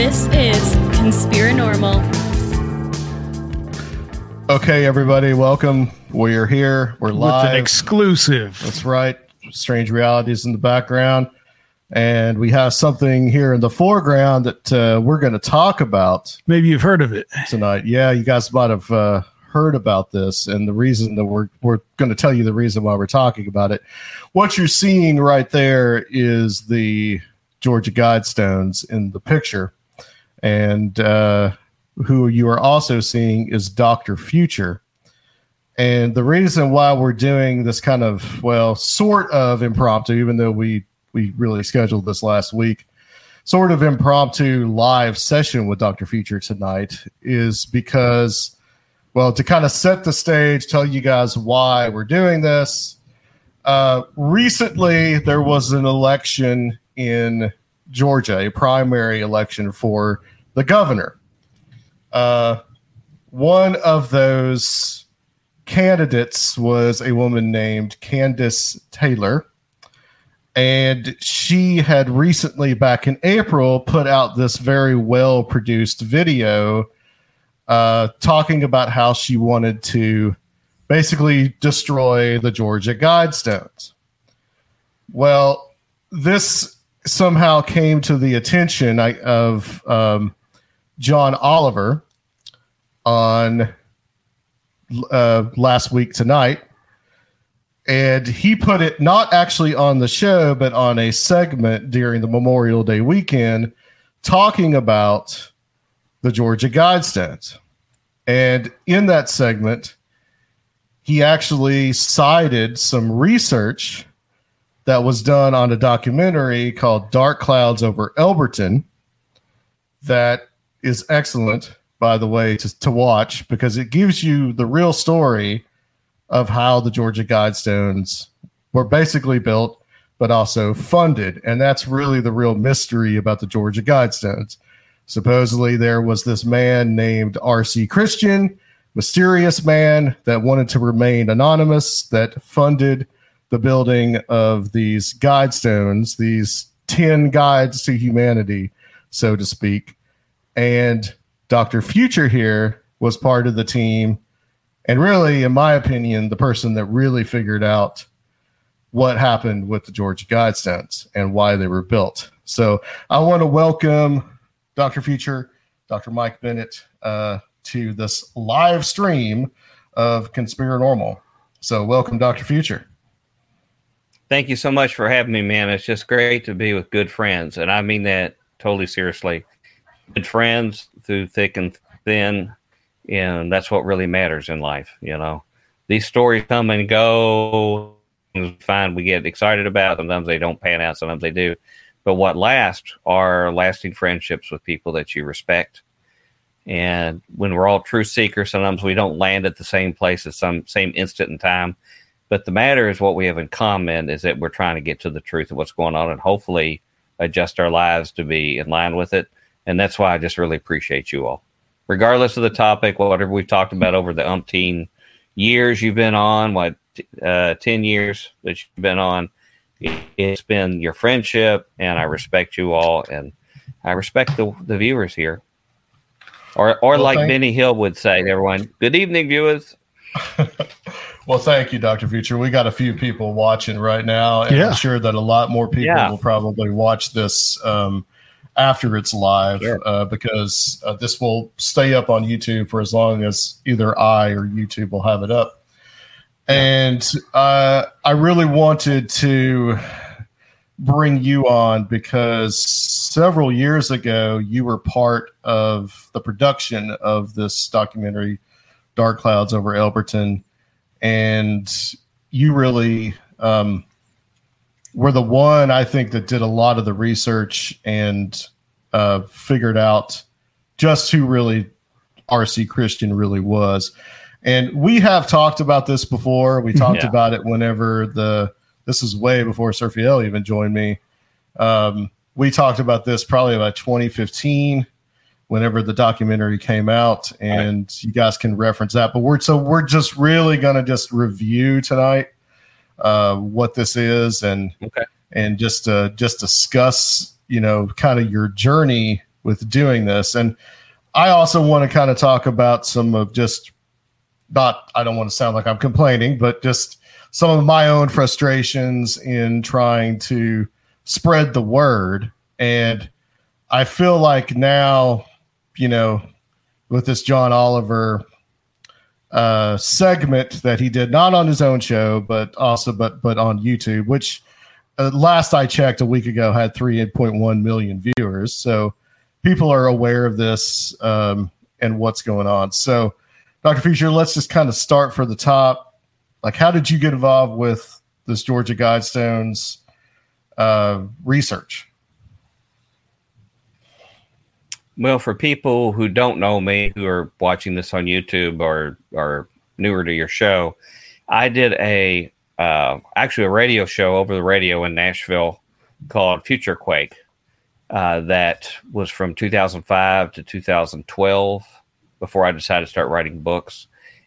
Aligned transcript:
This 0.00 0.24
is 0.28 0.76
Conspiranormal. 0.98 2.00
Okay, 4.48 4.86
everybody, 4.86 5.34
welcome. 5.34 5.90
We're 6.10 6.46
here. 6.46 6.96
We're 7.00 7.10
live. 7.10 7.16
with 7.16 7.20
live. 7.20 7.50
an 7.50 7.60
exclusive. 7.60 8.58
That's 8.64 8.86
right. 8.86 9.18
Strange 9.50 9.90
realities 9.90 10.46
in 10.46 10.52
the 10.52 10.58
background, 10.58 11.28
and 11.90 12.38
we 12.38 12.48
have 12.48 12.72
something 12.72 13.28
here 13.28 13.52
in 13.52 13.60
the 13.60 13.68
foreground 13.68 14.46
that 14.46 14.72
uh, 14.72 15.02
we're 15.02 15.18
going 15.18 15.34
to 15.34 15.38
talk 15.38 15.82
about 15.82 16.34
Maybe 16.46 16.68
you've 16.68 16.80
heard 16.80 17.02
of 17.02 17.12
it. 17.12 17.26
tonight. 17.50 17.84
Yeah, 17.84 18.10
you 18.10 18.24
guys 18.24 18.50
might 18.54 18.70
have 18.70 18.90
uh, 18.90 19.20
heard 19.52 19.74
about 19.74 20.12
this, 20.12 20.46
and 20.46 20.66
the 20.66 20.72
reason 20.72 21.14
that 21.16 21.26
we're 21.26 21.50
we're 21.60 21.80
going 21.98 22.08
to 22.08 22.14
tell 22.14 22.32
you 22.32 22.42
the 22.42 22.54
reason 22.54 22.84
why 22.84 22.94
we're 22.94 23.06
talking 23.06 23.46
about 23.48 23.70
it. 23.70 23.82
What 24.32 24.56
you're 24.56 24.66
seeing 24.66 25.20
right 25.20 25.50
there 25.50 26.06
is 26.08 26.62
the 26.68 27.20
Georgia 27.60 27.90
Guidestones 27.90 28.88
in 28.90 29.10
the 29.10 29.20
picture, 29.20 29.74
and 30.42 30.98
uh, 31.00 31.52
who 32.06 32.28
you 32.28 32.48
are 32.48 32.58
also 32.58 33.00
seeing 33.00 33.48
is 33.52 33.68
Doctor 33.68 34.16
Future. 34.16 34.82
And 35.78 36.14
the 36.14 36.24
reason 36.24 36.70
why 36.70 36.92
we're 36.92 37.12
doing 37.12 37.64
this 37.64 37.80
kind 37.80 38.02
of 38.02 38.42
well, 38.42 38.74
sort 38.74 39.30
of 39.30 39.62
impromptu, 39.62 40.14
even 40.14 40.36
though 40.36 40.50
we 40.50 40.84
we 41.12 41.32
really 41.36 41.62
scheduled 41.62 42.04
this 42.04 42.22
last 42.22 42.52
week, 42.52 42.86
sort 43.44 43.72
of 43.72 43.82
impromptu 43.82 44.66
live 44.66 45.18
session 45.18 45.66
with 45.66 45.78
Dr. 45.78 46.06
Future 46.06 46.38
tonight 46.38 47.04
is 47.22 47.66
because, 47.66 48.54
well, 49.14 49.32
to 49.32 49.42
kind 49.42 49.64
of 49.64 49.72
set 49.72 50.04
the 50.04 50.12
stage, 50.12 50.66
tell 50.66 50.84
you 50.86 51.00
guys 51.00 51.36
why 51.36 51.88
we're 51.88 52.04
doing 52.04 52.42
this. 52.42 52.96
Uh, 53.64 54.02
recently, 54.16 55.18
there 55.18 55.42
was 55.42 55.72
an 55.72 55.84
election 55.84 56.78
in 56.96 57.52
Georgia, 57.90 58.38
a 58.38 58.50
primary 58.50 59.20
election 59.20 59.72
for 59.72 60.20
the 60.54 60.64
governor. 60.64 61.18
Uh, 62.12 62.60
one 63.30 63.76
of 63.76 64.10
those 64.10 65.06
candidates 65.66 66.58
was 66.58 67.00
a 67.00 67.14
woman 67.14 67.52
named 67.52 67.96
Kandiss 68.00 68.80
Taylor 68.90 69.46
and 70.56 71.16
she 71.20 71.76
had 71.76 72.10
recently 72.10 72.74
back 72.74 73.06
in 73.06 73.18
april 73.22 73.80
put 73.80 74.06
out 74.06 74.36
this 74.36 74.56
very 74.56 74.94
well 74.94 75.44
produced 75.44 76.00
video 76.00 76.84
uh, 77.68 78.08
talking 78.18 78.64
about 78.64 78.90
how 78.90 79.12
she 79.12 79.36
wanted 79.36 79.80
to 79.82 80.34
basically 80.88 81.54
destroy 81.60 82.36
the 82.38 82.50
georgia 82.50 82.94
guidestones 82.94 83.92
well 85.12 85.72
this 86.10 86.76
somehow 87.06 87.60
came 87.60 88.00
to 88.00 88.18
the 88.18 88.34
attention 88.34 88.98
of 88.98 89.86
um, 89.86 90.34
john 91.00 91.34
oliver 91.34 92.04
on 93.04 93.68
uh, 95.10 95.44
last 95.56 95.90
week 95.90 96.12
tonight 96.12 96.60
and 97.90 98.26
he 98.26 98.54
put 98.54 98.80
it 98.80 99.00
not 99.00 99.32
actually 99.32 99.74
on 99.74 99.98
the 99.98 100.06
show, 100.06 100.54
but 100.54 100.72
on 100.72 100.98
a 100.98 101.10
segment 101.10 101.90
during 101.90 102.20
the 102.20 102.28
Memorial 102.28 102.84
Day 102.84 103.00
weekend, 103.00 103.72
talking 104.22 104.76
about 104.76 105.50
the 106.22 106.30
Georgia 106.30 106.68
Guidestones. 106.68 107.58
And 108.26 108.72
in 108.86 109.06
that 109.06 109.28
segment, 109.28 109.96
he 111.02 111.20
actually 111.20 111.92
cited 111.92 112.78
some 112.78 113.10
research 113.10 114.06
that 114.84 115.02
was 115.02 115.22
done 115.22 115.54
on 115.54 115.72
a 115.72 115.76
documentary 115.76 116.70
called 116.70 117.10
Dark 117.10 117.40
Clouds 117.40 117.82
Over 117.82 118.12
Elberton 118.16 118.84
that 120.02 120.49
is 120.82 121.04
excellent, 121.08 121.76
by 121.98 122.18
the 122.18 122.26
way, 122.26 122.56
to, 122.56 122.78
to 122.80 122.90
watch 122.90 123.46
because 123.48 123.76
it 123.76 123.90
gives 123.90 124.22
you 124.22 124.52
the 124.52 124.66
real 124.66 124.92
story 124.92 125.64
of 126.28 126.48
how 126.48 126.80
the 126.80 126.90
Georgia 126.90 127.24
Guidestones 127.24 128.28
were 128.72 128.84
basically 128.84 129.38
built, 129.38 129.82
but 130.18 130.30
also 130.30 130.72
funded. 130.72 131.40
And 131.44 131.60
that's 131.60 131.88
really 131.88 132.20
the 132.20 132.32
real 132.32 132.54
mystery 132.54 133.16
about 133.16 133.40
the 133.40 133.46
Georgia 133.46 133.82
Guidestones. 133.82 134.56
Supposedly, 135.06 135.76
there 135.76 136.00
was 136.00 136.22
this 136.22 136.44
man 136.44 136.94
named 136.94 137.36
R.C. 137.42 137.88
Christian, 137.88 138.58
mysterious 138.94 139.64
man 139.64 140.14
that 140.24 140.42
wanted 140.42 140.68
to 140.70 140.78
remain 140.78 141.28
anonymous, 141.30 142.04
that 142.08 142.40
funded 142.42 143.08
the 143.50 143.58
building 143.58 144.16
of 144.28 144.70
these 144.70 145.12
guidestones, 145.14 146.16
these 146.16 146.66
10 146.86 147.30
guides 147.30 147.82
to 147.82 147.92
humanity, 147.92 148.70
so 149.10 149.34
to 149.34 149.44
speak. 149.44 149.96
And 150.56 151.12
Dr. 151.48 151.82
Future 151.82 152.28
here 152.28 152.82
was 152.98 153.16
part 153.16 153.46
of 153.46 153.54
the 153.54 153.64
team 153.64 154.18
and 154.86 155.00
really, 155.00 155.44
in 155.44 155.52
my 155.52 155.74
opinion, 155.74 156.30
the 156.30 156.36
person 156.36 156.74
that 156.74 156.86
really 156.86 157.22
figured 157.22 157.62
out 157.62 158.04
what 158.90 159.18
happened 159.18 159.68
with 159.68 159.84
the 159.84 159.92
Georgia 159.92 160.26
Guidestones 160.26 161.06
and 161.14 161.32
why 161.32 161.56
they 161.56 161.68
were 161.68 161.82
built. 161.82 162.30
So 162.44 162.80
I 163.08 163.20
want 163.20 163.40
to 163.40 163.46
welcome 163.46 164.38
Dr. 164.74 165.00
Future, 165.00 165.50
Dr. 165.88 166.10
Mike 166.10 166.40
Bennett, 166.40 166.84
uh, 167.02 167.38
to 167.64 167.92
this 167.92 168.32
live 168.34 168.84
stream 168.86 169.52
of 169.94 170.32
Conspiranormal. 170.32 171.20
So 171.60 171.84
welcome, 171.84 172.18
Dr. 172.18 172.44
Future. 172.44 172.88
Thank 174.28 174.48
you 174.48 174.56
so 174.56 174.72
much 174.72 174.94
for 174.94 175.08
having 175.08 175.32
me, 175.32 175.42
man. 175.42 175.68
It's 175.68 175.84
just 175.84 176.08
great 176.08 176.44
to 176.46 176.54
be 176.54 176.72
with 176.72 176.90
good 176.90 177.10
friends. 177.10 177.58
And 177.58 177.70
I 177.70 177.82
mean 177.82 178.02
that 178.04 178.36
totally 178.58 178.86
seriously. 178.86 179.44
Good 180.14 180.26
friends 180.26 180.88
through 181.02 181.28
thick 181.28 181.56
and 181.56 181.76
thin. 182.04 182.52
And 183.08 183.52
that's 183.52 183.70
what 183.70 183.84
really 183.84 184.06
matters 184.06 184.48
in 184.48 184.60
life, 184.60 184.90
you 185.00 185.16
know. 185.16 185.44
These 185.88 186.06
stories 186.06 186.44
come 186.48 186.70
and 186.70 186.88
go. 186.88 187.96
Fine, 188.60 188.94
we 188.94 189.02
get 189.02 189.26
excited 189.26 189.66
about. 189.66 189.98
Sometimes 189.98 190.26
they 190.26 190.38
don't 190.38 190.60
pan 190.60 190.80
out. 190.80 190.98
Sometimes 190.98 191.22
they 191.22 191.32
do. 191.32 191.56
But 192.04 192.14
what 192.14 192.36
lasts 192.36 192.94
are 193.04 193.52
lasting 193.52 193.94
friendships 193.94 194.50
with 194.50 194.62
people 194.62 194.92
that 194.92 195.14
you 195.14 195.24
respect. 195.24 195.82
And 196.66 197.22
when 197.34 197.54
we're 197.54 197.66
all 197.66 197.80
true 197.80 198.04
seekers, 198.04 198.50
sometimes 198.50 198.82
we 198.82 198.94
don't 198.94 199.18
land 199.18 199.46
at 199.46 199.56
the 199.56 199.64
same 199.64 199.92
place 199.92 200.26
at 200.26 200.34
some 200.34 200.66
same 200.66 200.92
instant 200.94 201.30
in 201.30 201.38
time. 201.38 201.76
But 202.28 202.44
the 202.44 202.52
matter 202.52 202.88
is 202.88 203.00
what 203.00 203.16
we 203.16 203.26
have 203.26 203.38
in 203.38 203.48
common 203.48 204.08
is 204.08 204.22
that 204.22 204.38
we're 204.38 204.50
trying 204.50 204.76
to 204.76 204.80
get 204.80 205.00
to 205.00 205.10
the 205.10 205.20
truth 205.20 205.50
of 205.50 205.56
what's 205.56 205.72
going 205.72 205.96
on 205.96 206.10
and 206.10 206.20
hopefully 206.20 206.82
adjust 207.18 207.58
our 207.58 207.70
lives 207.70 208.12
to 208.12 208.24
be 208.24 208.58
in 208.58 208.68
line 208.68 208.94
with 208.94 209.12
it. 209.12 209.26
And 209.66 209.78
that's 209.78 209.98
why 209.98 210.14
I 210.14 210.18
just 210.18 210.38
really 210.38 210.56
appreciate 210.56 211.12
you 211.12 211.26
all. 211.26 211.44
Regardless 211.86 212.36
of 212.36 212.42
the 212.42 212.50
topic, 212.50 212.98
whatever 212.98 213.30
we've 213.30 213.46
talked 213.46 213.72
about 213.72 213.94
over 213.94 214.14
the 214.14 214.22
umpteen 214.22 214.88
years 215.34 215.82
you've 215.82 215.94
been 215.94 216.14
on, 216.14 216.54
what, 216.54 216.76
uh, 217.22 217.54
10 217.54 217.84
years 217.84 218.30
that 218.44 218.58
you've 218.62 218.82
been 218.82 218.98
on, 218.98 219.28
it's 220.16 220.42
been 220.42 220.80
your 220.80 220.92
friendship, 220.92 221.68
and 221.78 221.98
I 221.98 222.02
respect 222.02 222.56
you 222.56 222.72
all, 222.74 223.04
and 223.10 223.32
I 223.84 223.92
respect 223.92 224.36
the, 224.36 224.52
the 224.66 224.76
viewers 224.76 225.14
here. 225.14 225.42
Or, 226.56 226.78
or 226.80 226.92
Well, 226.92 227.00
like 227.02 227.18
thank- 227.18 227.28
Benny 227.28 227.52
Hill 227.52 227.74
would 227.76 227.96
say, 227.96 228.20
everyone, 228.20 228.68
good 228.80 228.94
evening, 228.96 229.28
viewers. 229.28 229.76
Well, 231.26 231.38
thank 231.38 231.72
you, 231.72 231.78
Dr. 231.78 232.08
Future. 232.08 232.38
We 232.38 232.50
got 232.50 232.66
a 232.66 232.72
few 232.72 232.92
people 232.92 233.34
watching 233.34 233.78
right 233.78 234.04
now, 234.04 234.42
and 234.42 234.56
Yeah. 234.56 234.68
I'm 234.68 234.74
sure 234.74 234.98
that 234.98 235.14
a 235.14 235.20
lot 235.20 235.48
more 235.50 235.68
people 235.68 235.84
Yeah. 235.84 236.10
will 236.10 236.18
probably 236.18 236.70
watch 236.70 237.12
this 237.12 237.62
um, 237.64 238.04
after 238.56 238.96
it's 238.96 239.14
live 239.14 239.60
Sure. 239.60 239.80
uh, 239.86 240.04
because 240.04 240.82
uh, 240.84 240.94
this 240.94 241.20
will 241.20 241.52
stay 241.56 241.94
up 241.94 242.10
on 242.10 242.24
YouTube 242.24 242.68
for 242.68 242.80
as 242.80 242.92
long 242.92 243.24
as 243.24 243.60
either 243.66 243.98
I 243.98 244.30
or 244.30 244.46
YouTube 244.46 244.90
will 244.90 245.02
have 245.02 245.22
it 245.22 245.30
up. 245.30 245.64
And 246.48 247.08
uh, 247.32 247.84
I 248.04 248.10
really 248.10 248.44
wanted 248.44 249.08
to 249.10 249.78
bring 250.80 251.22
you 251.22 251.46
on 251.46 251.84
because 251.84 252.58
several 252.68 253.52
years 253.52 253.90
ago 253.90 254.38
you 254.38 254.64
were 254.64 254.78
part 254.78 255.30
of 255.44 256.10
the 256.12 256.20
production 256.20 256.90
of 257.00 257.34
this 257.34 257.68
documentary, 257.68 258.40
Dark 258.96 259.20
Clouds 259.20 259.52
over 259.52 259.70
Elberton, 259.74 260.42
and 261.02 261.72
you 262.30 262.52
really 262.52 263.14
um, 263.38 263.84
were 264.94 265.12
the 265.12 265.22
one 265.22 265.70
I 265.70 265.84
think 265.84 266.10
that 266.12 266.26
did 266.26 266.40
a 266.42 266.46
lot 266.46 266.78
of 266.78 266.84
the 266.84 266.92
research 266.92 267.78
and 267.84 268.44
uh, 268.92 269.22
figured 269.22 269.76
out 269.76 270.22
just 270.76 271.10
who 271.12 271.26
really 271.26 271.68
RC 272.30 272.68
Christian 272.68 273.14
really 273.14 273.40
was. 273.40 273.92
And 274.42 274.72
we 274.74 274.98
have 275.00 275.26
talked 275.28 275.60
about 275.60 275.86
this 275.86 276.04
before. 276.04 276.60
We 276.60 276.72
talked 276.74 277.02
Yeah. 277.02 277.08
about 277.08 277.32
it 277.32 277.44
whenever 277.44 278.06
the 278.06 278.52
this 278.86 279.02
is 279.02 279.16
way 279.16 279.42
before 279.44 279.70
Surfiel 279.70 280.24
even 280.26 280.42
joined 280.42 280.74
me. 280.74 280.98
Um, 281.58 282.10
we 282.34 282.50
talked 282.50 282.78
about 282.80 283.04
this 283.04 283.22
probably 283.24 283.54
about 283.54 283.76
2015, 283.76 284.86
whenever 285.48 285.82
the 285.82 285.92
documentary 285.92 286.56
came 286.58 286.88
out, 286.88 287.30
and 287.40 287.92
you 288.02 288.12
guys 288.12 288.36
can 288.38 288.56
reference 288.56 288.94
that. 288.94 289.12
But 289.12 289.20
we're 289.20 289.38
so 289.40 289.56
we're 289.56 289.82
just 289.82 290.16
really 290.16 290.56
gonna 290.56 290.82
just 290.82 291.12
review 291.12 291.80
tonight 291.80 292.28
uh, 293.02 293.36
what 293.36 293.74
this 293.74 293.96
is 293.96 294.42
and 294.42 294.72
Okay. 294.82 295.04
and 295.32 295.58
just 295.58 295.88
uh, 295.88 296.10
just 296.10 296.40
discuss 296.40 297.34
you 297.48 297.60
know 297.60 297.86
kind 297.96 298.18
of 298.20 298.30
your 298.30 298.48
journey 298.48 299.22
with 299.42 299.68
doing 299.68 300.04
this 300.04 300.34
and 300.34 300.56
i 301.14 301.30
also 301.30 301.64
want 301.64 301.82
to 301.88 301.92
kind 301.92 302.10
of 302.10 302.16
talk 302.16 302.46
about 302.46 302.86
some 302.86 303.14
of 303.14 303.32
just 303.32 303.72
not 304.50 304.90
i 304.94 305.02
don't 305.02 305.16
want 305.16 305.28
to 305.28 305.34
sound 305.34 305.56
like 305.56 305.66
i'm 305.66 305.78
complaining 305.78 306.38
but 306.38 306.62
just 306.62 306.98
some 307.32 307.50
of 307.58 307.64
my 307.64 307.88
own 307.88 308.08
frustrations 308.08 309.18
in 309.22 309.62
trying 309.62 310.18
to 310.18 310.66
spread 311.04 311.52
the 311.54 311.62
word 311.62 312.30
and 312.58 313.08
i 313.70 313.82
feel 313.84 314.18
like 314.18 314.54
now 314.56 315.24
you 315.76 315.88
know 315.88 316.20
with 316.90 317.06
this 317.06 317.22
john 317.22 317.52
oliver 317.52 318.22
uh 319.32 319.76
segment 319.76 320.62
that 320.62 320.80
he 320.80 320.88
did 320.88 321.10
not 321.10 321.34
on 321.34 321.46
his 321.46 321.62
own 321.62 321.78
show 321.78 322.20
but 322.20 322.54
also 322.56 322.92
but 322.92 323.22
but 323.22 323.38
on 323.38 323.60
youtube 323.60 324.06
which 324.06 324.42
uh, 325.00 325.10
last 325.14 325.54
I 325.54 325.66
checked 325.66 326.02
a 326.02 326.06
week 326.06 326.26
ago 326.26 326.52
had 326.52 326.74
3.1 326.74 327.62
million 327.62 328.04
viewers. 328.16 328.52
So 328.52 328.92
people 329.42 329.70
are 329.70 329.86
aware 329.86 330.26
of 330.26 330.36
this 330.36 330.94
um, 331.02 331.50
and 331.80 331.98
what's 331.98 332.20
going 332.20 332.46
on. 332.46 332.70
So, 332.72 333.14
Dr. 333.64 333.80
Future, 333.80 334.10
let's 334.10 334.34
just 334.34 334.50
kind 334.50 334.68
of 334.68 334.74
start 334.74 335.14
for 335.14 335.24
the 335.24 335.36
top. 335.36 336.00
Like, 336.42 336.54
how 336.54 336.70
did 336.70 336.90
you 336.90 336.98
get 336.98 337.14
involved 337.14 337.58
with 337.58 338.00
this 338.26 338.42
Georgia 338.42 338.74
Guidestones 338.74 339.78
uh, 340.58 341.02
research? 341.24 341.89
Well, 345.00 345.18
for 345.18 345.34
people 345.34 345.92
who 345.92 346.08
don't 346.08 346.38
know 346.38 346.60
me, 346.60 346.92
who 346.94 347.06
are 347.06 347.32
watching 347.40 347.74
this 347.74 347.94
on 347.94 348.04
YouTube 348.04 348.60
or 348.60 348.98
are 349.16 349.48
newer 349.78 350.04
to 350.04 350.12
your 350.12 350.28
show, 350.28 350.76
I 351.26 351.48
did 351.48 351.72
a 351.72 352.30
uh, 352.58 352.98
actually 353.16 353.44
a 353.44 353.50
radio 353.50 353.86
show 353.86 354.18
over 354.18 354.34
the 354.34 354.42
radio 354.42 354.84
in 354.84 354.94
Nashville 354.94 355.62
called 356.08 356.44
Future 356.44 356.76
Quake. 356.76 357.14
Uh, 357.88 358.20
that 358.20 358.70
was 358.92 359.08
from 359.08 359.34
2005 359.34 360.32
to 360.32 360.42
2012 360.42 361.64
before 362.18 362.44
I 362.44 362.52
decided 362.52 362.84
to 362.84 362.90
start 362.90 363.08
writing 363.08 363.40
books. 363.40 363.86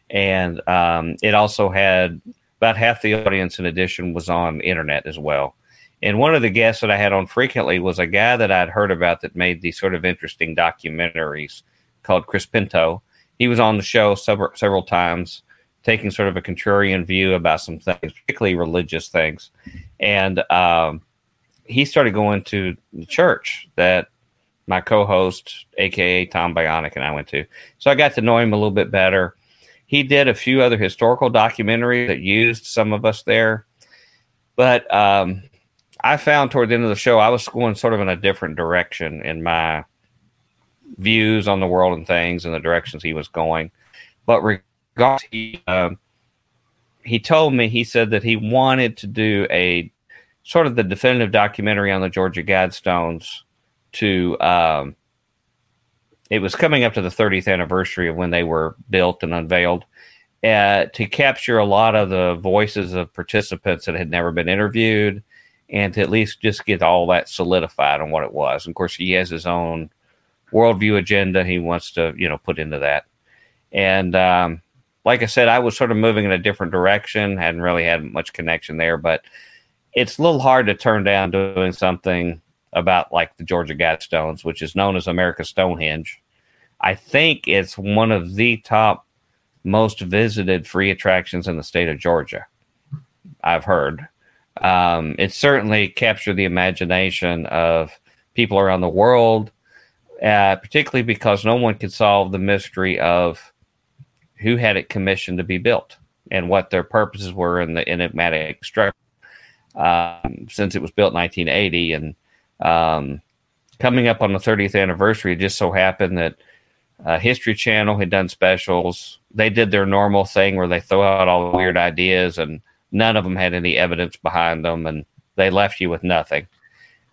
And 0.10 0.60
um, 0.68 1.18
it 1.22 1.36
also 1.36 1.70
had 1.70 2.20
about 2.58 2.78
half 2.78 3.04
the 3.04 3.14
audience, 3.14 3.60
in 3.60 3.68
addition, 3.68 4.16
was 4.16 4.28
on 4.28 4.60
internet 4.62 5.06
as 5.06 5.20
well. 5.20 5.56
And 6.04 6.20
one 6.20 6.36
of 6.36 6.42
the 6.42 6.50
guests 6.50 6.82
that 6.82 6.92
I 6.92 6.98
had 6.98 7.14
on 7.14 7.28
frequently 7.28 7.80
was 7.80 7.98
a 7.98 8.06
guy 8.06 8.36
that 8.36 8.52
I'd 8.52 8.68
heard 8.68 8.92
about 8.92 9.22
that 9.22 9.38
made 9.38 9.62
these 9.62 9.80
sort 9.80 9.96
of 9.96 10.04
interesting 10.04 10.54
documentaries 10.54 11.64
called 12.04 12.28
Chris 12.28 12.46
Pinto. 12.46 13.02
He 13.40 13.48
was 13.48 13.58
on 13.58 13.78
the 13.78 13.84
show 13.84 14.14
several, 14.14 14.52
several 14.54 14.84
times, 14.84 15.44
taking 15.82 16.12
sort 16.12 16.28
of 16.28 16.36
a 16.36 16.42
contrarian 16.42 17.06
view 17.06 17.34
about 17.36 17.62
some 17.62 17.80
things, 17.80 18.00
particularly 18.02 18.56
religious 18.56 19.08
things. 19.08 19.52
And 20.02 20.44
um, 20.52 21.04
he 21.64 21.86
started 21.86 22.14
going 22.14 22.44
to 22.44 22.76
the 22.92 23.06
church 23.06 23.70
that 23.78 24.10
my 24.68 24.82
co-host, 24.82 25.68
aka 25.78 26.26
Tom 26.26 26.54
Bionic, 26.54 26.98
and 26.98 27.06
I 27.06 27.12
went 27.12 27.30
to. 27.30 27.46
So 27.78 27.90
I 27.90 27.96
got 27.96 28.14
to 28.16 28.22
know 28.22 28.38
him 28.40 28.52
a 28.52 28.58
little 28.58 28.72
bit 28.72 28.92
better. 28.92 29.36
He 29.86 30.04
did 30.04 30.28
a 30.28 30.34
few 30.34 30.62
other 30.62 30.78
historical 30.78 31.32
documentaries 31.32 32.08
that 32.08 32.20
used 32.20 32.66
some 32.66 32.92
of 32.92 33.06
us 33.06 33.24
there, 33.24 33.66
but 34.58 34.94
um, 34.94 35.44
I 36.04 36.18
found 36.18 36.52
toward 36.52 36.70
the 36.70 36.76
end 36.76 36.84
of 36.84 36.90
the 36.90 36.96
show 36.96 37.20
I 37.20 37.30
was 37.30 37.48
going 37.48 37.76
sort 37.76 37.94
of 37.94 38.02
in 38.02 38.10
a 38.10 38.16
different 38.16 38.56
direction 38.56 39.24
in 39.26 39.42
my 39.42 39.86
views 40.98 41.48
on 41.48 41.60
the 41.60 41.68
world 41.68 41.98
and 41.98 42.06
things 42.06 42.46
and 42.46 42.54
the 42.54 42.60
directions 42.60 43.04
he 43.04 43.14
was 43.14 43.28
going. 43.28 43.72
But 44.26 44.42
regardless, 44.42 45.24
he 45.32 45.62
um, 45.68 45.98
he 47.04 47.20
told 47.20 47.54
me 47.54 47.68
he 47.68 47.84
said 47.84 48.12
that 48.12 48.24
he 48.24 48.36
wanted 48.36 48.98
to 48.98 49.08
do 49.08 49.48
a 49.50 49.92
sort 50.44 50.68
of 50.68 50.76
the 50.76 50.84
definitive 50.84 51.32
documentary 51.32 51.92
on 51.92 52.02
the 52.02 52.10
Georgia 52.10 52.44
Guidestones 52.44 53.42
to 53.94 54.40
um, 54.42 54.96
it 56.30 56.40
was 56.40 56.56
coming 56.56 56.84
up 56.84 56.94
to 56.94 57.02
the 57.02 57.10
30th 57.10 57.52
anniversary 57.52 58.10
of 58.10 58.16
when 58.16 58.32
they 58.32 58.44
were 58.44 58.76
built 58.90 59.24
and 59.24 59.34
unveiled 59.34 59.86
uh, 60.44 60.86
to 60.94 61.06
capture 61.06 61.58
a 61.58 61.66
lot 61.66 61.96
of 61.96 62.10
the 62.10 62.36
voices 62.36 62.94
of 62.94 63.14
participants 63.14 63.86
that 63.86 63.96
had 63.96 64.10
never 64.10 64.32
been 64.32 64.50
interviewed 64.50 65.24
and 65.74 65.94
to 65.96 66.02
at 66.02 66.12
least 66.12 66.40
just 66.40 66.66
get 66.66 66.84
all 66.84 67.08
that 67.08 67.28
solidified 67.28 68.00
on 68.00 68.12
what 68.12 68.24
it 68.24 68.32
was. 68.32 68.66
And 68.66 68.72
of 68.72 68.76
course, 68.76 68.96
he 68.96 69.12
has 69.14 69.30
his 69.30 69.48
own 69.48 69.90
worldview 70.54 70.98
agenda 70.98 71.44
he 71.44 71.58
wants 71.58 71.92
to, 71.92 72.14
you 72.16 72.30
know, 72.30 72.38
put 72.38 72.60
into 72.60 72.78
that. 72.80 73.06
And 73.72 74.16
um, 74.16 74.62
like 75.04 75.24
I 75.24 75.26
said, 75.26 75.48
I 75.48 75.58
was 75.58 75.76
sort 75.76 75.90
of 75.90 75.98
moving 75.98 76.26
in 76.26 76.32
a 76.32 76.38
different 76.38 76.72
direction, 76.72 77.38
hadn't 77.38 77.64
really 77.64 77.84
had 77.84 78.04
much 78.04 78.34
connection 78.34 78.78
there, 78.78 78.98
but 78.98 79.24
it's 79.94 80.20
a 80.20 80.22
little 80.22 80.40
hard 80.40 80.68
to 80.68 80.76
turn 80.76 81.04
down 81.04 81.32
doing 81.32 81.72
something 81.72 82.40
about 82.74 83.12
like 83.12 83.36
the 83.38 83.44
Georgia 83.44 83.76
Guidestones, 83.76 84.46
which 84.46 84.62
is 84.62 84.76
known 84.76 84.96
as 84.96 85.08
America's 85.08 85.50
Stonehenge. 85.50 86.22
I 86.82 86.94
think 86.94 87.48
it's 87.48 87.78
one 87.78 88.12
of 88.12 88.36
the 88.36 88.58
top 88.58 89.08
most 89.64 90.02
visited 90.02 90.68
free 90.68 90.92
attractions 90.92 91.48
in 91.48 91.58
the 91.58 91.64
state 91.64 91.90
of 91.90 91.98
Georgia. 91.98 92.46
I've 93.44 93.64
heard. 93.64 94.08
Um, 94.62 95.16
it 95.18 95.34
certainly 95.34 95.88
captured 95.88 96.36
the 96.36 96.46
imagination 96.46 97.46
of 97.48 97.92
people 98.34 98.60
around 98.60 98.82
the 98.82 98.90
world, 98.90 99.52
uh, 100.22 100.56
particularly 100.58 101.04
because 101.04 101.44
no 101.44 101.56
one 101.56 101.76
could 101.76 101.92
solve 101.92 102.32
the 102.32 102.40
mystery 102.40 103.00
of 103.00 103.54
who 104.36 104.58
had 104.58 104.78
it 104.78 104.90
commissioned 104.90 105.38
to 105.38 105.44
be 105.44 105.58
built 105.58 105.98
and 106.32 106.50
what 106.50 106.70
their 106.70 106.84
purposes 106.84 107.34
were 107.34 107.62
in 107.62 107.74
the 107.74 107.88
enigmatic 107.88 108.64
structure. 108.64 108.98
Um, 109.76 110.48
since 110.50 110.76
it 110.76 110.82
was 110.82 110.92
built 110.92 111.14
in 111.14 111.20
1980 111.20 111.94
and 111.94 112.16
um, 112.60 113.22
coming 113.80 114.08
up 114.08 114.22
on 114.22 114.34
the 114.34 114.40
30th 114.40 114.80
anniversary, 114.80 115.34
it 115.34 115.40
just 115.40 115.58
so 115.58 115.72
happened 115.72 116.18
that 116.18 116.36
uh, 117.06 117.20
History 117.20 117.56
Channel 117.56 117.98
had 117.98 118.10
done 118.10 118.30
specials. 118.30 119.20
They 119.34 119.50
did 119.50 119.72
their 119.72 119.86
normal 119.86 120.26
thing 120.26 120.56
where 120.56 120.68
they 120.68 120.80
throw 120.80 121.04
out 121.04 121.28
all 121.28 121.52
the 121.52 121.58
weird 121.58 121.76
ideas, 121.76 122.38
and 122.38 122.62
none 122.94 123.18
of 123.18 123.24
them 123.26 123.36
had 123.36 123.54
any 123.54 123.76
evidence 123.78 124.16
behind 124.16 124.64
them, 124.64 124.86
and 124.86 125.06
they 125.36 125.50
left 125.50 125.82
you 125.82 125.90
with 125.90 126.04
nothing. 126.04 126.48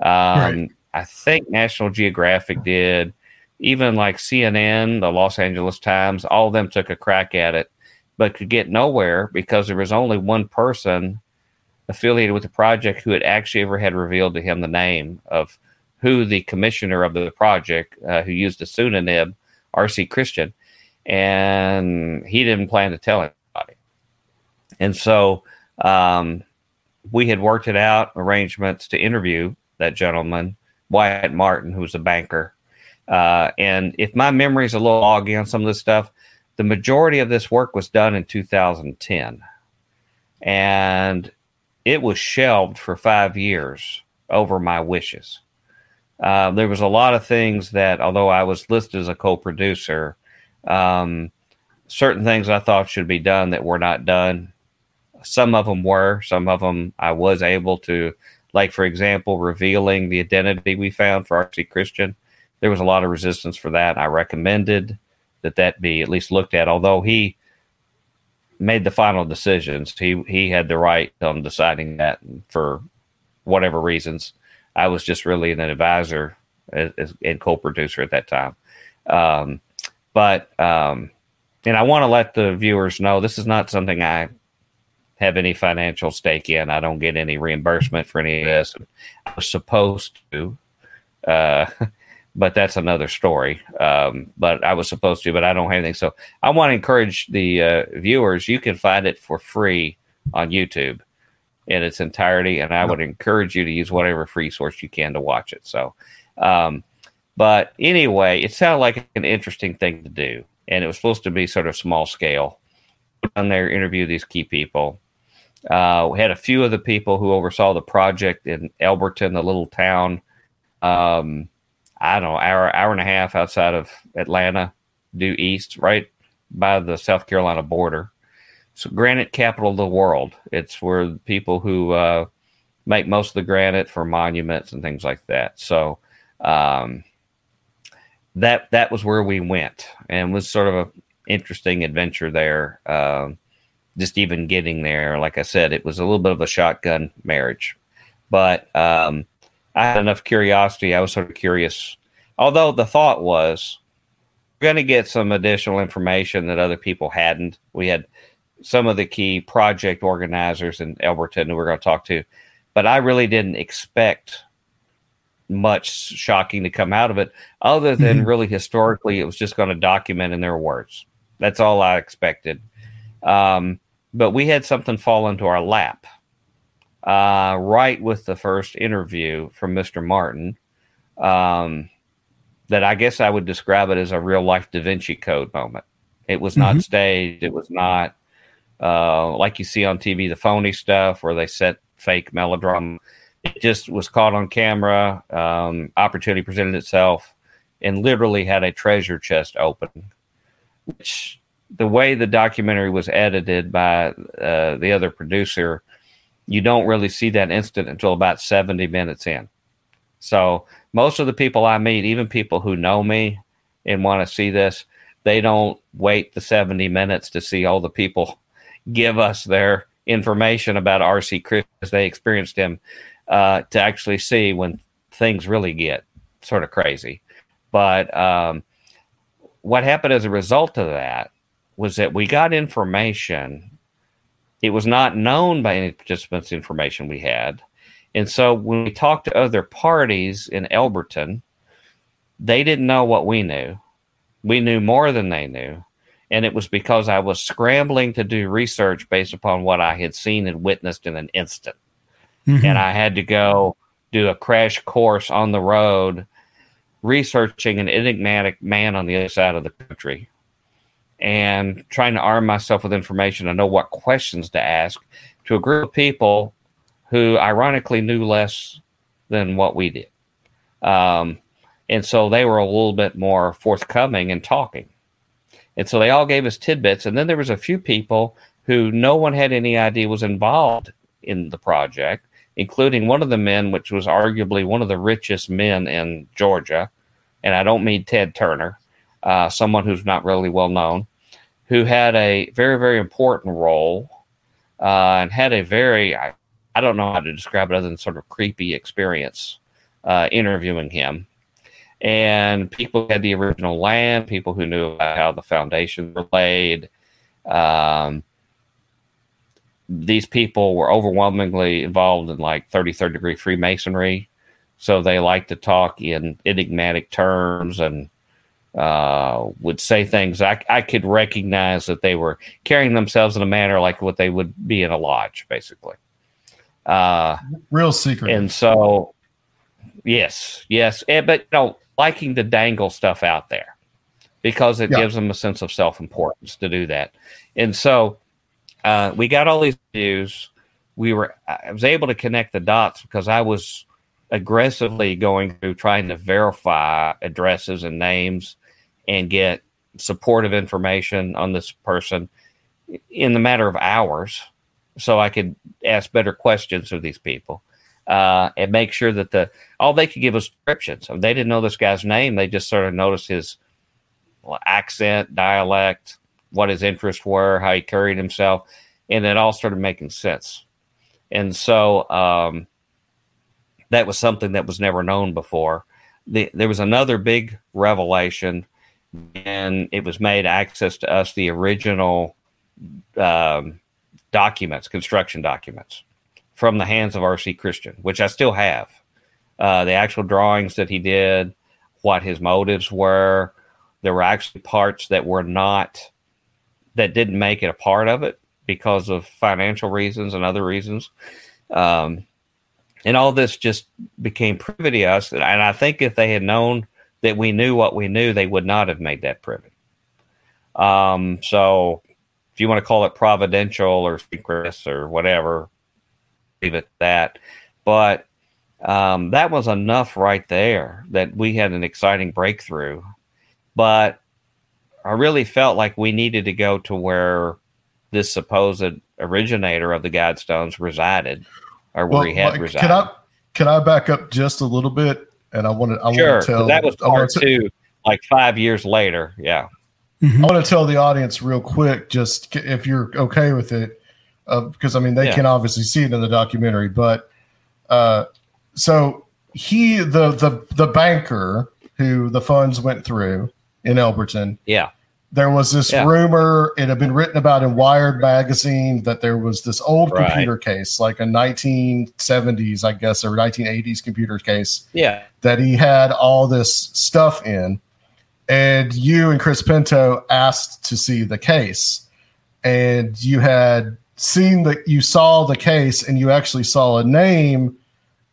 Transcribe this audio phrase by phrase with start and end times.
[0.00, 0.68] Um, Right.
[0.92, 3.14] I think National Geographic did,
[3.60, 7.70] even like CNN, the Los Angeles Times, all of them took a crack at it,
[8.16, 11.20] but could get nowhere because there was only one person
[11.88, 15.58] affiliated with the project who had actually ever had revealed to him the name of
[15.98, 19.36] who the commissioner of the project, uh, who used a pseudonym,
[19.74, 20.06] R.C.
[20.06, 20.52] Christian,
[21.06, 23.76] and he didn't plan to tell anybody.
[24.78, 25.44] And so
[25.80, 26.42] um,
[27.10, 30.56] we had worked it out, arrangements to interview that gentleman,
[30.90, 32.54] Wyatt Martin, who was a banker.
[33.08, 36.12] Uh, and if my memory is a little foggy on some of this stuff,
[36.56, 39.42] the majority of this work was done in 2010.
[40.42, 41.32] And
[41.84, 45.40] it was shelved for five years over my wishes.
[46.22, 50.16] Uh, there was a lot of things that, although I was listed as a co-producer,
[50.66, 51.32] um,
[51.88, 54.52] certain things I thought should be done that were not done.
[55.22, 58.12] Some of them were, some of them I was able to,
[58.52, 61.64] like for example, revealing the identity we found for R.C.
[61.64, 62.16] Christian.
[62.60, 63.98] There was a lot of resistance for that.
[63.98, 64.98] I recommended
[65.42, 67.36] that that be at least looked at, although he
[68.58, 69.98] made the final decisions.
[69.98, 72.82] He he had the right on deciding that for
[73.44, 74.34] whatever reasons.
[74.76, 76.36] I was just really an advisor
[76.72, 78.54] and co-producer at that time.
[79.06, 79.60] Um,
[80.12, 81.10] but um,
[81.64, 84.28] and I want to let the viewers know this is not something I
[85.20, 86.70] have any financial stake in.
[86.70, 88.74] I don't get any reimbursement for any of this.
[89.26, 90.56] I was supposed to,
[91.28, 91.66] uh,
[92.34, 93.60] but that's another story.
[93.78, 95.94] Um, but I was supposed to, but I don't have anything.
[95.94, 98.48] So I want to encourage the uh, viewers.
[98.48, 99.98] You can find it for free
[100.32, 101.00] on YouTube
[101.66, 105.12] in its entirety, and I would encourage you to use whatever free source you can
[105.12, 105.66] to watch it.
[105.66, 105.94] So,
[106.38, 106.82] um,
[107.36, 111.30] but anyway, it sounded like an interesting thing to do, and it was supposed to
[111.30, 112.58] be sort of small scale.
[113.36, 114.98] On there, interview these key people.
[115.68, 119.42] Uh, we had a few of the people who oversaw the project in Elberton, the
[119.42, 120.22] little town.
[120.80, 121.48] Um,
[122.00, 124.72] I don't know, hour hour and a half outside of Atlanta,
[125.16, 126.10] due east, right
[126.50, 128.10] by the South Carolina border.
[128.74, 130.32] So granite capital of the world.
[130.52, 132.26] It's where people who uh,
[132.86, 135.60] make most of the granite for monuments and things like that.
[135.60, 135.98] So
[136.40, 137.04] um,
[138.36, 140.90] that that was where we went, and was sort of a
[141.26, 142.80] interesting adventure there.
[142.86, 143.38] Um,
[143.98, 147.10] just even getting there, like I said, it was a little bit of a shotgun
[147.24, 147.76] marriage,
[148.30, 149.26] but um,
[149.74, 150.94] I had enough curiosity.
[150.94, 151.96] I was sort of curious,
[152.38, 153.78] although the thought was
[154.60, 157.58] we're going to get some additional information that other people hadn't.
[157.72, 158.06] We had
[158.62, 162.24] some of the key project organizers in Elberton who we're going to talk to,
[162.74, 164.44] but I really didn't expect
[165.48, 168.28] much shocking to come out of it, other than mm-hmm.
[168.28, 171.06] really historically, it was just going to document in their words.
[171.38, 172.60] That's all I expected.
[173.22, 173.80] Um,
[174.12, 176.06] but we had something fall into our lap
[177.04, 180.04] uh, right with the first interview from Mr.
[180.04, 180.58] Martin.
[181.16, 181.90] Um,
[182.68, 185.84] that I guess I would describe it as a real life Da Vinci Code moment.
[186.28, 186.80] It was not mm-hmm.
[186.80, 187.42] staged.
[187.42, 188.14] It was not
[188.80, 192.98] uh, like you see on TV, the phony stuff where they set fake melodrama.
[193.42, 195.24] It just was caught on camera.
[195.30, 197.34] Um, opportunity presented itself,
[197.82, 200.12] and literally had a treasure chest open,
[200.84, 201.39] which
[201.76, 204.08] the way the documentary was edited by
[204.40, 205.82] uh, the other producer,
[206.46, 209.48] you don't really see that instant until about 70 minutes in.
[210.18, 213.38] So most of the people I meet, even people who know me
[213.86, 214.84] and want to see this,
[215.22, 218.38] they don't wait the 70 minutes to see all the people
[218.92, 222.80] give us their information about RC Chris as they experienced him
[223.28, 224.80] uh, to actually see when
[225.12, 226.04] things really get
[226.42, 227.20] sort of crazy.
[227.70, 228.64] But um,
[229.60, 231.30] what happened as a result of that
[231.76, 233.78] was that we got information.
[234.62, 237.62] It was not known by any participants information we had.
[238.14, 241.42] And so when we talked to other parties in Elberton,
[242.38, 243.78] they didn't know what we knew.
[244.42, 245.84] We knew more than they knew.
[246.30, 250.14] And it was because I was scrambling to do research based upon what I had
[250.14, 251.76] seen and witnessed in an instant.
[252.46, 252.64] Mm-hmm.
[252.64, 253.76] And I had to go
[254.12, 256.26] do a crash course on the road
[257.02, 260.28] researching an enigmatic man on the other side of the country
[261.20, 265.00] and trying to arm myself with information to know what questions to ask
[265.44, 266.54] to a group of people
[267.10, 268.80] who ironically knew less
[269.28, 270.08] than what we did.
[270.82, 271.38] Um,
[271.88, 274.88] and so they were a little bit more forthcoming and talking.
[275.76, 277.04] And so they all gave us tidbits.
[277.04, 280.92] And then there was a few people who no one had any idea was involved
[281.22, 285.50] in the project, including one of the men, which was arguably one of the richest
[285.50, 286.90] men in Georgia.
[287.42, 288.78] And I don't mean Ted Turner,
[289.22, 291.06] uh, someone who's not really well known
[291.70, 294.10] who had a very, very important role
[294.80, 296.34] uh, and had a very, I,
[296.74, 299.60] I, don't know how to describe it other than sort of creepy experience
[300.02, 301.28] uh, interviewing him.
[302.00, 306.90] And people had the original land, people who knew about how the foundations were laid.
[307.46, 308.24] Um,
[309.88, 314.28] these people were overwhelmingly involved in like 33rd degree Freemasonry.
[314.76, 318.10] So they like to talk in enigmatic terms and
[318.74, 323.46] uh, would say things I, I could recognize that they were carrying themselves in a
[323.46, 325.96] manner like what they would be in a lodge, basically.
[326.86, 327.36] Uh,
[327.70, 328.32] Real secret.
[328.32, 329.14] And so,
[330.04, 333.76] yes, yes, and, but you know, liking to dangle stuff out there
[334.42, 334.98] because it yeah.
[334.98, 337.14] gives them a sense of self importance to do that.
[337.56, 338.18] And so,
[338.84, 340.50] uh, we got all these views.
[340.96, 343.84] We were, I was able to connect the dots because I was
[344.30, 348.56] aggressively going through trying to verify addresses and names
[349.10, 349.62] and get
[349.98, 352.28] supportive information on this person
[353.10, 354.40] in the matter of hours.
[354.98, 357.62] so I could ask better questions of these people
[358.06, 359.50] uh, and make sure that the
[359.80, 361.08] all they could give was descriptions.
[361.08, 363.56] I mean, they didn't know this guy's name; they just sort of noticed his
[364.64, 366.18] accent, dialect,
[366.50, 368.68] what his interests were, how he carried himself,
[369.08, 370.64] and it all started making sense.
[371.32, 372.66] And so um,
[373.90, 375.84] that was something that was never known before.
[376.26, 378.66] The, there was another big revelation,
[379.34, 382.36] and it was made access to us the original
[383.16, 383.80] um,
[384.30, 386.04] documents, construction documents
[386.54, 387.54] from the hands of R.C.
[387.54, 388.88] Christian, which I still have.
[389.58, 391.54] Uh, the actual drawings that he did,
[392.02, 393.52] what his motives were.
[394.02, 396.00] There were actually parts that were not,
[396.94, 401.10] that didn't make it a part of it because of financial reasons and other reasons.
[401.70, 402.26] Um,
[403.04, 403.86] and all this just
[404.20, 405.32] became privy to us.
[405.32, 406.86] And I think if they had known
[407.22, 409.70] that we knew what we knew, they would not have made that privy.
[410.74, 412.02] Um, so
[412.54, 415.68] if you want to call it providential or synchronous or whatever,
[416.62, 417.38] leave it that.
[417.84, 418.26] But
[418.82, 423.02] um, that was enough right there that we had an exciting breakthrough.
[423.76, 424.20] But
[425.04, 427.56] I really felt like we needed to go to where
[428.10, 428.84] this supposed
[429.18, 431.46] originator of the Guidestones resided,
[431.94, 432.88] or where well, he had resided.
[432.88, 433.10] Can I
[433.54, 435.29] can I back up just a little bit?
[435.52, 437.68] And I want to I sure, want to tell that was part two,
[438.06, 439.34] like five years later.
[439.38, 439.68] Yeah,
[440.22, 440.44] mm-hmm.
[440.44, 444.00] I want to tell the audience real quick, just if you're okay with it,
[444.46, 445.34] uh, because I mean they yeah.
[445.34, 447.30] can obviously see it in the documentary, but
[447.88, 448.26] uh,
[448.74, 453.50] so he the the the banker who the funds went through
[453.84, 454.90] in Elberton, yeah
[455.32, 456.04] there was this yeah.
[456.04, 460.26] rumor it had been written about in wired magazine that there was this old right.
[460.26, 466.10] computer case like a 1970s i guess or 1980s computer case yeah that he had
[466.12, 467.80] all this stuff in
[468.48, 472.06] and you and chris pinto asked to see the case
[472.64, 477.76] and you had seen that you saw the case and you actually saw a name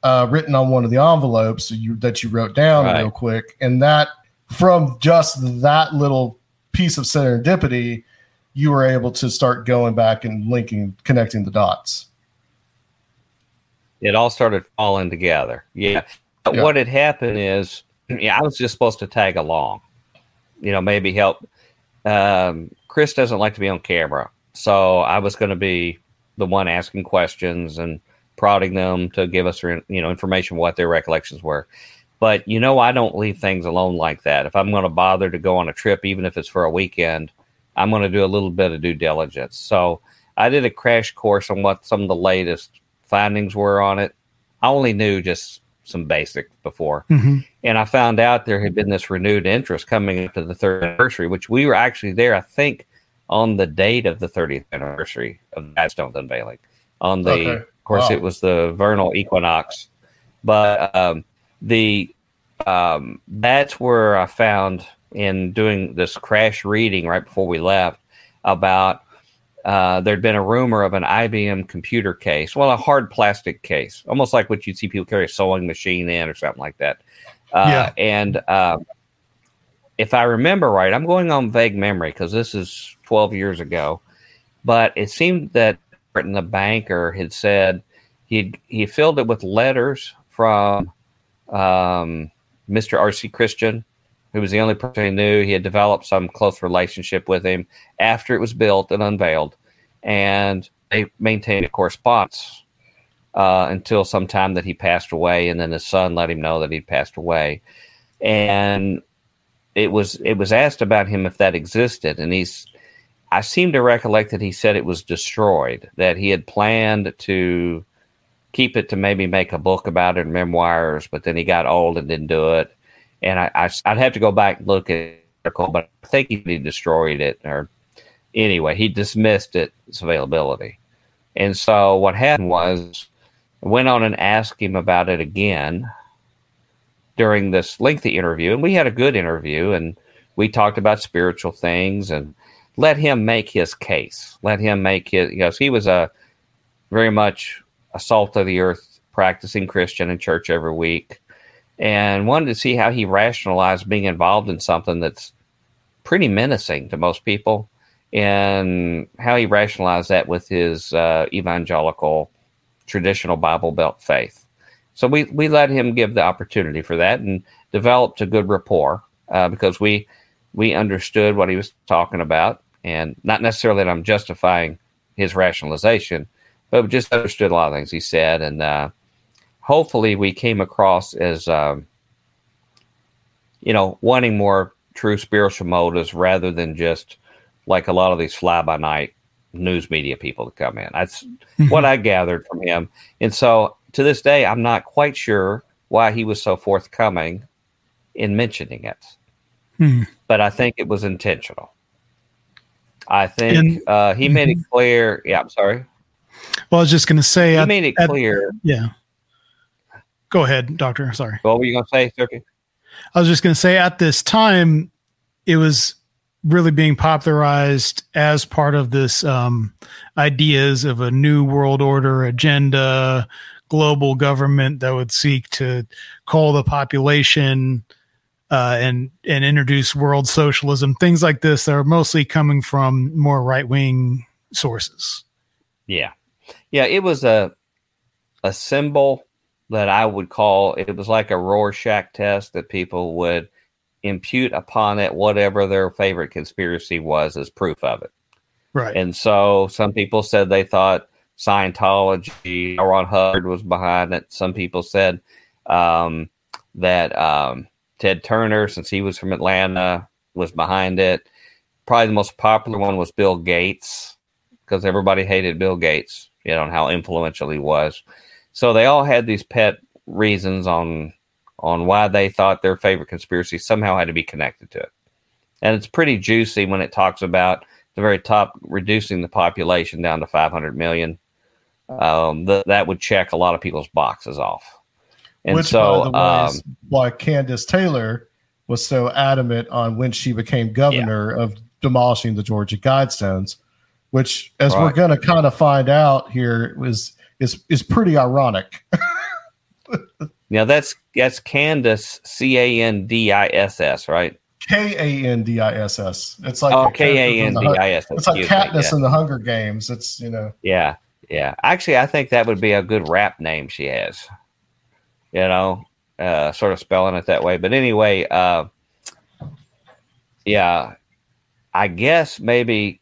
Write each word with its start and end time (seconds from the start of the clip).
uh, 0.03 0.27
written 0.29 0.53
on 0.53 0.69
one 0.69 0.85
of 0.85 0.91
the 0.91 0.97
envelopes 0.97 1.71
you, 1.71 1.95
that 1.95 2.21
you 2.21 2.29
wrote 2.29 2.53
down 2.53 2.85
right. 2.85 3.01
real 3.01 3.11
quick 3.11 3.55
and 3.61 3.81
that 3.81 4.09
from 4.51 4.97
just 4.99 5.37
that 5.61 5.93
little 5.93 6.36
piece 6.77 6.99
of 6.99 7.05
serendipity, 7.05 8.03
you 8.53 8.69
were 8.69 8.85
able 8.85 9.11
to 9.11 9.31
start 9.31 9.65
going 9.65 9.95
back 9.95 10.23
and 10.25 10.47
linking, 10.47 10.95
connecting 11.03 11.43
the 11.43 11.49
dots. 11.49 12.05
It 13.99 14.13
all 14.13 14.29
started 14.29 14.63
falling 14.77 15.09
together. 15.09 15.65
Yeah. 15.73 16.03
yeah. 16.53 16.61
What 16.61 16.75
had 16.75 16.87
happened 16.87 17.39
is, 17.39 17.81
yeah, 18.09 18.37
I 18.37 18.43
was 18.43 18.55
just 18.55 18.73
supposed 18.73 18.99
to 18.99 19.07
tag 19.07 19.37
along, 19.37 19.81
you 20.61 20.71
know, 20.71 20.79
maybe 20.79 21.11
help. 21.13 21.49
Um, 22.05 22.69
Chris 22.87 23.15
doesn't 23.15 23.39
like 23.39 23.55
to 23.55 23.59
be 23.59 23.67
on 23.67 23.79
camera. 23.79 24.29
So 24.53 24.99
I 24.99 25.17
was 25.17 25.35
going 25.35 25.49
to 25.49 25.55
be 25.55 25.97
the 26.37 26.45
one 26.45 26.67
asking 26.67 27.05
questions 27.05 27.79
and 27.79 27.99
prodding 28.35 28.75
them 28.75 29.09
to 29.11 29.25
give 29.25 29.47
us, 29.47 29.63
you 29.63 29.81
know, 29.89 30.11
information 30.11 30.57
what 30.57 30.75
their 30.75 30.87
recollections 30.87 31.41
were. 31.41 31.67
But 32.19 32.47
you 32.47 32.59
know, 32.59 32.79
I 32.79 32.91
don't 32.91 33.15
leave 33.15 33.37
things 33.37 33.65
alone 33.65 33.95
like 33.95 34.23
that. 34.23 34.45
If 34.45 34.55
I'm 34.55 34.71
going 34.71 34.83
to 34.83 34.89
bother 34.89 35.29
to 35.29 35.37
go 35.37 35.57
on 35.57 35.69
a 35.69 35.73
trip, 35.73 36.03
even 36.03 36.25
if 36.25 36.37
it's 36.37 36.47
for 36.47 36.63
a 36.63 36.71
weekend, 36.71 37.31
I'm 37.75 37.91
going 37.91 38.01
to 38.01 38.09
do 38.09 38.23
a 38.23 38.27
little 38.27 38.49
bit 38.49 38.71
of 38.71 38.81
due 38.81 38.95
diligence. 38.95 39.57
So 39.57 40.01
I 40.35 40.49
did 40.49 40.65
a 40.65 40.69
crash 40.69 41.13
course 41.13 41.49
on 41.49 41.61
what 41.61 41.85
some 41.85 42.01
of 42.01 42.07
the 42.07 42.15
latest 42.15 42.81
findings 43.03 43.55
were 43.55 43.81
on 43.81 43.99
it. 43.99 44.15
I 44.61 44.67
only 44.67 44.93
knew 44.93 45.21
just 45.21 45.61
some 45.83 46.05
basic 46.05 46.49
before. 46.63 47.05
Mm-hmm. 47.09 47.39
And 47.63 47.77
I 47.77 47.85
found 47.85 48.19
out 48.19 48.45
there 48.45 48.61
had 48.61 48.75
been 48.75 48.89
this 48.89 49.09
renewed 49.09 49.45
interest 49.45 49.87
coming 49.87 50.25
up 50.25 50.33
to 50.33 50.43
the 50.43 50.55
third 50.55 50.83
anniversary, 50.83 51.27
which 51.27 51.49
we 51.49 51.65
were 51.65 51.75
actually 51.75 52.13
there, 52.13 52.35
I 52.35 52.41
think, 52.41 52.87
on 53.29 53.57
the 53.57 53.67
date 53.67 54.05
of 54.05 54.19
the 54.19 54.27
30th 54.27 54.65
anniversary 54.71 55.39
of 55.53 55.65
the 55.65 55.71
Guidestones 55.73 56.15
unveiling. 56.15 56.59
On 56.99 57.21
the, 57.21 57.31
okay. 57.31 57.51
of 57.51 57.83
course, 57.83 58.09
wow. 58.09 58.15
it 58.15 58.21
was 58.21 58.39
the 58.39 58.73
vernal 58.75 59.15
equinox. 59.15 59.89
But 60.43 60.93
um, 60.95 61.23
the 61.61 62.13
um, 62.65 63.21
that's 63.27 63.79
where 63.79 64.17
I 64.17 64.25
found 64.25 64.85
in 65.11 65.53
doing 65.53 65.95
this 65.95 66.17
crash 66.17 66.65
reading 66.65 67.07
right 67.07 67.23
before 67.23 67.47
we 67.47 67.59
left 67.59 67.99
about 68.43 69.03
uh, 69.65 69.99
there'd 69.99 70.21
been 70.21 70.35
a 70.35 70.43
rumor 70.43 70.81
of 70.83 70.93
an 70.93 71.03
IBM 71.03 71.67
computer 71.67 72.13
case, 72.13 72.55
well, 72.55 72.71
a 72.71 72.77
hard 72.77 73.11
plastic 73.11 73.61
case, 73.63 74.01
almost 74.07 74.31
like 74.31 74.49
what 74.49 74.65
you'd 74.65 74.77
see 74.77 74.87
people 74.87 75.05
carry 75.05 75.25
a 75.25 75.27
sewing 75.27 75.67
machine 75.67 76.07
in 76.07 76.29
or 76.29 76.33
something 76.33 76.61
like 76.61 76.77
that. 76.77 77.01
Uh, 77.51 77.65
yeah. 77.67 77.93
And 77.97 78.41
uh, 78.47 78.77
if 79.97 80.13
I 80.13 80.23
remember 80.23 80.71
right, 80.71 80.93
I'm 80.93 81.05
going 81.05 81.31
on 81.31 81.51
vague 81.51 81.75
memory 81.75 82.11
because 82.11 82.31
this 82.31 82.55
is 82.55 82.95
12 83.03 83.33
years 83.33 83.59
ago, 83.59 83.99
but 84.63 84.93
it 84.95 85.09
seemed 85.09 85.51
that 85.51 85.79
the 86.13 86.41
banker 86.41 87.11
had 87.11 87.31
said 87.31 87.83
he 88.25 88.53
he 88.67 88.85
filled 88.85 89.19
it 89.19 89.27
with 89.27 89.43
letters 89.43 90.15
from 90.29 90.91
um, 91.49 92.31
Mr. 92.69 92.99
R.C. 92.99 93.29
Christian, 93.29 93.85
who 94.33 94.41
was 94.41 94.51
the 94.51 94.59
only 94.59 94.75
person 94.75 95.05
he 95.05 95.11
knew. 95.11 95.43
He 95.43 95.51
had 95.51 95.63
developed 95.63 96.05
some 96.05 96.27
close 96.27 96.61
relationship 96.61 97.29
with 97.29 97.45
him 97.45 97.67
after 97.99 98.35
it 98.35 98.41
was 98.41 98.53
built 98.53 98.91
and 98.91 99.01
unveiled, 99.01 99.55
and 100.03 100.69
they 100.91 101.05
maintained 101.19 101.65
a 101.65 101.69
correspondence 101.69 102.63
uh, 103.33 103.67
until 103.69 104.03
some 104.03 104.27
time 104.27 104.53
that 104.55 104.65
he 104.65 104.73
passed 104.73 105.11
away, 105.11 105.49
and 105.49 105.59
then 105.59 105.71
his 105.71 105.85
son 105.85 106.15
let 106.15 106.29
him 106.29 106.41
know 106.41 106.59
that 106.59 106.71
he'd 106.71 106.87
passed 106.87 107.17
away, 107.17 107.61
and 108.21 109.01
it 109.75 109.91
was 109.91 110.15
it 110.15 110.33
was 110.33 110.51
asked 110.51 110.81
about 110.81 111.07
him 111.07 111.25
if 111.25 111.37
that 111.37 111.55
existed, 111.55 112.19
and 112.19 112.33
he's. 112.33 112.65
I 113.29 113.41
seem 113.41 113.73
to 113.73 113.81
recollect 113.81 114.31
that 114.31 114.39
he 114.39 114.53
said 114.53 114.77
it 114.77 114.85
was 114.85 115.03
destroyed, 115.03 115.89
that 115.97 116.15
he 116.15 116.29
had 116.29 116.47
planned 116.47 117.13
to 117.17 117.85
keep 118.53 118.77
it 118.77 118.89
to 118.89 118.95
maybe 118.95 119.27
make 119.27 119.53
a 119.53 119.57
book 119.57 119.87
about 119.87 120.17
it, 120.17 120.27
memoirs, 120.27 121.07
but 121.07 121.23
then 121.23 121.37
he 121.37 121.43
got 121.43 121.65
old 121.65 121.97
and 121.97 122.07
didn't 122.07 122.27
do 122.27 122.53
it. 122.53 122.75
And 123.21 123.39
I, 123.39 123.51
I 123.55 123.69
would 123.89 123.97
have 123.97 124.13
to 124.13 124.19
go 124.19 124.31
back 124.31 124.59
and 124.59 124.67
look 124.67 124.89
at 124.89 125.19
article, 125.47 125.69
but 125.69 125.89
I 126.03 126.07
think 126.07 126.29
he 126.29 126.57
destroyed 126.57 127.21
it 127.21 127.39
or 127.43 127.69
anyway, 128.33 128.75
he 128.75 128.87
dismissed 128.89 129.55
it, 129.55 129.73
its 129.87 130.01
availability. 130.01 130.79
And 131.35 131.55
so 131.55 131.95
what 131.95 132.15
happened 132.15 132.49
was 132.49 133.07
I 133.63 133.69
went 133.69 133.87
on 133.87 134.03
and 134.03 134.19
asked 134.19 134.61
him 134.61 134.75
about 134.75 135.09
it 135.09 135.19
again 135.19 135.89
during 137.15 137.51
this 137.51 137.79
lengthy 137.79 138.17
interview. 138.17 138.53
And 138.53 138.61
we 138.61 138.73
had 138.73 138.87
a 138.87 138.91
good 138.91 139.15
interview 139.15 139.71
and 139.71 139.97
we 140.35 140.49
talked 140.49 140.77
about 140.77 141.01
spiritual 141.01 141.51
things 141.51 142.11
and 142.11 142.33
let 142.75 142.97
him 142.97 143.25
make 143.25 143.49
his 143.49 143.73
case. 143.73 144.37
Let 144.43 144.59
him 144.59 144.83
make 144.83 145.09
his, 145.09 145.29
because 145.29 145.57
he 145.57 145.69
was 145.69 145.87
a 145.87 146.11
very 146.91 147.09
much 147.09 147.61
a 147.93 147.99
salt 147.99 148.35
of 148.35 148.45
the 148.45 148.59
earth 148.59 148.99
practicing 149.13 149.67
Christian 149.67 150.09
in 150.09 150.19
church 150.19 150.49
every 150.49 150.73
week 150.73 151.21
and 151.79 152.27
wanted 152.27 152.47
to 152.47 152.55
see 152.55 152.75
how 152.75 152.91
he 152.91 153.05
rationalized 153.05 153.89
being 153.89 154.05
involved 154.05 154.49
in 154.49 154.59
something 154.59 154.99
that's 154.99 155.33
pretty 156.03 156.27
menacing 156.27 156.89
to 156.89 156.97
most 156.97 157.25
people 157.25 157.69
and 158.13 159.07
how 159.19 159.35
he 159.35 159.45
rationalized 159.45 160.09
that 160.09 160.27
with 160.27 160.47
his 160.47 160.93
uh, 160.93 161.25
evangelical 161.33 162.31
traditional 162.85 163.37
Bible 163.37 163.71
Belt 163.71 164.01
faith. 164.01 164.45
So 164.93 165.07
we, 165.07 165.25
we 165.25 165.49
let 165.49 165.69
him 165.69 165.93
give 165.93 166.13
the 166.13 166.23
opportunity 166.23 166.81
for 166.81 166.95
that 166.97 167.19
and 167.19 167.43
developed 167.71 168.21
a 168.21 168.25
good 168.25 168.49
rapport 168.49 169.03
uh, 169.29 169.49
because 169.49 169.79
we 169.79 170.07
we 170.53 170.73
understood 170.73 171.35
what 171.35 171.49
he 171.49 171.55
was 171.55 171.73
talking 171.85 172.21
about 172.21 172.63
and 172.83 173.15
not 173.23 173.41
necessarily 173.41 173.83
that 173.83 173.89
I'm 173.89 174.03
justifying 174.03 174.79
his 175.15 175.35
rationalization, 175.35 176.27
but 176.69 176.81
we 176.83 176.87
just 176.89 177.11
understood 177.13 177.51
a 177.51 177.53
lot 177.53 177.67
of 177.69 177.73
things 177.73 177.91
he 177.91 177.99
said, 177.99 178.41
and 178.41 178.61
uh, 178.61 178.89
hopefully 179.61 180.15
we 180.15 180.31
came 180.33 180.61
across 180.61 181.13
as 181.13 181.47
um, 181.47 181.85
you 183.61 183.73
know 183.73 183.97
wanting 184.01 184.37
more 184.37 184.73
true 184.93 185.17
spiritual 185.17 185.67
motives 185.67 186.13
rather 186.13 186.51
than 186.51 186.75
just 186.75 187.17
like 187.67 187.87
a 187.87 187.93
lot 187.93 188.11
of 188.11 188.19
these 188.19 188.33
fly 188.33 188.61
by 188.61 188.77
night 188.77 189.13
news 189.53 189.89
media 189.89 190.15
people 190.17 190.45
to 190.45 190.51
come 190.51 190.77
in. 190.77 190.89
That's 190.93 191.23
Mhm. 191.59 191.69
what 191.69 191.85
I 191.85 191.97
gathered 191.97 192.45
from 192.47 192.61
him. 192.61 192.89
And 193.21 193.33
so 193.33 193.75
to 193.93 194.03
this 194.03 194.21
day, 194.21 194.45
I'm 194.45 194.61
not 194.61 194.85
quite 194.85 195.15
sure 195.17 195.63
why 195.89 196.11
he 196.11 196.23
was 196.23 196.41
so 196.41 196.55
forthcoming 196.57 197.43
in 198.15 198.35
mentioning 198.35 198.83
it. 198.83 199.05
Hmm. 199.77 200.03
But 200.27 200.41
I 200.41 200.49
think 200.49 200.75
it 200.77 200.87
was 200.87 201.03
intentional. 201.03 201.73
I 203.07 203.27
think 203.27 203.57
And- 203.57 203.81
uh, 203.87 204.13
he 204.15 204.27
made 204.29 204.49
it 204.49 204.57
clear. 204.71 205.21
Yeah, 205.25 205.39
I'm 205.39 205.49
sorry. 205.49 205.85
Well, 206.71 206.79
I 206.79 206.83
was 206.83 206.91
just 206.91 207.07
going 207.07 207.17
to 207.17 207.23
say, 207.23 207.51
He 207.51 207.57
at- 207.57 207.67
made 207.67 207.83
it 207.83 207.95
at- 207.99 208.09
clear. 208.09 208.51
yeah. 208.63 208.87
Go 210.29 210.43
ahead, 210.43 210.75
doctor. 210.77 211.13
Sorry. 211.13 211.39
What 211.43 211.57
were 211.59 211.65
you 211.65 211.73
going 211.73 211.85
to 211.85 211.89
say, 211.89 212.09
Turkey? 212.17 212.41
I 213.15 213.19
was 213.19 213.27
just 213.29 213.43
going 213.43 213.53
to 213.53 213.59
say 213.59 213.77
at 213.77 213.97
this 213.99 214.21
time, 214.21 214.91
it 215.45 215.55
was 215.57 215.95
really 216.43 216.71
being 216.71 216.95
popularized 216.95 218.03
as 218.13 218.43
part 218.43 218.75
of 218.75 218.91
this 218.91 219.23
um, 219.23 219.73
ideas 220.17 220.83
of 220.83 220.99
a 220.99 221.11
new 221.11 221.43
world 221.43 221.81
order 221.81 222.25
agenda, 222.25 223.27
global 223.69 224.15
government 224.15 224.81
that 224.81 224.91
would 224.91 225.11
seek 225.11 225.49
to 225.51 225.85
call 226.25 226.51
the 226.53 226.63
population 226.63 227.83
uh, 228.49 228.77
and 228.79 229.11
and 229.25 229.43
introduce 229.45 229.93
world 229.95 230.27
socialism, 230.27 230.93
things 230.95 231.21
like 231.23 231.41
this 231.41 231.65
that 231.65 231.73
are 231.73 231.83
mostly 231.83 232.23
coming 232.25 232.61
from 232.61 233.17
more 233.17 233.43
right 233.43 233.67
wing 233.67 234.25
sources. 234.53 235.23
Yeah, 235.85 236.11
yeah. 236.71 236.85
It 236.85 237.03
was 237.03 237.23
a 237.23 237.53
a 238.43 238.53
symbol 238.53 239.23
that 239.69 239.89
I 239.89 240.05
would 240.05 240.29
call. 240.29 240.73
It 240.75 240.95
was 240.95 241.07
like 241.07 241.31
a 241.31 241.37
Rorschach 241.37 242.13
test 242.13 242.53
that 242.53 242.69
people 242.69 243.15
would 243.15 243.49
impute 244.03 244.53
upon 244.53 244.99
it 244.99 245.13
whatever 245.13 245.67
their 245.67 245.89
favorite 245.91 246.29
conspiracy 246.29 246.99
was 246.99 247.35
as 247.35 247.49
proof 247.49 247.83
of 247.83 248.01
it. 248.01 248.11
Right. 248.73 248.95
And 248.95 249.15
so 249.15 249.67
some 249.67 249.91
people 249.91 250.23
said 250.23 250.49
they 250.49 250.63
thought 250.63 251.09
Scientology, 251.37 252.77
Ron 252.77 253.05
Hubbard 253.05 253.45
was 253.45 253.63
behind 253.63 254.13
it. 254.13 254.25
Some 254.29 254.53
people 254.53 254.83
said 254.83 255.21
um, 255.65 256.29
that 256.75 257.17
um, 257.17 257.67
Ted 257.99 258.23
Turner, 258.23 258.67
since 258.67 258.89
he 258.89 259.01
was 259.01 259.17
from 259.17 259.33
Atlanta, 259.33 260.07
was 260.33 260.51
behind 260.51 260.99
it. 260.99 261.29
Probably 261.85 262.07
the 262.07 262.13
most 262.13 262.37
popular 262.37 262.77
one 262.77 262.97
was 262.97 263.11
Bill 263.11 263.37
Gates 263.37 264.17
because 264.65 264.83
everybody 264.83 265.23
hated 265.23 265.59
Bill 265.59 265.77
Gates, 265.77 266.26
you 266.47 266.55
know, 266.55 266.63
and 266.63 266.71
how 266.71 266.89
influential 266.89 267.49
he 267.49 267.59
was. 267.59 268.01
So 268.53 268.73
they 268.73 268.85
all 268.85 269.03
had 269.03 269.27
these 269.27 269.43
pet 269.43 269.77
reasons 270.07 270.65
on 270.65 271.13
on 271.59 271.85
why 271.85 272.07
they 272.07 272.29
thought 272.29 272.61
their 272.61 272.77
favorite 272.77 273.09
conspiracy 273.09 273.57
somehow 273.57 273.97
had 273.97 274.07
to 274.07 274.13
be 274.13 274.23
connected 274.23 274.71
to 274.71 274.79
it. 274.79 274.91
And 275.61 275.75
it's 275.75 275.87
pretty 275.87 276.17
juicy 276.17 276.65
when 276.65 276.81
it 276.81 276.91
talks 276.91 277.21
about 277.21 277.65
the 277.95 278.01
very 278.01 278.19
top 278.19 278.53
reducing 278.61 279.21
the 279.21 279.27
population 279.27 280.03
down 280.03 280.19
to 280.19 280.27
500 280.27 280.77
million. 280.77 281.17
Um, 281.89 282.45
th- 282.45 282.65
that 282.67 282.85
would 282.85 282.99
check 282.99 283.31
a 283.31 283.37
lot 283.37 283.55
of 283.55 283.61
people's 283.61 283.87
boxes 283.87 284.37
off. 284.37 284.63
And 285.45 285.55
Which, 285.55 285.65
so, 285.65 286.11
by 286.11 286.43
um, 286.43 286.49
is 286.49 286.63
why 286.89 287.09
Kandiss 287.09 287.67
Taylor 287.67 288.29
was 288.67 288.85
so 288.85 289.09
adamant 289.11 289.67
on 289.69 289.97
when 289.97 290.11
she 290.11 290.33
became 290.33 290.73
governor 290.73 291.31
of 291.31 291.55
demolishing 291.81 292.35
the 292.35 292.43
Georgia 292.43 292.77
Guidestones, 292.77 293.55
which, 294.17 294.51
as 294.59 294.73
we're 294.73 294.91
going 294.91 295.11
to 295.11 295.17
kind 295.17 295.45
of 295.45 295.53
find 295.53 295.89
out 295.89 296.31
here, 296.31 296.75
was 296.79 297.13
is 297.39 297.63
is 297.69 297.83
pretty 297.83 298.17
ironic. 298.17 298.83
now 300.49 300.65
that's 300.65 300.95
that's 301.15 301.39
Kandiss 301.39 302.19
C 302.25 302.57
A 302.57 302.81
N 302.81 303.05
D 303.05 303.31
I 303.31 303.45
S 303.53 303.79
S, 303.79 304.07
right? 304.07 304.35
K 304.67 304.95
A 304.95 305.29
N 305.29 305.43
D 305.43 305.59
I 305.59 305.71
S 305.71 305.99
S. 305.99 306.41
It's 306.45 306.63
like 306.63 306.73
Oh, 306.73 306.89
K 306.89 307.15
A 307.15 307.45
N 307.45 307.53
D 307.53 307.67
I 307.67 307.91
S 307.91 308.05
S. 308.05 308.17
It's 308.17 308.27
like 308.27 308.43
Katniss 308.47 308.91
in 308.91 309.01
the 309.01 309.09
Hunger 309.09 309.37
Games. 309.37 309.91
It's 309.91 310.19
you 310.19 310.31
know 310.31 310.51
Yeah, 310.63 310.95
yeah. 311.29 311.53
Actually, 311.61 311.99
I 311.99 312.07
think 312.07 312.29
that 312.29 312.47
would 312.47 312.59
be 312.59 312.71
a 312.71 312.81
good 312.81 313.07
rap 313.07 313.39
name 313.39 313.67
she 313.67 313.85
has. 313.85 314.27
You 315.31 315.41
know, 315.41 315.83
uh, 316.17 316.53
sort 316.53 316.73
of 316.73 316.79
spelling 316.79 317.13
it 317.13 317.27
that 317.27 317.43
way. 317.43 317.57
But 317.57 317.71
anyway, 317.71 318.25
uh, 318.31 318.65
yeah, 320.43 320.95
I 321.75 321.87
guess 321.87 322.39
maybe 322.39 322.99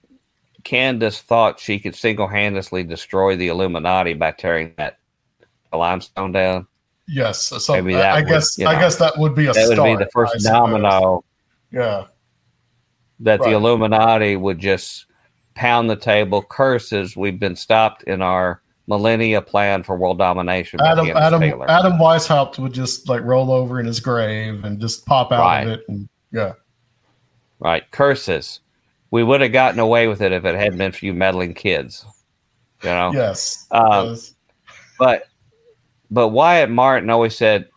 Kandiss 0.65 1.21
thought 1.21 1.59
she 1.59 1.79
could 1.79 1.95
single 1.95 2.27
handedly 2.27 2.83
destroy 2.83 3.35
the 3.35 3.47
Illuminati 3.49 4.13
by 4.13 4.31
tearing 4.31 4.73
that 4.77 4.97
limestone 5.71 6.31
down. 6.31 6.67
yes. 7.07 7.39
So 7.43 7.73
Maybe 7.73 7.95
I, 7.95 7.99
that 7.99 8.11
I 8.15 8.19
would, 8.21 8.27
guess 8.29 8.57
you 8.57 8.67
I 8.67 8.79
guess 8.79 8.95
that 8.97 9.17
would 9.17 9.35
be 9.35 9.45
a 9.47 9.53
That 9.53 9.67
would 9.69 9.83
be 9.99 10.03
the 10.03 10.09
first 10.11 10.43
domino 10.43 11.23
Yeah. 11.71 12.05
that 13.19 13.39
Right. 13.41 13.49
the 13.51 13.55
Illuminati 13.55 14.35
would 14.37 14.57
just 14.59 15.05
pound 15.53 15.89
the 15.89 15.95
table, 15.95 16.41
curses. 16.41 17.15
We've 17.15 17.39
been 17.39 17.55
stopped 17.55 18.03
in 18.03 18.21
our 18.21 18.61
millennia 18.87 19.41
plan 19.41 19.83
for 19.83 19.97
world 19.97 20.17
domination. 20.17 20.79
Adam 20.81 21.09
Adam 21.15 21.41
Taylor. 21.41 21.69
Adam 21.69 21.93
Weishaupt 21.93 22.57
would 22.59 22.73
just 22.73 23.07
like 23.09 23.21
roll 23.23 23.51
over 23.51 23.79
in 23.79 23.85
his 23.85 23.99
grave 23.99 24.63
and 24.63 24.79
just 24.79 25.05
pop 25.05 25.31
out 25.31 25.39
Right. 25.41 25.61
of 25.67 25.69
it 25.73 25.81
and 25.89 26.07
yeah. 26.31 26.53
right? 27.59 27.83
Curses. 27.91 28.61
We 29.15 29.23
would 29.23 29.39
have 29.39 29.53
gotten 29.53 29.79
away 29.79 30.09
with 30.09 30.21
it 30.21 30.33
if 30.33 30.43
it 30.43 30.55
hadn't 30.55 30.77
been 30.77 30.91
for 30.91 31.05
you 31.05 31.13
meddling 31.13 31.53
kids. 31.53 32.05
You 32.83 32.89
know? 32.89 33.13
Yes. 33.13 33.65
Um, 33.71 34.09
Yes. 34.09 34.33
But 34.99 35.29
but 36.11 36.29
Wyatt 36.29 36.69
Martin 36.69 37.09
always 37.09 37.37
said 37.37 37.69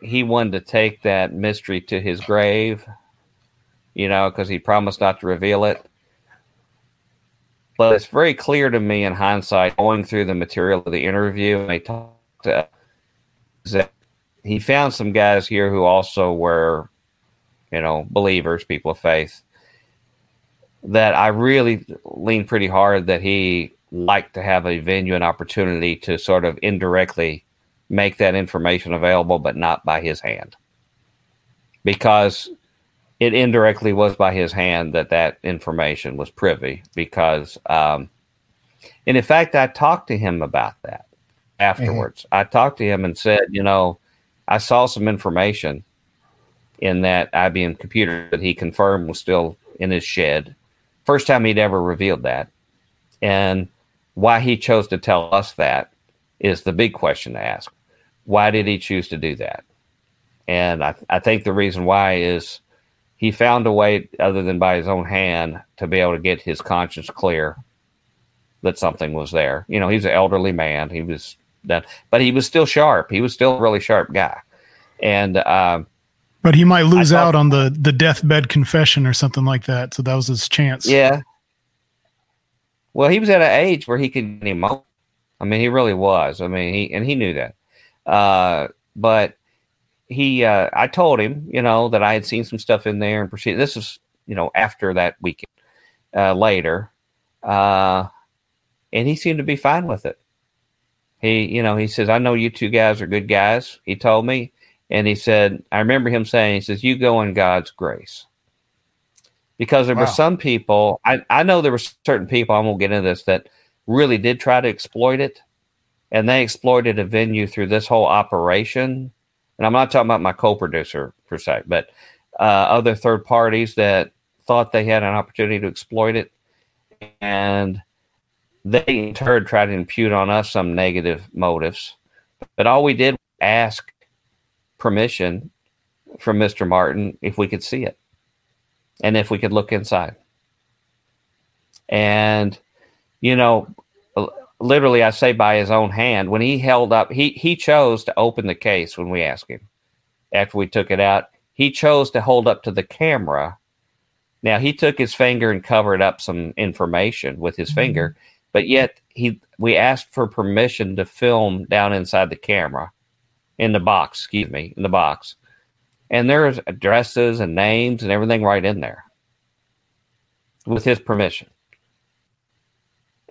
he 0.00 0.22
wanted 0.22 0.52
to 0.52 0.60
take 0.62 1.02
that 1.02 1.34
mystery 1.34 1.82
to 1.82 2.00
his 2.00 2.22
grave, 2.22 2.82
you 3.92 4.08
know, 4.08 4.30
because 4.30 4.48
he 4.48 4.58
promised 4.58 5.02
not 5.02 5.20
to 5.20 5.26
reveal 5.26 5.64
it. 5.64 5.84
But 7.76 7.94
it's 7.94 8.06
very 8.06 8.32
clear 8.32 8.70
to 8.70 8.80
me 8.80 9.04
in 9.04 9.12
hindsight, 9.12 9.76
going 9.76 10.02
through 10.02 10.24
the 10.24 10.34
material 10.34 10.82
of 10.86 10.92
the 10.92 11.04
interview, 11.04 11.58
and 11.58 11.68
they 11.68 11.78
talked 11.78 12.44
to 12.44 12.66
that 13.64 13.92
he 14.44 14.58
found 14.58 14.94
some 14.94 15.12
guys 15.12 15.46
here 15.46 15.68
who 15.68 15.84
also 15.84 16.32
were, 16.32 16.88
you 17.70 17.82
know, 17.82 18.06
believers, 18.08 18.64
people 18.64 18.92
of 18.92 18.98
faith. 18.98 19.42
That 20.82 21.14
I 21.14 21.28
really 21.28 21.84
lean 22.04 22.46
pretty 22.46 22.66
hard 22.66 23.06
that 23.06 23.22
he 23.22 23.72
liked 23.92 24.34
to 24.34 24.42
have 24.42 24.66
a 24.66 24.78
venue 24.78 25.14
and 25.14 25.24
opportunity 25.24 25.96
to 25.96 26.18
sort 26.18 26.44
of 26.44 26.58
indirectly 26.62 27.44
make 27.88 28.16
that 28.18 28.34
information 28.34 28.94
available, 28.94 29.38
but 29.38 29.56
not 29.56 29.84
by 29.84 30.00
his 30.00 30.20
hand, 30.20 30.56
because 31.84 32.48
it 33.18 33.34
indirectly 33.34 33.92
was 33.92 34.16
by 34.16 34.32
his 34.32 34.52
hand 34.52 34.94
that 34.94 35.10
that 35.10 35.38
information 35.42 36.16
was 36.16 36.30
privy. 36.30 36.82
Because, 36.94 37.58
um, 37.66 38.08
and 39.06 39.16
in 39.16 39.22
fact, 39.22 39.54
I 39.54 39.66
talked 39.66 40.08
to 40.08 40.16
him 40.16 40.40
about 40.40 40.74
that 40.82 41.06
afterwards. 41.58 42.24
I 42.32 42.44
talked 42.44 42.78
to 42.78 42.84
him 42.84 43.04
and 43.04 43.16
said, 43.16 43.42
you 43.50 43.62
know, 43.62 43.98
I 44.48 44.58
saw 44.58 44.86
some 44.86 45.06
information 45.06 45.84
in 46.80 47.02
that 47.02 47.32
IBM 47.32 47.78
computer 47.78 48.28
that 48.30 48.40
he 48.40 48.54
confirmed 48.54 49.08
was 49.08 49.20
still 49.20 49.56
in 49.78 49.90
his 49.90 50.02
shed. 50.02 50.56
First 51.10 51.26
time 51.26 51.44
he'd 51.44 51.58
ever 51.58 51.82
revealed 51.82 52.22
that. 52.22 52.52
And 53.20 53.66
why 54.14 54.38
he 54.38 54.56
chose 54.56 54.86
to 54.86 54.96
tell 54.96 55.34
us 55.34 55.54
that 55.54 55.92
is 56.38 56.62
the 56.62 56.72
big 56.72 56.92
question 56.92 57.32
to 57.32 57.44
ask. 57.44 57.72
Why 58.26 58.52
did 58.52 58.68
he 58.68 58.78
choose 58.78 59.08
to 59.08 59.16
do 59.16 59.34
that? 59.34 59.64
And 60.46 60.84
I, 60.84 60.94
I 61.08 61.18
think 61.18 61.42
the 61.42 61.52
reason 61.52 61.84
why 61.84 62.18
is 62.18 62.60
he 63.16 63.32
found 63.32 63.66
a 63.66 63.72
way, 63.72 64.08
other 64.20 64.44
than 64.44 64.60
by 64.60 64.76
his 64.76 64.86
own 64.86 65.04
hand, 65.04 65.60
to 65.78 65.88
be 65.88 65.98
able 65.98 66.12
to 66.12 66.22
get 66.22 66.40
his 66.40 66.60
conscience 66.60 67.10
clear 67.10 67.56
that 68.62 68.78
something 68.78 69.12
was 69.12 69.32
there. 69.32 69.66
You 69.66 69.80
know, 69.80 69.88
he's 69.88 70.04
an 70.04 70.12
elderly 70.12 70.52
man. 70.52 70.90
He 70.90 71.02
was 71.02 71.36
that, 71.64 71.86
but 72.10 72.20
he 72.20 72.30
was 72.30 72.46
still 72.46 72.66
sharp. 72.66 73.10
He 73.10 73.20
was 73.20 73.34
still 73.34 73.58
a 73.58 73.60
really 73.60 73.80
sharp 73.80 74.12
guy. 74.12 74.38
And 75.02 75.38
um, 75.38 75.88
But 76.42 76.54
he 76.54 76.64
might 76.64 76.82
lose 76.82 77.10
thought- 77.10 77.28
out 77.28 77.34
on 77.34 77.50
the 77.50 77.74
the 77.78 77.92
deathbed 77.92 78.48
confession 78.48 79.06
or 79.06 79.12
something 79.12 79.44
like 79.44 79.64
that. 79.66 79.94
So 79.94 80.02
that 80.02 80.14
was 80.14 80.26
his 80.28 80.48
chance. 80.48 80.86
Yeah. 80.86 81.22
Well, 82.92 83.08
he 83.08 83.20
was 83.20 83.30
at 83.30 83.42
an 83.42 83.50
age 83.50 83.86
where 83.86 83.98
he 83.98 84.08
could. 84.08 84.40
I 85.40 85.44
mean, 85.44 85.60
he 85.60 85.68
really 85.68 85.94
was. 85.94 86.40
I 86.40 86.48
mean, 86.48 86.74
he 86.74 86.92
and 86.92 87.04
he 87.04 87.14
knew 87.14 87.34
that. 87.34 87.54
Uh, 88.06 88.68
but 88.96 89.36
he, 90.08 90.44
uh, 90.44 90.68
I 90.72 90.88
told 90.88 91.20
him, 91.20 91.48
you 91.50 91.62
know, 91.62 91.88
that 91.90 92.02
I 92.02 92.14
had 92.14 92.26
seen 92.26 92.44
some 92.44 92.58
stuff 92.58 92.86
in 92.86 92.98
there 92.98 93.20
and 93.20 93.30
proceed. 93.30 93.54
This 93.54 93.76
is, 93.76 94.00
you 94.26 94.34
know, 94.34 94.50
after 94.54 94.92
that 94.94 95.14
weekend, 95.20 95.52
uh, 96.16 96.34
later, 96.34 96.90
uh, 97.44 98.08
and 98.92 99.06
he 99.06 99.14
seemed 99.14 99.38
to 99.38 99.44
be 99.44 99.56
fine 99.56 99.86
with 99.86 100.04
it. 100.04 100.18
He, 101.20 101.44
you 101.44 101.62
know, 101.62 101.76
he 101.76 101.86
says, 101.86 102.08
"I 102.08 102.18
know 102.18 102.34
you 102.34 102.50
two 102.50 102.70
guys 102.70 103.00
are 103.00 103.06
good 103.06 103.28
guys." 103.28 103.78
He 103.84 103.94
told 103.94 104.26
me, 104.26 104.52
and 104.90 105.06
he 105.06 105.14
said, 105.14 105.62
"I 105.72 105.78
remember 105.80 106.10
him 106.10 106.24
saying, 106.24 106.56
he 106.56 106.60
says, 106.60 106.84
you 106.84 106.96
go 106.98 107.22
in 107.22 107.34
God's 107.34 107.70
grace." 107.70 108.26
because 109.58 109.86
there 109.86 109.94
Wow. 109.94 110.02
were 110.02 110.06
some 110.06 110.38
people 110.38 111.00
I, 111.04 111.20
I 111.28 111.42
know 111.42 111.60
there 111.60 111.70
were 111.72 111.76
certain 112.06 112.26
people 112.26 112.54
i 112.54 112.60
won't 112.60 112.80
get 112.80 112.92
into 112.92 113.06
this 113.06 113.24
that 113.24 113.50
really 113.86 114.18
did 114.18 114.40
try 114.40 114.60
to 114.60 114.68
exploit 114.68 115.20
it, 115.20 115.40
and 116.12 116.28
they 116.28 116.42
exploited 116.42 116.98
a 116.98 117.04
venue 117.04 117.46
through 117.46 117.66
this 117.66 117.86
whole 117.86 118.06
operation. 118.06 119.12
And 119.58 119.66
I'm 119.66 119.72
not 119.72 119.90
talking 119.90 120.06
about 120.06 120.22
my 120.22 120.32
co-producer 120.32 121.12
per 121.26 121.38
se, 121.38 121.62
but 121.66 121.90
uh, 122.38 122.42
other 122.42 122.94
third 122.94 123.24
parties 123.24 123.74
that 123.74 124.12
thought 124.46 124.72
they 124.72 124.84
had 124.84 125.02
an 125.02 125.14
opportunity 125.14 125.58
to 125.60 125.66
exploit 125.66 126.16
it, 126.16 126.32
and 127.20 127.82
they 128.64 128.84
in 128.86 129.14
turn 129.14 129.44
tried 129.44 129.66
to 129.66 129.72
impute 129.72 130.12
on 130.12 130.30
us 130.30 130.50
some 130.50 130.74
negative 130.74 131.28
motives. 131.34 131.96
But 132.56 132.66
all 132.66 132.84
we 132.84 132.94
did 132.94 133.12
was 133.12 133.18
ask 133.40 133.92
permission 134.80 135.50
from 136.18 136.38
Mr. 136.38 136.66
Martin 136.66 137.16
if 137.22 137.38
we 137.38 137.46
could 137.46 137.62
see 137.62 137.84
it 137.84 137.98
and 139.02 139.16
if 139.16 139.30
we 139.30 139.38
could 139.38 139.52
look 139.52 139.72
inside. 139.72 140.16
And, 141.88 142.58
you 143.20 143.36
know, 143.36 143.74
literally, 144.60 145.02
I 145.02 145.10
say 145.10 145.32
by 145.32 145.56
his 145.56 145.70
own 145.70 145.90
hand, 145.90 146.30
when 146.30 146.40
he 146.40 146.58
held 146.58 146.92
up, 146.92 147.10
he, 147.12 147.30
he 147.30 147.56
chose 147.56 148.04
to 148.04 148.18
open 148.18 148.46
the 148.46 148.54
case 148.54 148.96
when 148.96 149.10
we 149.10 149.22
asked 149.22 149.50
him 149.50 149.68
after 150.32 150.58
we 150.58 150.66
took 150.66 150.90
it 150.90 151.00
out. 151.00 151.26
He 151.54 151.70
chose 151.70 152.10
to 152.12 152.20
hold 152.20 152.48
up 152.48 152.62
to 152.62 152.70
the 152.70 152.82
camera. 152.82 153.58
Now, 154.42 154.58
he 154.58 154.72
took 154.72 154.98
his 154.98 155.14
finger 155.14 155.50
and 155.50 155.62
covered 155.62 156.00
up 156.00 156.20
some 156.20 156.54
information 156.56 157.38
with 157.38 157.56
his 157.56 157.70
mm-hmm. 157.70 157.80
finger, 157.80 158.16
but 158.52 158.68
yet 158.68 159.00
he 159.08 159.40
we 159.58 159.76
asked 159.76 160.14
for 160.14 160.26
permission 160.26 160.96
to 160.96 161.04
film 161.04 161.64
down 161.64 161.92
inside 161.92 162.30
the 162.30 162.36
camera 162.36 162.90
in 163.60 163.72
the 163.72 163.78
box, 163.78 164.20
excuse 164.20 164.50
me, 164.50 164.72
in 164.74 164.82
the 164.82 164.88
box. 164.88 165.36
And 166.08 166.28
there's 166.28 166.58
addresses 166.66 167.40
and 167.40 167.54
names 167.54 168.02
and 168.02 168.10
everything 168.10 168.42
right 168.42 168.64
in 168.64 168.80
there 168.80 169.04
with 170.66 170.82
his 170.82 170.98
permission. 170.98 171.48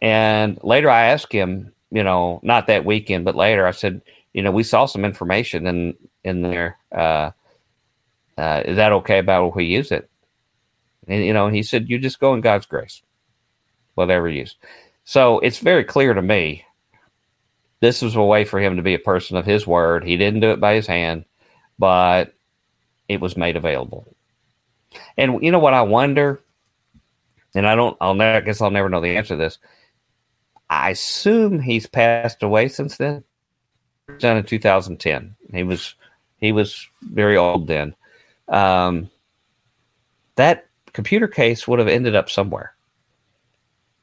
And 0.03 0.59
later 0.63 0.87
I 0.87 1.07
asked 1.07 1.33
him, 1.33 1.73
you 1.89 2.03
know, 2.03 2.39
not 2.43 2.67
that 2.67 2.85
weekend, 2.85 3.25
but 3.25 3.35
later 3.35 3.65
I 3.65 3.71
said, 3.71 4.03
you 4.31 4.43
know, 4.43 4.51
we 4.51 4.61
saw 4.61 4.85
some 4.85 5.03
information 5.03 5.65
in 5.65 5.95
in 6.23 6.43
there. 6.43 6.77
Uh, 6.95 7.31
uh, 8.37 8.61
is 8.65 8.77
that 8.77 8.91
okay 8.91 9.17
about 9.17 9.49
if 9.49 9.55
we 9.55 9.65
use 9.65 9.91
it? 9.91 10.09
And 11.07 11.25
you 11.25 11.33
know, 11.33 11.47
he 11.47 11.63
said, 11.63 11.89
you 11.89 11.97
just 11.97 12.19
go 12.19 12.35
in 12.35 12.41
God's 12.41 12.67
grace, 12.67 13.01
whatever 13.95 14.29
you 14.29 14.41
use. 14.41 14.55
So 15.05 15.39
it's 15.39 15.57
very 15.57 15.83
clear 15.83 16.13
to 16.13 16.21
me. 16.21 16.63
This 17.81 18.01
was 18.01 18.15
a 18.15 18.23
way 18.23 18.45
for 18.45 18.59
him 18.59 18.75
to 18.75 18.81
be 18.81 18.93
a 18.93 18.99
person 18.99 19.37
of 19.37 19.45
his 19.45 19.65
word. 19.65 20.03
He 20.03 20.17
didn't 20.17 20.41
do 20.41 20.51
it 20.51 20.59
by 20.59 20.73
his 20.73 20.87
hand, 20.87 21.25
but 21.77 22.33
it 23.07 23.21
was 23.21 23.37
made 23.37 23.55
available. 23.55 24.05
And 25.17 25.41
you 25.43 25.51
know 25.51 25.59
what 25.59 25.73
I 25.73 25.81
wonder, 25.81 26.41
and 27.55 27.65
I 27.65 27.75
don't. 27.75 27.95
I'll 28.01 28.15
never. 28.15 28.37
I 28.37 28.41
guess 28.41 28.61
I'll 28.61 28.71
never 28.71 28.89
know 28.89 29.01
the 29.01 29.17
answer 29.17 29.35
to 29.35 29.37
this 29.37 29.59
I 30.69 30.91
assume 30.91 31.59
he's 31.59 31.87
passed 31.87 32.43
away 32.43 32.67
since 32.67 32.97
then. 32.97 33.23
Done 34.19 34.37
in 34.37 34.43
2010. 34.43 35.35
He 35.53 35.63
was 35.63 35.95
he 36.37 36.51
was 36.51 36.87
very 37.01 37.37
old 37.37 37.67
then. 37.67 37.95
Um, 38.47 39.09
that 40.35 40.67
computer 40.93 41.27
case 41.27 41.67
would 41.67 41.79
have 41.79 41.87
ended 41.87 42.15
up 42.15 42.29
somewhere. 42.29 42.73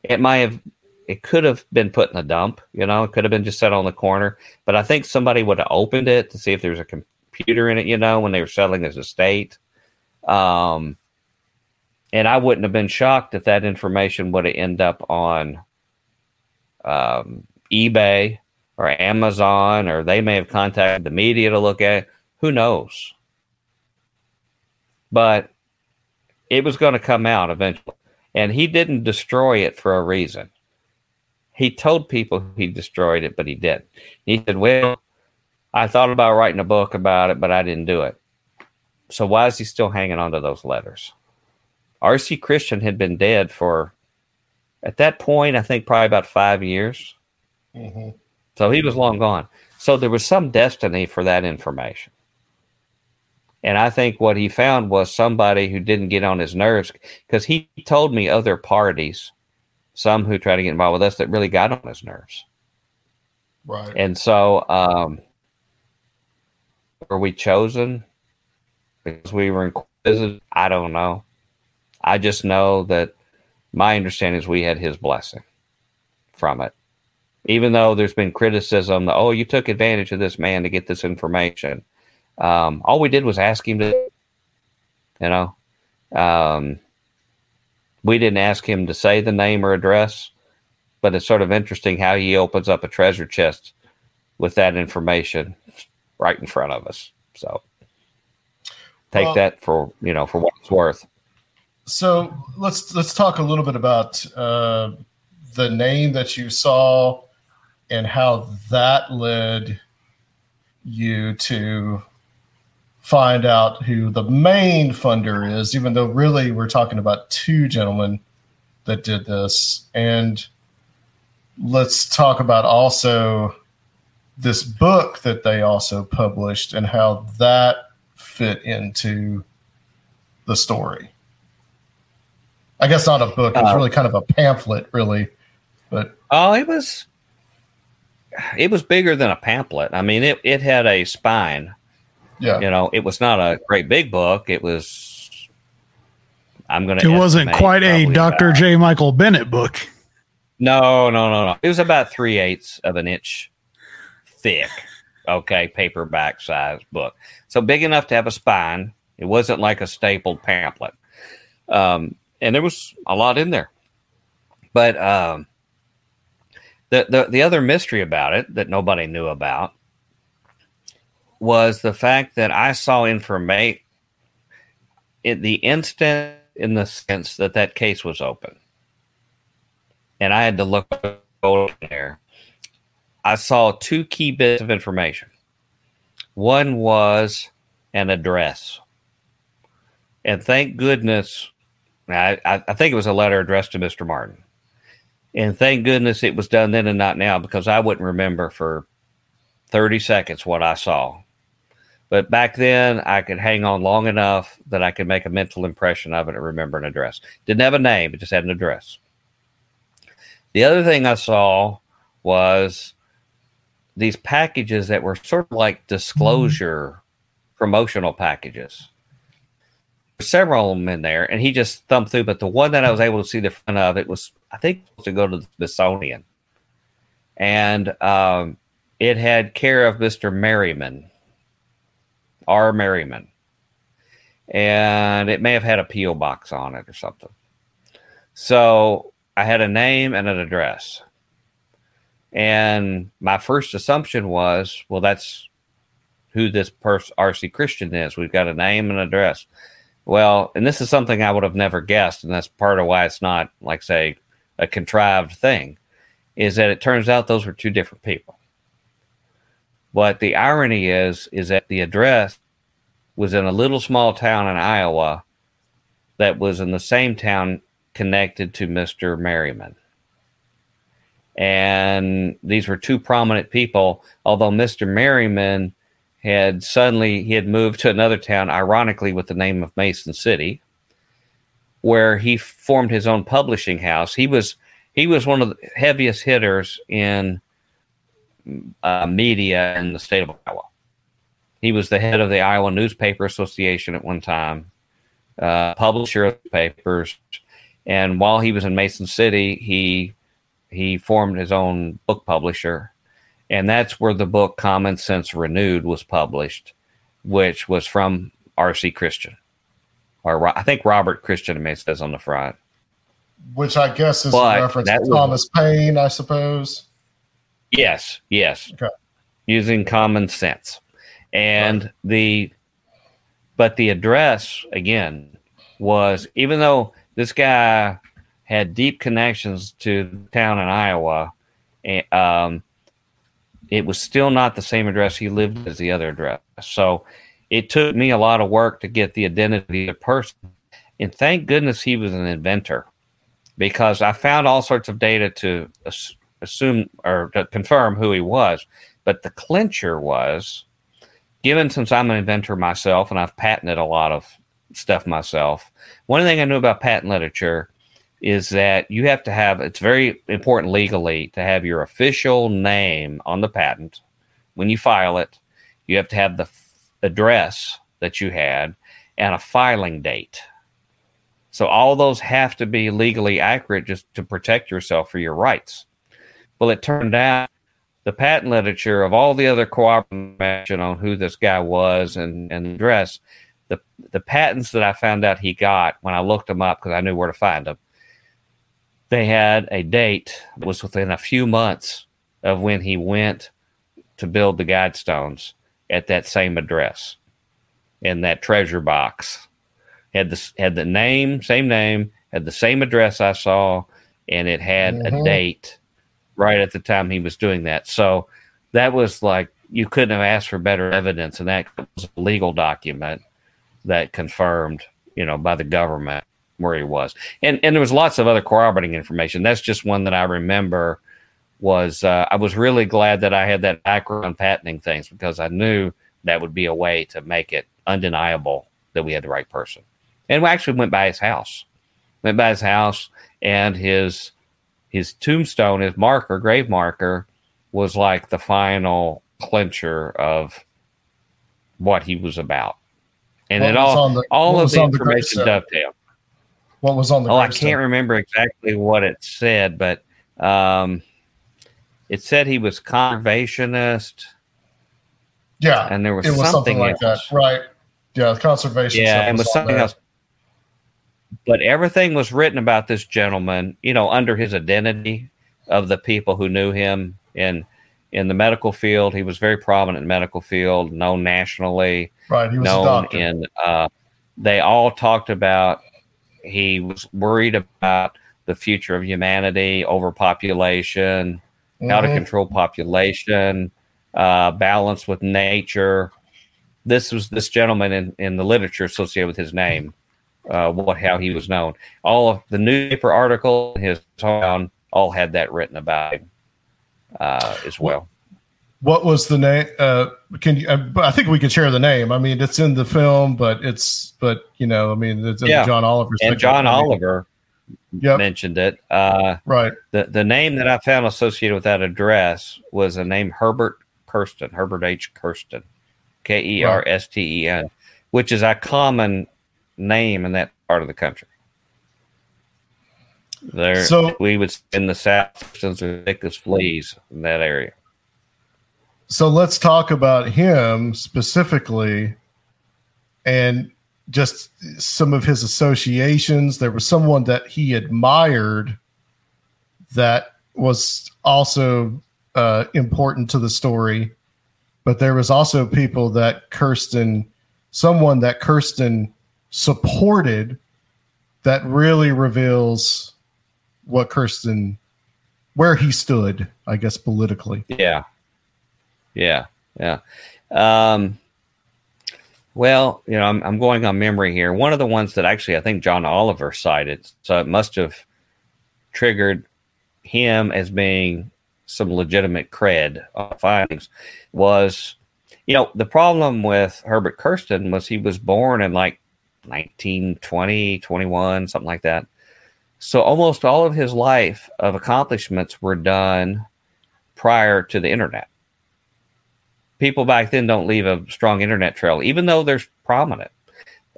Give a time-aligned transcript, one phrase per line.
[0.03, 0.61] It might have
[1.09, 3.59] it could have been put in a dump, you know, it could have been just
[3.59, 4.39] set on the corner.
[4.65, 7.69] But I think somebody would have opened it to see if there was a computer
[7.69, 9.59] in it, you know, when they were settling his estate.
[10.27, 10.97] Um,
[12.13, 15.61] and I wouldn't have been shocked if that information would have ended up on
[16.85, 18.39] um, eBay
[18.77, 22.09] or Amazon, or they may have contacted the media to look at it.
[22.41, 23.13] Who knows?
[25.13, 25.51] But
[26.51, 27.95] it was going to come out eventually.
[28.35, 30.51] And he didn't destroy it for a reason.
[31.57, 33.87] He told people he destroyed it, but he didn't.
[34.27, 35.01] He said, Well,
[35.73, 38.21] I thought about writing a book about it, but I didn't do it.
[39.11, 41.13] So why is he still hanging on to those letters?
[42.03, 42.37] R.C.
[42.37, 43.95] Christian had been dead for
[44.83, 47.15] at that point, I think probably about five years.
[47.75, 48.11] Mm-hmm.
[48.57, 49.49] So he was long gone.
[49.79, 52.13] So there was some destiny for that information.
[53.63, 56.93] And I think what he found was somebody who didn't get on his nerves
[57.27, 59.33] because he told me other parties,
[59.97, 62.45] some who try to get involved with us, that really got on his nerves.
[63.67, 63.93] Right.
[63.97, 65.21] And so, um,
[67.09, 68.05] were we chosen
[69.03, 70.41] because we were inquisitive?
[70.53, 71.25] I don't know.
[72.05, 73.15] I just know that
[73.73, 75.43] my understanding is we had his blessing
[76.33, 76.75] from it.
[77.47, 80.87] Even though there's been criticism, that, oh, you took advantage of this man to get
[80.87, 81.83] this information.
[82.39, 84.11] Um, all we did was ask him to,
[85.21, 85.57] you know,
[86.15, 86.81] um,
[88.07, 90.31] we didn't ask him to say the name or address,
[91.01, 93.73] but it's sort of interesting how he opens up a treasure chest
[94.39, 95.57] with that information
[96.19, 97.11] right in front of us.
[97.35, 97.63] So
[99.11, 101.05] take well, that for you know for what it's worth.
[101.87, 104.93] So let's let's talk a little bit about uh,
[105.55, 107.25] the name that you saw
[107.91, 109.81] and how that led
[110.85, 112.03] you to
[113.07, 118.19] find out who the main funder is, even though really we're talking about two gentlemen
[118.85, 119.83] that did this.
[119.95, 120.45] And
[121.63, 123.55] let's talk about also
[124.37, 127.77] this book that they also published and how that
[128.17, 129.45] fit into
[130.47, 131.09] the story.
[132.81, 133.55] I guess not a book.
[133.55, 135.29] It was uh, really kind of a pamphlet, really.
[135.91, 137.07] But oh, it was
[138.59, 139.95] it was bigger than a pamphlet.
[139.95, 141.73] I mean, it it had a spine.
[142.39, 144.51] Yeah, you know, it was not a great big book.
[144.51, 145.49] It was.
[146.69, 147.01] I'm gonna.
[147.03, 148.53] It wasn't quite a Dr.
[148.53, 148.77] J.
[148.77, 149.79] Michael Bennett book.
[150.59, 151.57] No, no, no, no.
[151.63, 153.51] It was about three eighths of an inch
[154.27, 154.71] thick.
[155.29, 157.15] Okay, paperback size book.
[157.49, 158.93] So big enough to have a spine.
[159.19, 160.95] It wasn't like a stapled pamphlet.
[161.69, 163.71] Um, and there was a lot in there.
[164.73, 165.47] But um,
[166.91, 169.73] the, the the other mystery about it that nobody knew about
[171.41, 173.81] was the fact that I saw information
[175.23, 178.57] in the instant in the sense that that case was open,
[180.21, 180.89] and I had to look
[181.89, 182.21] there.
[183.25, 185.29] I saw two key bits of information.
[186.35, 187.51] One was
[187.93, 188.81] an address,
[190.25, 191.51] and thank goodness
[192.09, 194.07] I, I, think it was a letter addressed to Mr.
[194.07, 194.43] Martin.
[195.35, 198.87] And thank goodness it was done then and not now because I wouldn't remember for
[199.71, 201.21] 30 seconds what I saw.
[202.09, 205.65] But back then, I could hang on long enough that I could make a mental
[205.65, 207.21] impression of it and remember an address.
[207.47, 208.99] Didn't have a name, it just had an address.
[210.53, 211.79] The other thing I saw
[212.23, 212.95] was
[213.97, 217.03] these packages that were sort of like disclosure
[217.57, 218.89] promotional packages.
[220.21, 222.25] Several of them in there, and he just thumbed through.
[222.25, 224.57] But the one that I was able to see the front of it was, I
[224.57, 226.25] think, to go to the Smithsonian,
[227.37, 228.57] and um,
[228.99, 231.11] it had care of Mister Merriman,
[232.47, 232.73] R.
[232.73, 233.29] Merriman,
[234.49, 237.31] and it may have had a PO box on it or something.
[238.35, 241.03] So I had a name and an address.
[242.33, 245.49] And my first assumption was, well, that's
[246.33, 248.17] who this person RC Christian is.
[248.17, 249.47] We've got a name and address.
[250.05, 253.07] Well, and this is something I would have never guessed, and that's part of why
[253.07, 254.17] it's not like say
[254.59, 255.79] a contrived thing,
[256.37, 258.39] is that it turns out those were two different people.
[259.97, 262.39] But the irony is, is that the address
[263.17, 265.25] was in a little small town in Iowa
[266.19, 267.63] that was in the same town
[267.95, 269.19] connected to Mr.
[269.19, 269.75] Merriman
[271.37, 274.05] and these were two prominent people.
[274.25, 274.89] Although Mr.
[274.89, 275.75] Merriman
[276.23, 280.63] had suddenly he had moved to another town, ironically with the name of Mason City,
[281.83, 284.15] where he formed his own publishing house.
[284.15, 284.57] He was
[284.95, 287.41] he was one of the heaviest hitters in
[288.83, 290.63] uh, media in the state of Iowa.
[291.61, 294.71] He was the head of the Iowa Newspaper Association at one time,
[295.41, 297.19] uh, publisher of papers,
[297.87, 300.15] and while he was in Mason City, he
[300.71, 302.93] he formed his own book publisher,
[303.49, 306.75] and that's where the book Common Sense Renewed was published,
[307.25, 308.91] which was from R.C.
[308.91, 309.37] Christian,
[310.25, 312.57] or I think Robert Christian it says on the front.
[313.55, 316.85] Which I guess is but a reference to Thomas Paine, I suppose.
[317.77, 318.73] Yes, yes.
[318.73, 318.89] Okay.
[319.47, 320.81] Using common sense.
[321.33, 321.93] And right.
[322.05, 322.53] the
[323.57, 325.37] but the address again
[325.79, 327.99] was even though this guy
[328.45, 331.33] had deep connections to the town in Iowa.
[331.85, 332.63] And, um,
[333.69, 336.41] it was still not the same address he lived as the other address.
[336.61, 337.05] So
[337.51, 340.39] it took me a lot of work to get the identity of the person.
[341.01, 342.87] And thank goodness he was an inventor
[343.59, 345.69] because I found all sorts of data to
[346.43, 348.67] assume or to confirm who he was.
[349.05, 350.65] But the clincher was
[351.43, 354.27] given since I'm an inventor myself and I've patented a lot of
[354.73, 355.71] stuff myself.
[356.07, 357.71] One thing I knew about patent literature
[358.21, 363.21] is that you have to have it's very important legally to have your official name
[363.27, 364.01] on the patent
[364.55, 365.39] when you file it
[365.87, 366.73] you have to have the f-
[367.03, 368.75] address that you had
[369.19, 370.41] and a filing date
[371.51, 375.87] so all those have to be legally accurate just to protect yourself for your rights
[376.59, 377.51] well it turned out
[378.05, 382.67] the patent literature of all the other cooperation on who this guy was and, and
[382.67, 383.21] the address
[383.69, 383.81] the
[384.13, 387.01] the patents that I found out he got when I looked them up because I
[387.01, 387.79] knew where to find them
[389.09, 392.07] they had a date that was within a few months
[392.43, 393.51] of when he went
[394.17, 395.53] to build the guidestones
[395.91, 397.17] at that same address
[398.03, 399.49] in that treasure box
[400.15, 403.85] had the had the name same name had the same address i saw
[404.29, 405.17] and it had mm-hmm.
[405.17, 405.79] a date
[406.37, 408.27] right at the time he was doing that so
[408.73, 412.53] that was like you couldn't have asked for better evidence and that was a legal
[412.53, 413.23] document
[413.85, 414.83] that confirmed
[415.17, 416.25] you know by the government
[416.59, 417.15] where he was.
[417.43, 419.43] And and there was lots of other corroborating information.
[419.43, 421.01] That's just one that I remember
[421.61, 425.49] was uh, I was really glad that I had that background patenting things because I
[425.49, 425.93] knew
[426.25, 429.83] that would be a way to make it undeniable that we had the right person.
[430.29, 431.65] And we actually went by his house.
[432.23, 433.11] Went by his house
[433.43, 434.33] and his
[434.89, 437.27] his tombstone, his marker, grave marker,
[437.73, 440.65] was like the final clincher of
[441.79, 442.77] what he was about.
[443.51, 445.95] And what it all the, all of the information dovetailed.
[446.81, 447.31] What was on the?
[447.31, 450.05] Oh, I can't remember exactly what it said, but
[450.39, 451.03] um,
[452.09, 454.25] it said he was conservationist.
[455.59, 457.29] Yeah, and there was, was something, something, like else.
[457.29, 457.61] that, right?
[458.15, 459.03] Yeah, conservation.
[459.03, 459.95] Yeah, and was something else.
[461.47, 465.31] But everything was written about this gentleman, you know, under his identity
[465.69, 467.65] of the people who knew him in
[468.13, 469.15] in the medical field.
[469.15, 472.13] He was very prominent in medical field, known nationally.
[472.31, 473.45] Right, he was known in.
[473.63, 473.89] Uh,
[474.37, 475.81] they all talked about
[476.47, 481.91] he was worried about the future of humanity, overpopulation, mm-hmm.
[481.91, 483.71] how to control population,
[484.15, 486.13] uh, balance with nature.
[486.85, 489.93] This was this gentleman in, in the literature associated with his name,
[490.51, 491.75] uh, what how he was known.
[492.03, 496.31] All of the newspaper article, his town, all had that written about him
[497.21, 498.09] uh, as well.
[498.81, 499.67] What was the name?
[499.79, 500.69] Uh, can you?
[500.69, 502.13] Uh, I think we could share the name.
[502.13, 505.49] I mean, it's in the film, but it's but you know, I mean, it's in
[505.49, 505.65] Yeah.
[505.65, 506.15] John Oliver.
[506.23, 507.27] And John Oliver
[507.99, 508.19] Yep.
[508.19, 508.79] mentioned it.
[508.91, 509.73] Uh, Right.
[509.91, 514.51] the the name that I found associated with that address was a name Herbert Kersten,
[514.51, 515.13] Herbert H.
[515.15, 515.63] Kersten,
[516.25, 517.71] K E R S T E N,
[518.11, 519.27] which is a common
[519.77, 521.29] name in that part of the country.
[523.43, 527.73] There, So- we would in the south since are thick as fleas in that area.
[529.09, 532.17] So let's talk about him specifically
[533.25, 533.71] and
[534.11, 534.51] just
[534.81, 536.59] some of his associations.
[536.59, 538.77] There was someone that he admired
[539.95, 542.03] that was also
[542.35, 544.13] uh, important to the story,
[544.85, 547.29] but there was also people that Kersten,
[547.71, 549.13] someone that Kersten
[549.57, 550.59] supported
[551.43, 553.15] that really reveals
[553.87, 554.77] what Kersten,
[555.55, 557.65] where he stood, I guess, politically.
[557.69, 558.05] Yeah.
[559.15, 559.47] Yeah.
[559.81, 560.01] Yeah.
[560.51, 561.19] Um,
[562.55, 564.53] well, you know, I'm, I'm going on memory here.
[564.53, 567.97] One of the ones that actually I think John Oliver cited, so it must have
[568.93, 569.47] triggered
[570.03, 571.31] him as being
[571.65, 573.89] some legitimate cred on findings,
[574.33, 574.97] was,
[575.47, 579.01] you know, the problem with Herbert Kersten was he was born in like
[579.49, 582.07] 1920, 21, something like that.
[582.79, 586.45] So almost all of his life of accomplishments were done
[587.15, 588.29] prior to the internet.
[589.79, 593.31] People back then don't leave a strong internet trail, even though they're prominent.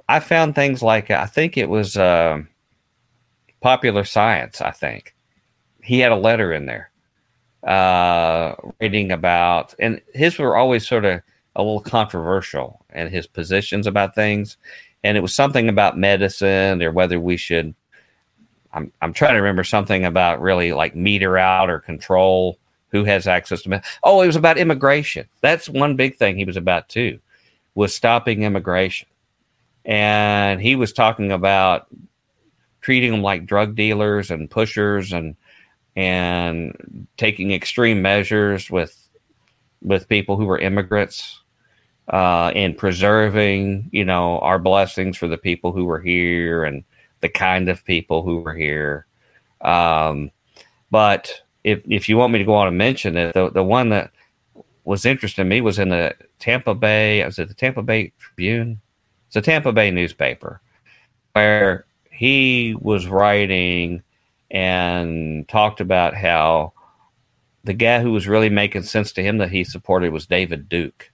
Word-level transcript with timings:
I 0.07 0.19
found 0.19 0.55
things 0.55 0.81
like 0.81 1.11
I 1.11 1.25
think 1.25 1.57
it 1.57 1.69
was 1.69 1.95
uh, 1.95 2.41
Popular 3.61 4.03
Science. 4.03 4.61
I 4.61 4.71
think 4.71 5.15
he 5.83 5.99
had 5.99 6.11
a 6.11 6.17
letter 6.17 6.51
in 6.51 6.65
there 6.65 6.91
uh, 7.63 8.55
reading 8.81 9.11
about, 9.11 9.75
and 9.79 10.01
his 10.13 10.37
were 10.37 10.55
always 10.55 10.87
sort 10.87 11.05
of 11.05 11.21
a 11.55 11.61
little 11.61 11.81
controversial 11.81 12.85
and 12.89 13.09
his 13.09 13.27
positions 13.27 13.85
about 13.85 14.15
things. 14.15 14.57
And 15.03 15.17
it 15.17 15.21
was 15.21 15.33
something 15.33 15.69
about 15.69 15.97
medicine 15.97 16.81
or 16.83 16.91
whether 16.91 17.19
we 17.19 17.37
should. 17.37 17.73
I'm 18.73 18.91
I'm 19.01 19.13
trying 19.13 19.33
to 19.33 19.39
remember 19.41 19.63
something 19.63 20.05
about 20.05 20.41
really 20.41 20.73
like 20.73 20.95
meter 20.95 21.37
out 21.37 21.69
or 21.69 21.79
control 21.79 22.59
who 22.89 23.03
has 23.03 23.27
access 23.27 23.61
to. 23.63 23.69
med- 23.69 23.83
Oh, 24.03 24.21
it 24.21 24.27
was 24.27 24.35
about 24.35 24.57
immigration. 24.57 25.27
That's 25.41 25.69
one 25.69 25.95
big 25.95 26.17
thing 26.17 26.37
he 26.37 26.45
was 26.45 26.57
about 26.57 26.89
too, 26.89 27.19
was 27.75 27.95
stopping 27.95 28.43
immigration, 28.43 29.07
and 29.85 30.61
he 30.61 30.75
was 30.75 30.93
talking 30.93 31.31
about 31.31 31.87
treating 32.81 33.11
them 33.11 33.21
like 33.21 33.45
drug 33.45 33.75
dealers 33.75 34.31
and 34.31 34.49
pushers 34.49 35.13
and 35.13 35.35
and 35.95 37.07
taking 37.17 37.51
extreme 37.51 38.01
measures 38.01 38.69
with 38.69 39.09
with 39.81 40.09
people 40.09 40.37
who 40.37 40.45
were 40.45 40.59
immigrants 40.59 41.38
uh, 42.09 42.51
and 42.55 42.77
preserving, 42.77 43.89
you 43.91 44.03
know, 44.03 44.39
our 44.39 44.59
blessings 44.59 45.17
for 45.17 45.27
the 45.27 45.37
people 45.37 45.71
who 45.71 45.85
were 45.85 45.99
here 45.99 46.63
and 46.63 46.83
the 47.21 47.29
kind 47.29 47.69
of 47.69 47.85
people 47.85 48.23
who 48.23 48.39
were 48.39 48.55
here. 48.55 49.05
Um, 49.61 50.31
but 50.91 51.41
if 51.63 51.81
if 51.85 52.09
you 52.09 52.17
want 52.17 52.33
me 52.33 52.39
to 52.39 52.45
go 52.45 52.55
on 52.55 52.67
and 52.67 52.77
mention 52.77 53.17
it, 53.17 53.33
the 53.33 53.51
the 53.51 53.63
one 53.63 53.89
that 53.89 54.11
was 54.85 55.05
interesting 55.05 55.45
to 55.45 55.49
me 55.49 55.61
was 55.61 55.77
in 55.77 55.89
the 55.89 56.15
Tampa 56.39 56.73
Bay. 56.73 57.21
I 57.21 57.25
Was 57.25 57.37
it 57.37 57.47
the 57.47 57.53
Tampa 57.53 57.83
Bay 57.83 58.11
Tribune? 58.17 58.81
It's 59.27 59.35
a 59.35 59.41
Tampa 59.41 59.71
Bay 59.71 59.91
newspaper 59.91 60.61
where 61.33 61.85
he 62.11 62.75
was 62.79 63.07
writing 63.07 64.01
and 64.49 65.47
talked 65.47 65.79
about 65.79 66.15
how 66.15 66.73
the 67.63 67.73
guy 67.73 68.01
who 68.01 68.11
was 68.11 68.27
really 68.27 68.49
making 68.49 68.83
sense 68.83 69.11
to 69.11 69.21
him 69.21 69.37
that 69.37 69.51
he 69.51 69.63
supported 69.63 70.11
was 70.11 70.25
David 70.25 70.67
Duke, 70.67 71.08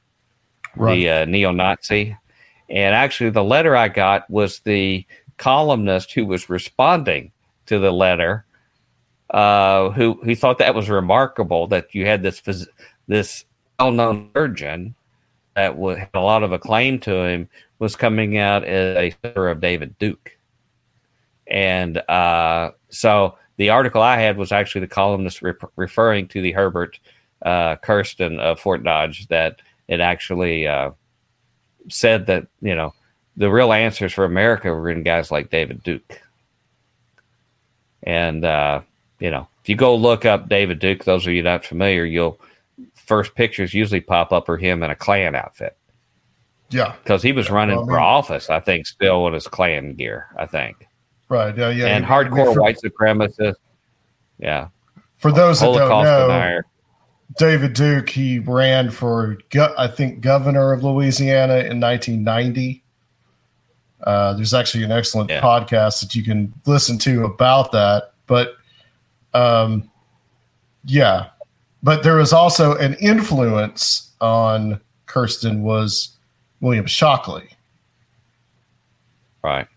the 0.77 1.09
uh, 1.09 1.25
neo-Nazi. 1.25 2.17
And 2.69 2.95
actually, 2.95 3.29
the 3.29 3.43
letter 3.43 3.75
I 3.75 3.87
got 3.89 4.29
was 4.29 4.59
the 4.59 5.05
columnist 5.37 6.13
who 6.13 6.25
was 6.25 6.49
responding 6.49 7.31
to 7.67 7.79
the 7.79 7.91
letter, 7.91 8.45
uh, 9.29 9.89
who 9.91 10.19
who 10.23 10.35
thought 10.35 10.57
that 10.59 10.75
was 10.75 10.89
remarkable 10.89 11.67
that 11.67 11.93
you 11.93 12.05
had 12.05 12.23
this 12.23 12.41
phys- 12.41 12.67
this 13.07 13.45
well-known 13.79 14.29
surgeon 14.33 14.95
that 15.55 15.75
wa- 15.75 15.95
had 15.95 16.09
a 16.13 16.19
lot 16.19 16.43
of 16.43 16.51
acclaim 16.51 16.99
to 16.99 17.23
him 17.23 17.49
was 17.79 17.95
coming 17.95 18.37
out 18.37 18.63
as 18.63 18.97
a 18.97 19.11
supporter 19.11 19.49
of 19.49 19.61
David 19.61 19.97
Duke. 19.99 20.37
And 21.47 21.97
uh, 22.09 22.71
so 22.89 23.37
the 23.57 23.69
article 23.69 24.01
I 24.01 24.17
had 24.17 24.37
was 24.37 24.51
actually 24.51 24.81
the 24.81 24.87
columnist 24.87 25.41
re- 25.41 25.53
referring 25.75 26.27
to 26.29 26.41
the 26.41 26.51
Herbert 26.51 26.99
uh, 27.43 27.75
Kersten 27.77 28.39
of 28.39 28.59
Fort 28.59 28.83
Dodge 28.83 29.27
that 29.27 29.61
it 29.87 29.99
actually 29.99 30.67
uh, 30.67 30.91
said 31.89 32.25
that, 32.27 32.47
you 32.61 32.75
know, 32.75 32.93
the 33.37 33.49
real 33.51 33.73
answers 33.73 34.13
for 34.13 34.25
America 34.25 34.69
were 34.73 34.89
in 34.89 35.03
guys 35.03 35.31
like 35.31 35.49
David 35.49 35.83
Duke. 35.83 36.21
And, 38.03 38.45
uh, 38.45 38.81
you 39.19 39.31
know, 39.31 39.47
if 39.61 39.69
you 39.69 39.75
go 39.75 39.95
look 39.95 40.25
up 40.25 40.47
David 40.49 40.79
Duke, 40.79 41.03
those 41.03 41.25
of 41.25 41.33
you 41.33 41.41
not 41.43 41.65
familiar, 41.65 42.05
you'll 42.05 42.39
first 42.93 43.35
pictures 43.35 43.73
usually 43.73 44.01
pop 44.01 44.31
up 44.31 44.49
are 44.49 44.57
him 44.57 44.83
in 44.83 44.91
a 44.91 44.95
Klan 44.95 45.35
outfit 45.35 45.77
Yeah. 46.69 46.95
because 47.03 47.21
he 47.21 47.31
was 47.31 47.49
running 47.49 47.75
well, 47.77 47.85
I 47.85 47.87
for 47.87 47.93
mean- 47.95 48.03
office, 48.03 48.49
I 48.49 48.59
think, 48.59 48.87
still 48.87 49.23
with 49.23 49.33
his 49.33 49.47
Klan 49.47 49.93
gear, 49.95 50.27
I 50.37 50.45
think. 50.45 50.87
Right. 51.29 51.57
Yeah. 51.57 51.69
Yeah. 51.69 51.87
and 51.87 52.05
I 52.05 52.09
hardcore 52.09 52.53
for, 52.53 52.61
white 52.61 52.77
supremacists. 52.83 53.55
Yeah. 54.39 54.67
For 55.17 55.31
those 55.31 55.59
that 55.61 55.67
don't 55.67 55.89
know, 56.03 56.27
denier. 56.27 56.65
David 57.37 57.73
Duke, 57.73 58.09
he 58.09 58.39
ran 58.39 58.91
for, 58.91 59.37
I 59.77 59.87
think, 59.87 60.21
governor 60.21 60.71
of 60.71 60.83
Louisiana 60.83 61.57
in 61.59 61.79
1990. 61.79 62.83
Uh, 64.03 64.33
there's 64.33 64.53
actually 64.53 64.83
an 64.83 64.91
excellent 64.91 65.29
Yeah. 65.29 65.41
podcast 65.41 66.01
that 66.01 66.13
you 66.15 66.23
can 66.23 66.53
listen 66.65 66.97
to 66.99 67.25
about 67.25 67.71
that. 67.71 68.13
But 68.27 68.55
um, 69.33 69.89
yeah, 70.85 71.27
but 71.83 72.03
there 72.03 72.15
was 72.15 72.31
also 72.31 72.75
an 72.77 72.93
influence 72.95 74.11
on 74.21 74.79
Kersten 75.07 75.63
was 75.63 76.15
William 76.61 76.85
Shockley. 76.85 77.49
Right. 79.43 79.67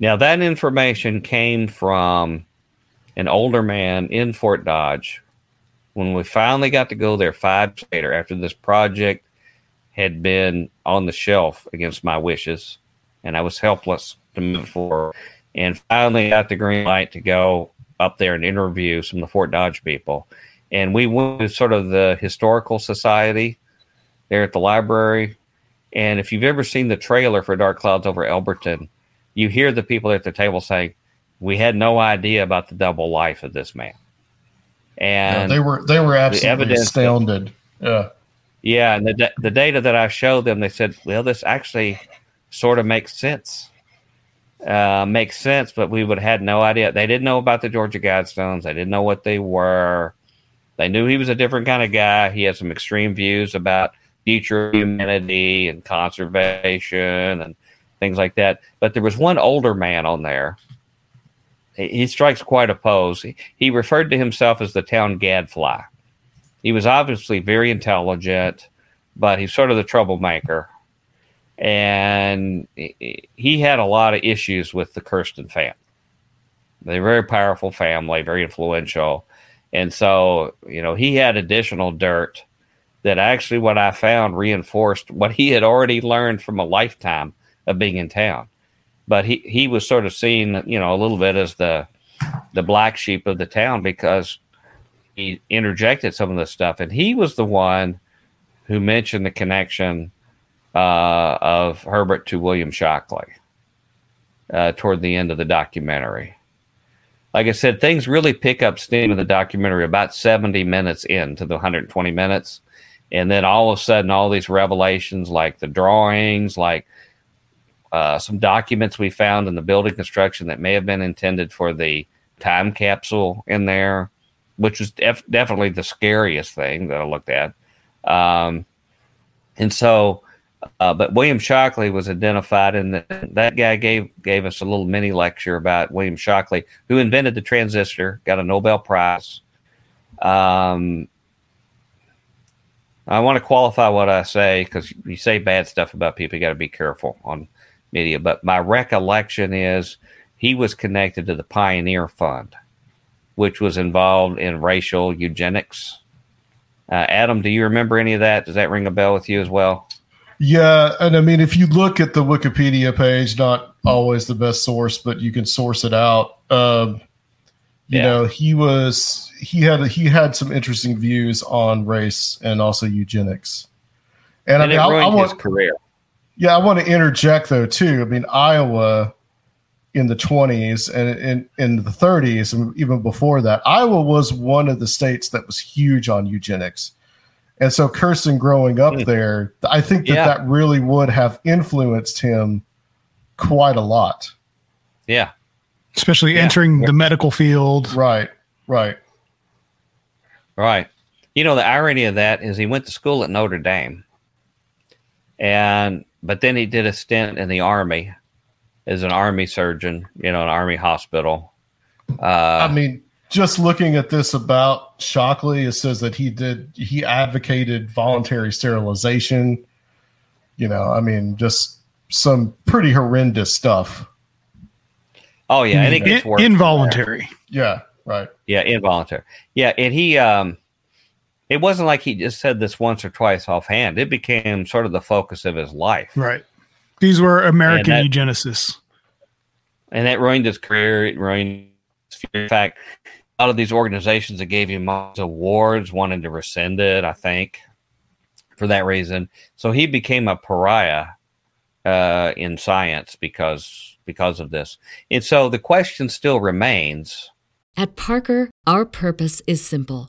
Now 0.00 0.16
that 0.16 0.40
information 0.40 1.20
came 1.20 1.66
from 1.68 2.46
an 3.16 3.28
older 3.28 3.62
man 3.62 4.06
in 4.08 4.32
Fort 4.32 4.64
Dodge. 4.64 5.22
When 5.98 6.14
we 6.14 6.22
finally 6.22 6.70
got 6.70 6.90
to 6.90 6.94
go 6.94 7.16
there 7.16 7.32
five 7.32 7.70
years 7.70 7.84
later, 7.90 8.12
after 8.12 8.36
this 8.36 8.52
project 8.52 9.26
had 9.90 10.22
been 10.22 10.70
on 10.86 11.06
the 11.06 11.10
shelf 11.10 11.66
against 11.72 12.04
my 12.04 12.16
wishes, 12.16 12.78
and 13.24 13.36
I 13.36 13.40
was 13.40 13.58
helpless 13.58 14.14
to 14.36 14.40
move 14.40 14.68
forward, 14.68 15.16
and 15.56 15.76
finally 15.76 16.28
got 16.28 16.50
the 16.50 16.54
green 16.54 16.84
light 16.84 17.10
to 17.10 17.20
go 17.20 17.72
up 17.98 18.16
there 18.16 18.36
and 18.36 18.44
interview 18.44 19.02
some 19.02 19.18
of 19.18 19.22
the 19.22 19.32
Fort 19.32 19.50
Dodge 19.50 19.82
people. 19.82 20.28
And 20.70 20.94
we 20.94 21.08
went 21.08 21.40
to 21.40 21.48
sort 21.48 21.72
of 21.72 21.88
the 21.88 22.16
historical 22.20 22.78
society 22.78 23.58
there 24.28 24.44
at 24.44 24.52
the 24.52 24.60
library. 24.60 25.36
And 25.92 26.20
if 26.20 26.30
you've 26.30 26.44
ever 26.44 26.62
seen 26.62 26.86
the 26.86 26.96
trailer 26.96 27.42
for 27.42 27.56
Dark 27.56 27.80
Clouds 27.80 28.06
over 28.06 28.24
Elberton, 28.24 28.88
you 29.34 29.48
hear 29.48 29.72
the 29.72 29.82
people 29.82 30.12
at 30.12 30.22
the 30.22 30.30
table 30.30 30.60
saying, 30.60 30.94
"We 31.40 31.56
had 31.56 31.74
no 31.74 31.98
idea 31.98 32.44
about 32.44 32.68
the 32.68 32.76
double 32.76 33.10
life 33.10 33.42
of 33.42 33.52
this 33.52 33.74
man." 33.74 33.94
Yeah, 35.00 35.46
they 35.46 35.60
were 35.60 35.84
they 35.86 36.00
were 36.00 36.16
absolutely 36.16 36.48
evidence 36.48 36.90
that- 36.90 37.00
astounded. 37.00 37.52
Yeah. 37.80 38.08
yeah, 38.62 38.96
and 38.96 39.06
the 39.06 39.32
the 39.38 39.50
data 39.50 39.80
that 39.80 39.94
I 39.94 40.08
showed 40.08 40.44
them, 40.44 40.60
they 40.60 40.68
said, 40.68 40.96
"Well, 41.04 41.22
this 41.22 41.44
actually 41.44 42.00
sort 42.50 42.78
of 42.78 42.86
makes 42.86 43.16
sense." 43.16 43.70
uh, 44.66 45.06
makes 45.06 45.40
sense, 45.40 45.72
but 45.72 45.90
we 45.90 46.04
would 46.04 46.18
have 46.18 46.28
had 46.28 46.42
no 46.42 46.60
idea. 46.60 46.92
They 46.92 47.06
didn't 47.06 47.24
know 47.24 47.38
about 47.38 47.62
the 47.62 47.68
Georgia 47.68 48.00
Guidestones. 48.00 48.62
They 48.62 48.72
didn't 48.74 48.90
know 48.90 49.02
what 49.02 49.24
they 49.24 49.38
were. 49.38 50.14
They 50.76 50.88
knew 50.88 51.06
he 51.06 51.16
was 51.16 51.28
a 51.28 51.34
different 51.34 51.66
kind 51.66 51.82
of 51.82 51.92
guy. 51.92 52.30
He 52.30 52.42
had 52.42 52.56
some 52.56 52.70
extreme 52.70 53.14
views 53.14 53.54
about 53.54 53.92
future 54.24 54.70
humanity 54.72 55.68
and 55.68 55.84
conservation 55.84 57.40
and 57.40 57.56
things 58.00 58.18
like 58.18 58.34
that. 58.34 58.60
But 58.80 58.94
there 58.94 59.02
was 59.02 59.16
one 59.16 59.38
older 59.38 59.74
man 59.74 60.06
on 60.06 60.22
there. 60.22 60.56
He, 61.78 62.06
strikes 62.08 62.42
quite 62.42 62.70
a 62.70 62.74
pose. 62.74 63.22
He, 63.22 63.36
he 63.56 63.70
referred 63.70 64.10
to 64.10 64.18
himself 64.18 64.60
as 64.60 64.72
the 64.72 64.82
town 64.82 65.18
gadfly. 65.18 65.82
He 66.62 66.72
was 66.72 66.86
obviously 66.86 67.38
very 67.38 67.70
intelligent, 67.70 68.68
but 69.16 69.38
he's 69.38 69.54
sort 69.54 69.70
of 69.70 69.76
the 69.76 69.84
troublemaker 69.84 70.68
and 71.58 72.68
he 72.76 73.60
had 73.60 73.80
a 73.80 73.84
lot 73.84 74.14
of 74.14 74.20
issues 74.22 74.72
with 74.72 74.94
the 74.94 75.00
Kersten 75.00 75.48
family. 75.48 75.74
They're 76.82 77.00
a 77.00 77.04
very 77.04 77.24
powerful 77.24 77.72
family, 77.72 78.22
very 78.22 78.44
influential, 78.44 79.26
and 79.72 79.92
so 79.92 80.54
you 80.66 80.80
know 80.80 80.94
he 80.94 81.16
had 81.16 81.36
additional 81.36 81.90
dirt 81.90 82.44
that 83.02 83.18
actually 83.18 83.58
what 83.58 83.76
I 83.76 83.90
found 83.90 84.38
reinforced 84.38 85.10
what 85.10 85.32
he 85.32 85.50
had 85.50 85.64
already 85.64 86.00
learned 86.00 86.42
from 86.42 86.60
a 86.60 86.64
lifetime 86.64 87.34
of 87.66 87.78
being 87.78 87.96
in 87.96 88.08
town. 88.08 88.48
But 89.08 89.24
he 89.24 89.38
he 89.38 89.66
was 89.66 89.88
sort 89.88 90.06
of 90.06 90.12
seen 90.12 90.62
you 90.66 90.78
know 90.78 90.94
a 90.94 90.96
little 90.96 91.18
bit 91.18 91.34
as 91.34 91.54
the 91.54 91.88
the 92.52 92.62
black 92.62 92.96
sheep 92.96 93.26
of 93.26 93.38
the 93.38 93.46
town 93.46 93.82
because 93.82 94.38
he 95.16 95.40
interjected 95.50 96.14
some 96.14 96.30
of 96.30 96.36
the 96.36 96.46
stuff, 96.46 96.78
and 96.78 96.92
he 96.92 97.14
was 97.14 97.34
the 97.34 97.44
one 97.44 97.98
who 98.64 98.78
mentioned 98.78 99.26
the 99.26 99.30
connection 99.30 100.12
uh, 100.74 101.38
of 101.40 101.82
Herbert 101.82 102.26
to 102.26 102.38
William 102.38 102.70
Shockley 102.70 103.26
uh, 104.52 104.72
toward 104.72 105.00
the 105.00 105.16
end 105.16 105.30
of 105.30 105.38
the 105.38 105.44
documentary. 105.44 106.36
Like 107.34 107.46
I 107.46 107.52
said, 107.52 107.80
things 107.80 108.08
really 108.08 108.32
pick 108.32 108.62
up 108.62 108.78
steam 108.78 109.10
in 109.10 109.16
the 109.16 109.24
documentary 109.24 109.84
about 109.84 110.14
70 110.14 110.64
minutes 110.64 111.04
into 111.04 111.44
the 111.44 111.54
120 111.54 112.10
minutes. 112.10 112.60
And 113.10 113.30
then 113.30 113.44
all 113.44 113.70
of 113.70 113.78
a 113.78 113.82
sudden, 113.82 114.10
all 114.10 114.30
these 114.30 114.48
revelations, 114.48 115.30
like 115.30 115.58
the 115.58 115.66
drawings, 115.66 116.58
like 116.58 116.86
uh, 117.92 118.18
some 118.18 118.38
documents 118.38 118.98
we 118.98 119.10
found 119.10 119.48
in 119.48 119.54
the 119.54 119.62
building 119.62 119.94
construction 119.94 120.46
that 120.48 120.60
may 120.60 120.72
have 120.72 120.86
been 120.86 121.02
intended 121.02 121.52
for 121.52 121.72
the 121.72 122.06
time 122.40 122.72
capsule 122.72 123.44
in 123.46 123.66
there, 123.66 124.10
which 124.56 124.80
was 124.80 124.90
def- 124.90 125.24
definitely 125.30 125.70
the 125.70 125.82
scariest 125.82 126.54
thing 126.54 126.88
that 126.88 126.98
I 126.98 127.04
looked 127.04 127.30
at. 127.30 127.54
Um, 128.04 128.66
and 129.56 129.72
so 129.72 130.22
uh, 130.80 130.94
but 130.94 131.12
William 131.14 131.38
Shockley 131.38 131.90
was 131.90 132.08
identified, 132.08 132.74
and 132.74 133.04
that 133.08 133.56
guy 133.56 133.76
gave 133.76 134.10
gave 134.22 134.44
us 134.44 134.60
a 134.60 134.64
little 134.64 134.86
mini 134.86 135.12
lecture 135.12 135.56
about 135.56 135.92
William 135.92 136.16
Shockley, 136.16 136.64
who 136.88 136.98
invented 136.98 137.34
the 137.34 137.40
transistor, 137.40 138.20
got 138.24 138.38
a 138.38 138.42
Nobel 138.42 138.78
Prize. 138.78 139.40
Um, 140.20 141.08
I 143.06 143.20
want 143.20 143.36
to 143.36 143.40
qualify 143.40 143.88
what 143.88 144.08
I 144.08 144.22
say 144.24 144.64
because 144.64 144.92
you 145.04 145.16
say 145.16 145.38
bad 145.38 145.68
stuff 145.68 145.94
about 145.94 146.16
people, 146.16 146.36
you 146.36 146.40
got 146.40 146.50
to 146.50 146.54
be 146.56 146.68
careful 146.68 147.18
on 147.24 147.48
media. 147.92 148.18
But 148.18 148.44
my 148.44 148.58
recollection 148.58 149.52
is 149.52 149.96
he 150.36 150.54
was 150.54 150.74
connected 150.74 151.26
to 151.26 151.34
the 151.34 151.44
Pioneer 151.44 152.08
Fund, 152.08 152.54
which 153.34 153.60
was 153.60 153.76
involved 153.76 154.38
in 154.38 154.62
racial 154.62 155.14
eugenics. 155.14 155.98
Uh, 156.90 157.06
Adam, 157.08 157.42
do 157.42 157.50
you 157.50 157.64
remember 157.64 157.98
any 157.98 158.14
of 158.14 158.20
that? 158.20 158.46
Does 158.46 158.54
that 158.54 158.70
ring 158.70 158.86
a 158.86 158.90
bell 158.90 159.14
with 159.14 159.28
you 159.28 159.40
as 159.40 159.50
well? 159.50 159.88
Yeah, 160.38 160.92
and 161.00 161.16
I 161.16 161.20
mean, 161.20 161.40
if 161.40 161.56
you 161.56 161.66
look 161.66 161.98
at 161.98 162.14
the 162.14 162.22
Wikipedia 162.22 162.96
page, 162.96 163.36
not 163.38 163.74
always 163.84 164.26
the 164.26 164.36
best 164.36 164.62
source, 164.62 164.96
but 164.96 165.20
you 165.20 165.32
can 165.32 165.44
source 165.44 165.84
it 165.84 165.92
out. 165.92 166.38
Um, 166.48 167.00
you 167.88 167.98
yeah. 167.98 168.02
know, 168.02 168.24
he 168.26 168.54
was 168.54 169.32
he 169.40 169.62
had 169.62 169.84
he 169.88 170.06
had 170.06 170.36
some 170.36 170.52
interesting 170.52 170.96
views 170.98 171.42
on 171.42 171.86
race 171.86 172.38
and 172.42 172.60
also 172.60 172.86
eugenics. 172.86 173.66
And, 174.46 174.62
and 174.62 174.64
I 174.64 174.66
mean, 174.68 174.78
I, 174.78 175.06
I 175.06 175.14
want, 175.14 175.30
his 175.30 175.40
career. 175.40 175.72
Yeah, 176.38 176.56
I 176.56 176.64
want 176.64 176.78
to 176.78 176.86
interject 176.86 177.48
though 177.48 177.66
too. 177.66 178.00
I 178.00 178.04
mean, 178.04 178.24
Iowa 178.30 179.12
in 179.94 180.06
the 180.06 180.14
20s 180.14 180.92
and 180.94 181.18
in, 181.18 181.48
in 181.58 181.76
the 181.82 181.90
30s 181.90 182.54
and 182.54 182.76
even 182.78 183.02
before 183.02 183.42
that, 183.42 183.60
Iowa 183.66 184.00
was 184.00 184.32
one 184.32 184.68
of 184.68 184.78
the 184.78 184.86
states 184.86 185.30
that 185.30 185.46
was 185.46 185.58
huge 185.58 186.08
on 186.08 186.26
eugenics. 186.26 186.92
And 187.60 187.72
so 187.72 187.88
Kersten 187.88 188.38
growing 188.38 188.78
up 188.78 188.94
hmm. 188.94 189.02
there, 189.02 189.52
I 189.68 189.80
think 189.80 190.06
that 190.06 190.14
yeah. 190.14 190.26
that 190.26 190.46
really 190.46 190.78
would 190.78 191.10
have 191.10 191.40
influenced 191.44 192.20
him 192.20 192.62
quite 193.36 193.74
a 193.74 193.80
lot. 193.80 194.30
Yeah. 195.08 195.30
Especially 195.96 196.34
yeah. 196.34 196.42
entering 196.42 196.82
the 196.82 196.92
medical 196.92 197.32
field. 197.32 197.92
Right. 197.94 198.30
Right. 198.68 198.96
Right. 200.54 200.86
You 201.34 201.42
know, 201.42 201.56
the 201.56 201.66
irony 201.66 202.04
of 202.04 202.14
that 202.14 202.44
is 202.44 202.56
he 202.56 202.66
went 202.66 202.84
to 202.86 202.92
school 202.92 203.24
at 203.24 203.30
Notre 203.30 203.58
Dame. 203.58 204.04
And 205.40 206.04
but 206.22 206.40
then 206.40 206.56
he 206.56 206.66
did 206.66 206.86
a 206.86 206.92
stint 206.92 207.38
in 207.38 207.48
the 207.48 207.60
army 207.60 208.12
as 208.86 209.02
an 209.02 209.12
army 209.12 209.46
surgeon, 209.46 210.08
you 210.16 210.32
know, 210.32 210.42
an 210.42 210.48
army 210.48 210.76
hospital. 210.76 211.52
Uh, 212.20 212.66
I 212.68 212.72
mean, 212.72 213.02
just 213.28 213.58
looking 213.58 213.96
at 213.96 214.08
this 214.08 214.34
about 214.34 214.94
Shockley, 214.98 215.64
it 215.64 215.72
says 215.72 216.00
that 216.00 216.14
he 216.14 216.30
did 216.30 216.72
he 216.74 217.04
advocated 217.04 217.90
voluntary 217.90 218.52
sterilization. 218.52 219.64
You 220.56 220.68
know, 220.68 220.90
I 220.90 221.00
mean, 221.00 221.36
just 221.36 221.78
some 222.08 222.54
pretty 222.64 222.92
horrendous 222.92 223.54
stuff. 223.54 224.06
Oh 225.50 225.62
yeah, 225.62 225.82
and 225.82 225.94
it 225.94 226.00
gets 226.00 226.24
worse. 226.24 226.42
Involuntary. 226.42 227.28
Yeah, 227.48 227.82
right. 228.04 228.28
Yeah, 228.46 228.62
involuntary. 228.62 229.22
Yeah, 229.54 229.72
and 229.78 229.92
he 229.92 230.18
um 230.18 230.56
it 231.48 231.60
wasn't 231.60 231.86
like 231.86 232.02
he 232.02 232.14
just 232.14 232.40
said 232.40 232.60
this 232.60 232.78
once 232.78 233.04
or 233.04 233.10
twice 233.10 233.48
offhand. 233.48 233.98
It 233.98 234.10
became 234.10 234.66
sort 234.66 234.86
of 234.86 234.92
the 234.92 235.00
focus 235.00 235.44
of 235.44 235.56
his 235.56 235.72
life. 235.72 236.10
Right. 236.14 236.44
These 237.00 237.20
were 237.20 237.42
American 237.42 237.90
that, 237.90 238.04
eugenicists. 238.04 238.76
And 239.90 240.06
that 240.06 240.20
ruined 240.20 240.46
his 240.46 240.58
career. 240.58 241.06
It 241.06 241.18
ruined 241.18 241.68
in 242.34 242.48
fact, 242.48 242.78
a 243.38 243.44
lot 243.44 243.50
of 243.50 243.56
these 243.56 243.72
organizations 243.72 244.38
that 244.38 244.46
gave 244.46 244.68
him 244.68 244.88
awards 244.88 245.92
wanted 245.92 246.22
to 246.22 246.30
rescind 246.30 246.80
it, 246.80 247.04
I 247.04 247.12
think, 247.12 247.60
for 248.56 248.66
that 248.66 248.84
reason. 248.84 249.28
So 249.56 249.70
he 249.70 249.86
became 249.86 250.28
a 250.28 250.36
pariah 250.36 251.06
uh, 251.84 252.32
in 252.36 252.58
science 252.58 253.16
because 253.16 253.96
because 254.04 254.40
of 254.40 254.50
this. 254.50 254.78
And 255.10 255.22
so 255.22 255.48
the 255.48 255.58
question 255.58 256.08
still 256.08 256.40
remains. 256.40 257.30
At 257.76 257.94
Parker, 257.94 258.50
our 258.66 258.86
purpose 258.86 259.42
is 259.46 259.64
simple. 259.64 260.08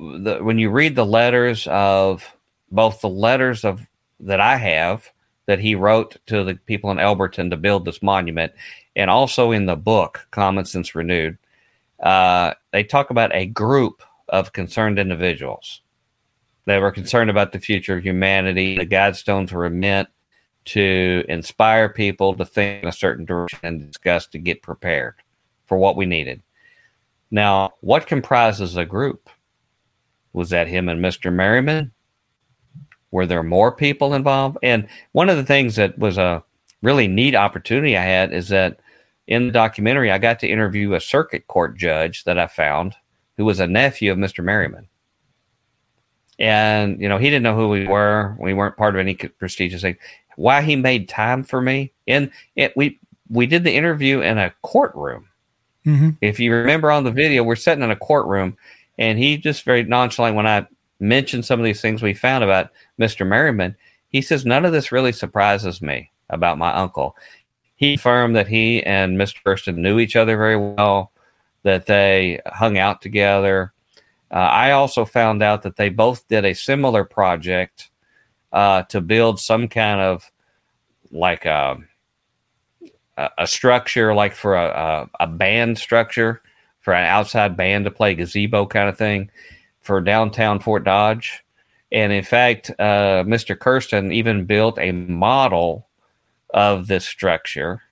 the, 0.00 0.38
when 0.42 0.58
you 0.58 0.70
read 0.70 0.96
the 0.96 1.06
letters 1.06 1.66
of 1.66 2.24
both 2.70 3.00
the 3.00 3.08
letters 3.08 3.64
of 3.64 3.86
that 4.20 4.40
I 4.40 4.56
have 4.56 5.10
that 5.46 5.58
he 5.58 5.74
wrote 5.74 6.16
to 6.26 6.44
the 6.44 6.54
people 6.54 6.90
in 6.90 6.98
Elberton 6.98 7.50
to 7.50 7.56
build 7.56 7.84
this 7.84 8.02
monument, 8.02 8.52
and 8.96 9.10
also 9.10 9.50
in 9.50 9.66
the 9.66 9.76
book 9.76 10.26
Common 10.30 10.64
Sense 10.64 10.94
Renewed, 10.94 11.36
uh, 12.00 12.54
they 12.72 12.84
talk 12.84 13.10
about 13.10 13.34
a 13.34 13.46
group 13.46 14.02
of 14.28 14.52
concerned 14.52 14.98
individuals. 14.98 15.82
They 16.66 16.78
were 16.78 16.92
concerned 16.92 17.30
about 17.30 17.52
the 17.52 17.58
future 17.58 17.96
of 17.96 18.04
humanity. 18.04 18.78
The 18.78 18.86
Guidestones 18.86 19.52
were 19.52 19.68
meant 19.68 20.08
to 20.66 21.24
inspire 21.28 21.88
people 21.88 22.34
to 22.34 22.44
think 22.44 22.82
in 22.84 22.88
a 22.88 22.92
certain 22.92 23.24
direction 23.24 23.58
and 23.62 23.86
discuss 23.86 24.26
to 24.28 24.38
get 24.38 24.62
prepared 24.62 25.16
for 25.66 25.78
what 25.78 25.96
we 25.96 26.06
needed. 26.06 26.42
Now, 27.30 27.74
what 27.80 28.06
comprises 28.06 28.76
a 28.76 28.84
group? 28.84 29.28
Was 30.32 30.50
that 30.50 30.68
him 30.68 30.88
and 30.88 31.04
Mr. 31.04 31.32
Merriman? 31.32 31.92
Were 33.10 33.26
there 33.26 33.42
more 33.42 33.72
people 33.72 34.14
involved? 34.14 34.58
And 34.62 34.88
one 35.12 35.28
of 35.28 35.36
the 35.36 35.44
things 35.44 35.76
that 35.76 35.98
was 35.98 36.16
a 36.16 36.44
really 36.82 37.08
neat 37.08 37.34
opportunity 37.34 37.96
I 37.96 38.02
had 38.02 38.32
is 38.32 38.48
that 38.48 38.80
in 39.26 39.46
the 39.46 39.52
documentary, 39.52 40.10
I 40.10 40.18
got 40.18 40.38
to 40.40 40.48
interview 40.48 40.94
a 40.94 41.00
circuit 41.00 41.46
court 41.46 41.76
judge 41.76 42.24
that 42.24 42.38
I 42.38 42.46
found 42.46 42.94
who 43.36 43.44
was 43.44 43.60
a 43.60 43.66
nephew 43.66 44.12
of 44.12 44.18
Mr. 44.18 44.44
Merriman. 44.44 44.88
And, 46.38 47.00
you 47.00 47.08
know, 47.08 47.18
he 47.18 47.26
didn't 47.26 47.42
know 47.42 47.56
who 47.56 47.68
we 47.68 47.86
were. 47.86 48.36
We 48.40 48.54
weren't 48.54 48.76
part 48.76 48.94
of 48.94 49.00
any 49.00 49.14
prestigious 49.14 49.82
thing. 49.82 49.96
Why 50.36 50.62
he 50.62 50.74
made 50.74 51.08
time 51.08 51.42
for 51.42 51.60
me. 51.60 51.92
And 52.08 52.30
it, 52.56 52.76
we, 52.76 52.98
we 53.28 53.46
did 53.46 53.64
the 53.64 53.74
interview 53.74 54.20
in 54.20 54.38
a 54.38 54.52
courtroom. 54.62 55.26
Mhm. 55.86 56.16
If 56.20 56.40
you 56.40 56.52
remember 56.52 56.90
on 56.90 57.04
the 57.04 57.10
video, 57.10 57.42
we're 57.42 57.56
sitting 57.56 57.84
in 57.84 57.90
a 57.90 57.96
courtroom, 57.96 58.56
and 59.00 59.18
he 59.18 59.38
just 59.38 59.64
very 59.64 59.82
nonchalant 59.82 60.36
when 60.36 60.46
I 60.46 60.66
mentioned 61.00 61.46
some 61.46 61.58
of 61.58 61.64
these 61.64 61.80
things 61.80 62.02
we 62.02 62.12
found 62.12 62.44
about 62.44 62.70
Mr. 63.00 63.26
Merriman. 63.26 63.74
He 64.10 64.20
says 64.20 64.44
none 64.44 64.66
of 64.66 64.72
this 64.72 64.92
really 64.92 65.12
surprises 65.12 65.80
me 65.80 66.12
about 66.28 66.58
my 66.58 66.72
uncle. 66.74 67.16
He 67.76 67.94
affirmed 67.94 68.36
that 68.36 68.46
he 68.46 68.82
and 68.82 69.16
Mr. 69.16 69.42
Kersten 69.42 69.80
knew 69.80 69.98
each 69.98 70.16
other 70.16 70.36
very 70.36 70.56
well, 70.56 71.12
that 71.62 71.86
they 71.86 72.40
hung 72.46 72.76
out 72.76 73.00
together. 73.00 73.72
Uh, 74.30 74.34
I 74.34 74.72
also 74.72 75.06
found 75.06 75.42
out 75.42 75.62
that 75.62 75.76
they 75.76 75.88
both 75.88 76.28
did 76.28 76.44
a 76.44 76.54
similar 76.54 77.04
project 77.04 77.90
uh, 78.52 78.82
to 78.84 79.00
build 79.00 79.40
some 79.40 79.66
kind 79.66 80.00
of 80.00 80.30
like 81.10 81.46
a, 81.46 81.78
a, 83.16 83.30
a 83.38 83.46
structure, 83.46 84.14
like 84.14 84.34
for 84.34 84.56
a, 84.56 85.08
a 85.18 85.26
band 85.26 85.78
structure 85.78 86.42
for 86.80 86.94
an 86.94 87.04
outside 87.04 87.56
band 87.56 87.84
to 87.84 87.90
play 87.90 88.14
gazebo 88.14 88.66
kind 88.66 88.88
of 88.88 88.96
thing 88.98 89.30
for 89.80 90.00
downtown 90.00 90.60
Fort 90.60 90.84
Dodge. 90.84 91.44
And 91.92 92.12
in 92.12 92.22
fact, 92.22 92.70
uh, 92.78 93.24
Mr. 93.24 93.58
Kersten 93.58 94.12
even 94.12 94.44
built 94.44 94.78
a 94.78 94.92
model 94.92 95.88
of 96.50 96.86
this 96.86 97.04
structure, 97.04 97.82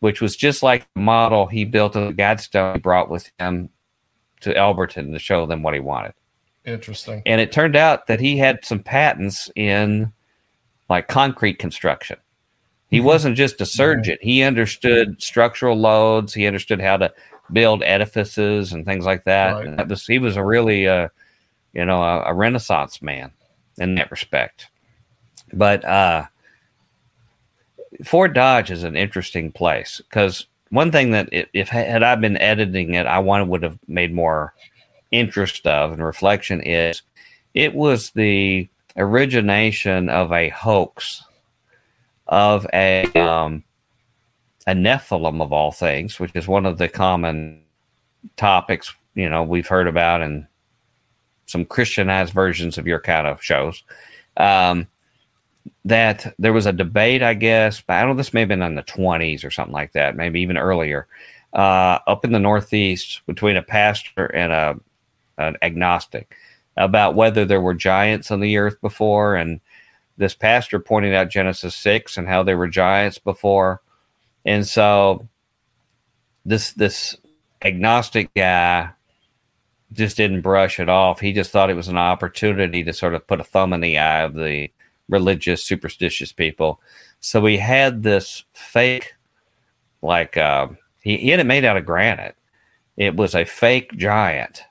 which 0.00 0.20
was 0.20 0.36
just 0.36 0.62
like 0.62 0.86
the 0.94 1.00
model 1.00 1.46
he 1.46 1.64
built 1.64 1.96
of 1.96 2.08
the 2.08 2.22
Guidestone 2.22 2.74
he 2.74 2.80
brought 2.80 3.10
with 3.10 3.30
him 3.38 3.70
to 4.40 4.52
Elberton 4.52 5.12
to 5.12 5.18
show 5.18 5.46
them 5.46 5.62
what 5.62 5.74
he 5.74 5.80
wanted. 5.80 6.12
Interesting. 6.64 7.22
And 7.26 7.40
it 7.40 7.52
turned 7.52 7.76
out 7.76 8.06
that 8.06 8.20
he 8.20 8.36
had 8.38 8.64
some 8.64 8.80
patents 8.80 9.50
in 9.54 10.12
like 10.88 11.08
concrete 11.08 11.58
construction. 11.58 12.16
He 12.88 13.00
wasn't 13.00 13.36
just 13.36 13.60
a 13.60 13.66
surgeon. 13.66 14.18
He 14.20 14.42
understood 14.42 15.20
structural 15.20 15.76
loads. 15.76 16.32
He 16.32 16.46
understood 16.46 16.80
how 16.80 16.96
to 16.98 17.12
build 17.52 17.82
edifices 17.82 18.72
and 18.72 18.84
things 18.84 19.04
like 19.04 19.24
that. 19.24 19.52
Right. 19.54 19.76
That 19.76 19.88
was 19.88 20.06
he 20.06 20.18
was 20.18 20.36
a 20.36 20.44
really 20.44 20.86
uh, 20.88 21.08
you 21.72 21.84
know 21.84 22.02
a, 22.02 22.22
a 22.26 22.34
renaissance 22.34 23.00
man 23.02 23.30
in 23.78 23.94
that 23.96 24.10
respect. 24.10 24.68
But 25.52 25.84
uh, 25.84 26.24
Fort 28.04 28.32
Dodge 28.34 28.70
is 28.70 28.82
an 28.82 28.96
interesting 28.96 29.52
place 29.52 30.00
because 30.08 30.46
one 30.70 30.90
thing 30.90 31.10
that 31.12 31.28
i- 31.32 31.46
if 31.52 31.68
had 31.68 32.02
I 32.02 32.14
been 32.16 32.36
editing 32.38 32.94
it, 32.94 33.06
I 33.06 33.18
wanted 33.20 33.48
would 33.48 33.62
have 33.62 33.78
made 33.86 34.12
more 34.12 34.54
interest 35.10 35.66
of 35.66 35.92
and 35.92 36.02
reflection 36.04 36.60
is 36.62 37.02
it 37.54 37.72
was 37.74 38.10
the 38.10 38.68
origination 38.96 40.08
of 40.08 40.32
a 40.32 40.48
hoax 40.48 41.22
of 42.26 42.66
a 42.72 43.04
um, 43.14 43.62
a 44.66 44.72
Nephilim 44.72 45.42
of 45.42 45.52
all 45.52 45.72
things, 45.72 46.18
which 46.18 46.32
is 46.34 46.48
one 46.48 46.66
of 46.66 46.78
the 46.78 46.88
common 46.88 47.62
topics 48.36 48.94
you 49.14 49.28
know 49.28 49.42
we've 49.42 49.68
heard 49.68 49.86
about 49.86 50.22
in 50.22 50.46
some 51.46 51.64
Christianized 51.64 52.32
versions 52.32 52.78
of 52.78 52.86
your 52.86 53.00
kind 53.00 53.26
of 53.26 53.42
shows. 53.42 53.82
Um, 54.36 54.86
that 55.84 56.34
there 56.38 56.52
was 56.52 56.66
a 56.66 56.72
debate, 56.72 57.22
I 57.22 57.34
guess, 57.34 57.82
I 57.88 58.00
don't 58.00 58.10
know, 58.10 58.16
this 58.16 58.34
may 58.34 58.40
have 58.40 58.48
been 58.48 58.62
in 58.62 58.74
the 58.74 58.82
20s 58.82 59.44
or 59.44 59.50
something 59.50 59.72
like 59.72 59.92
that, 59.92 60.16
maybe 60.16 60.40
even 60.40 60.58
earlier, 60.58 61.06
uh, 61.54 61.98
up 62.06 62.24
in 62.24 62.32
the 62.32 62.38
Northeast 62.38 63.22
between 63.26 63.56
a 63.56 63.62
pastor 63.62 64.26
and 64.26 64.52
a 64.52 64.78
an 65.38 65.56
agnostic 65.62 66.36
about 66.76 67.14
whether 67.14 67.44
there 67.44 67.60
were 67.60 67.74
giants 67.74 68.30
on 68.30 68.40
the 68.40 68.56
earth 68.56 68.80
before. 68.80 69.36
And 69.36 69.60
this 70.16 70.34
pastor 70.34 70.78
pointed 70.78 71.14
out 71.14 71.30
Genesis 71.30 71.74
6 71.76 72.16
and 72.16 72.28
how 72.28 72.42
there 72.42 72.58
were 72.58 72.68
giants 72.68 73.18
before. 73.18 73.80
And 74.44 74.66
so 74.66 75.28
this 76.44 76.72
this 76.72 77.16
agnostic 77.62 78.32
guy 78.34 78.90
just 79.92 80.16
didn't 80.16 80.42
brush 80.42 80.80
it 80.80 80.88
off. 80.88 81.20
He 81.20 81.32
just 81.32 81.50
thought 81.50 81.70
it 81.70 81.76
was 81.76 81.88
an 81.88 81.98
opportunity 81.98 82.82
to 82.84 82.92
sort 82.92 83.14
of 83.14 83.26
put 83.26 83.40
a 83.40 83.44
thumb 83.44 83.72
in 83.72 83.80
the 83.80 83.98
eye 83.98 84.22
of 84.22 84.34
the 84.34 84.70
religious, 85.08 85.62
superstitious 85.62 86.32
people. 86.32 86.80
So 87.20 87.44
he 87.46 87.56
had 87.56 88.02
this 88.02 88.44
fake, 88.52 89.14
like 90.02 90.36
uh, 90.36 90.68
he, 91.00 91.16
he 91.16 91.28
had 91.28 91.40
it 91.40 91.46
made 91.46 91.64
out 91.64 91.76
of 91.76 91.86
granite. 91.86 92.36
It 92.96 93.16
was 93.16 93.34
a 93.34 93.44
fake 93.44 93.96
giant 93.96 94.62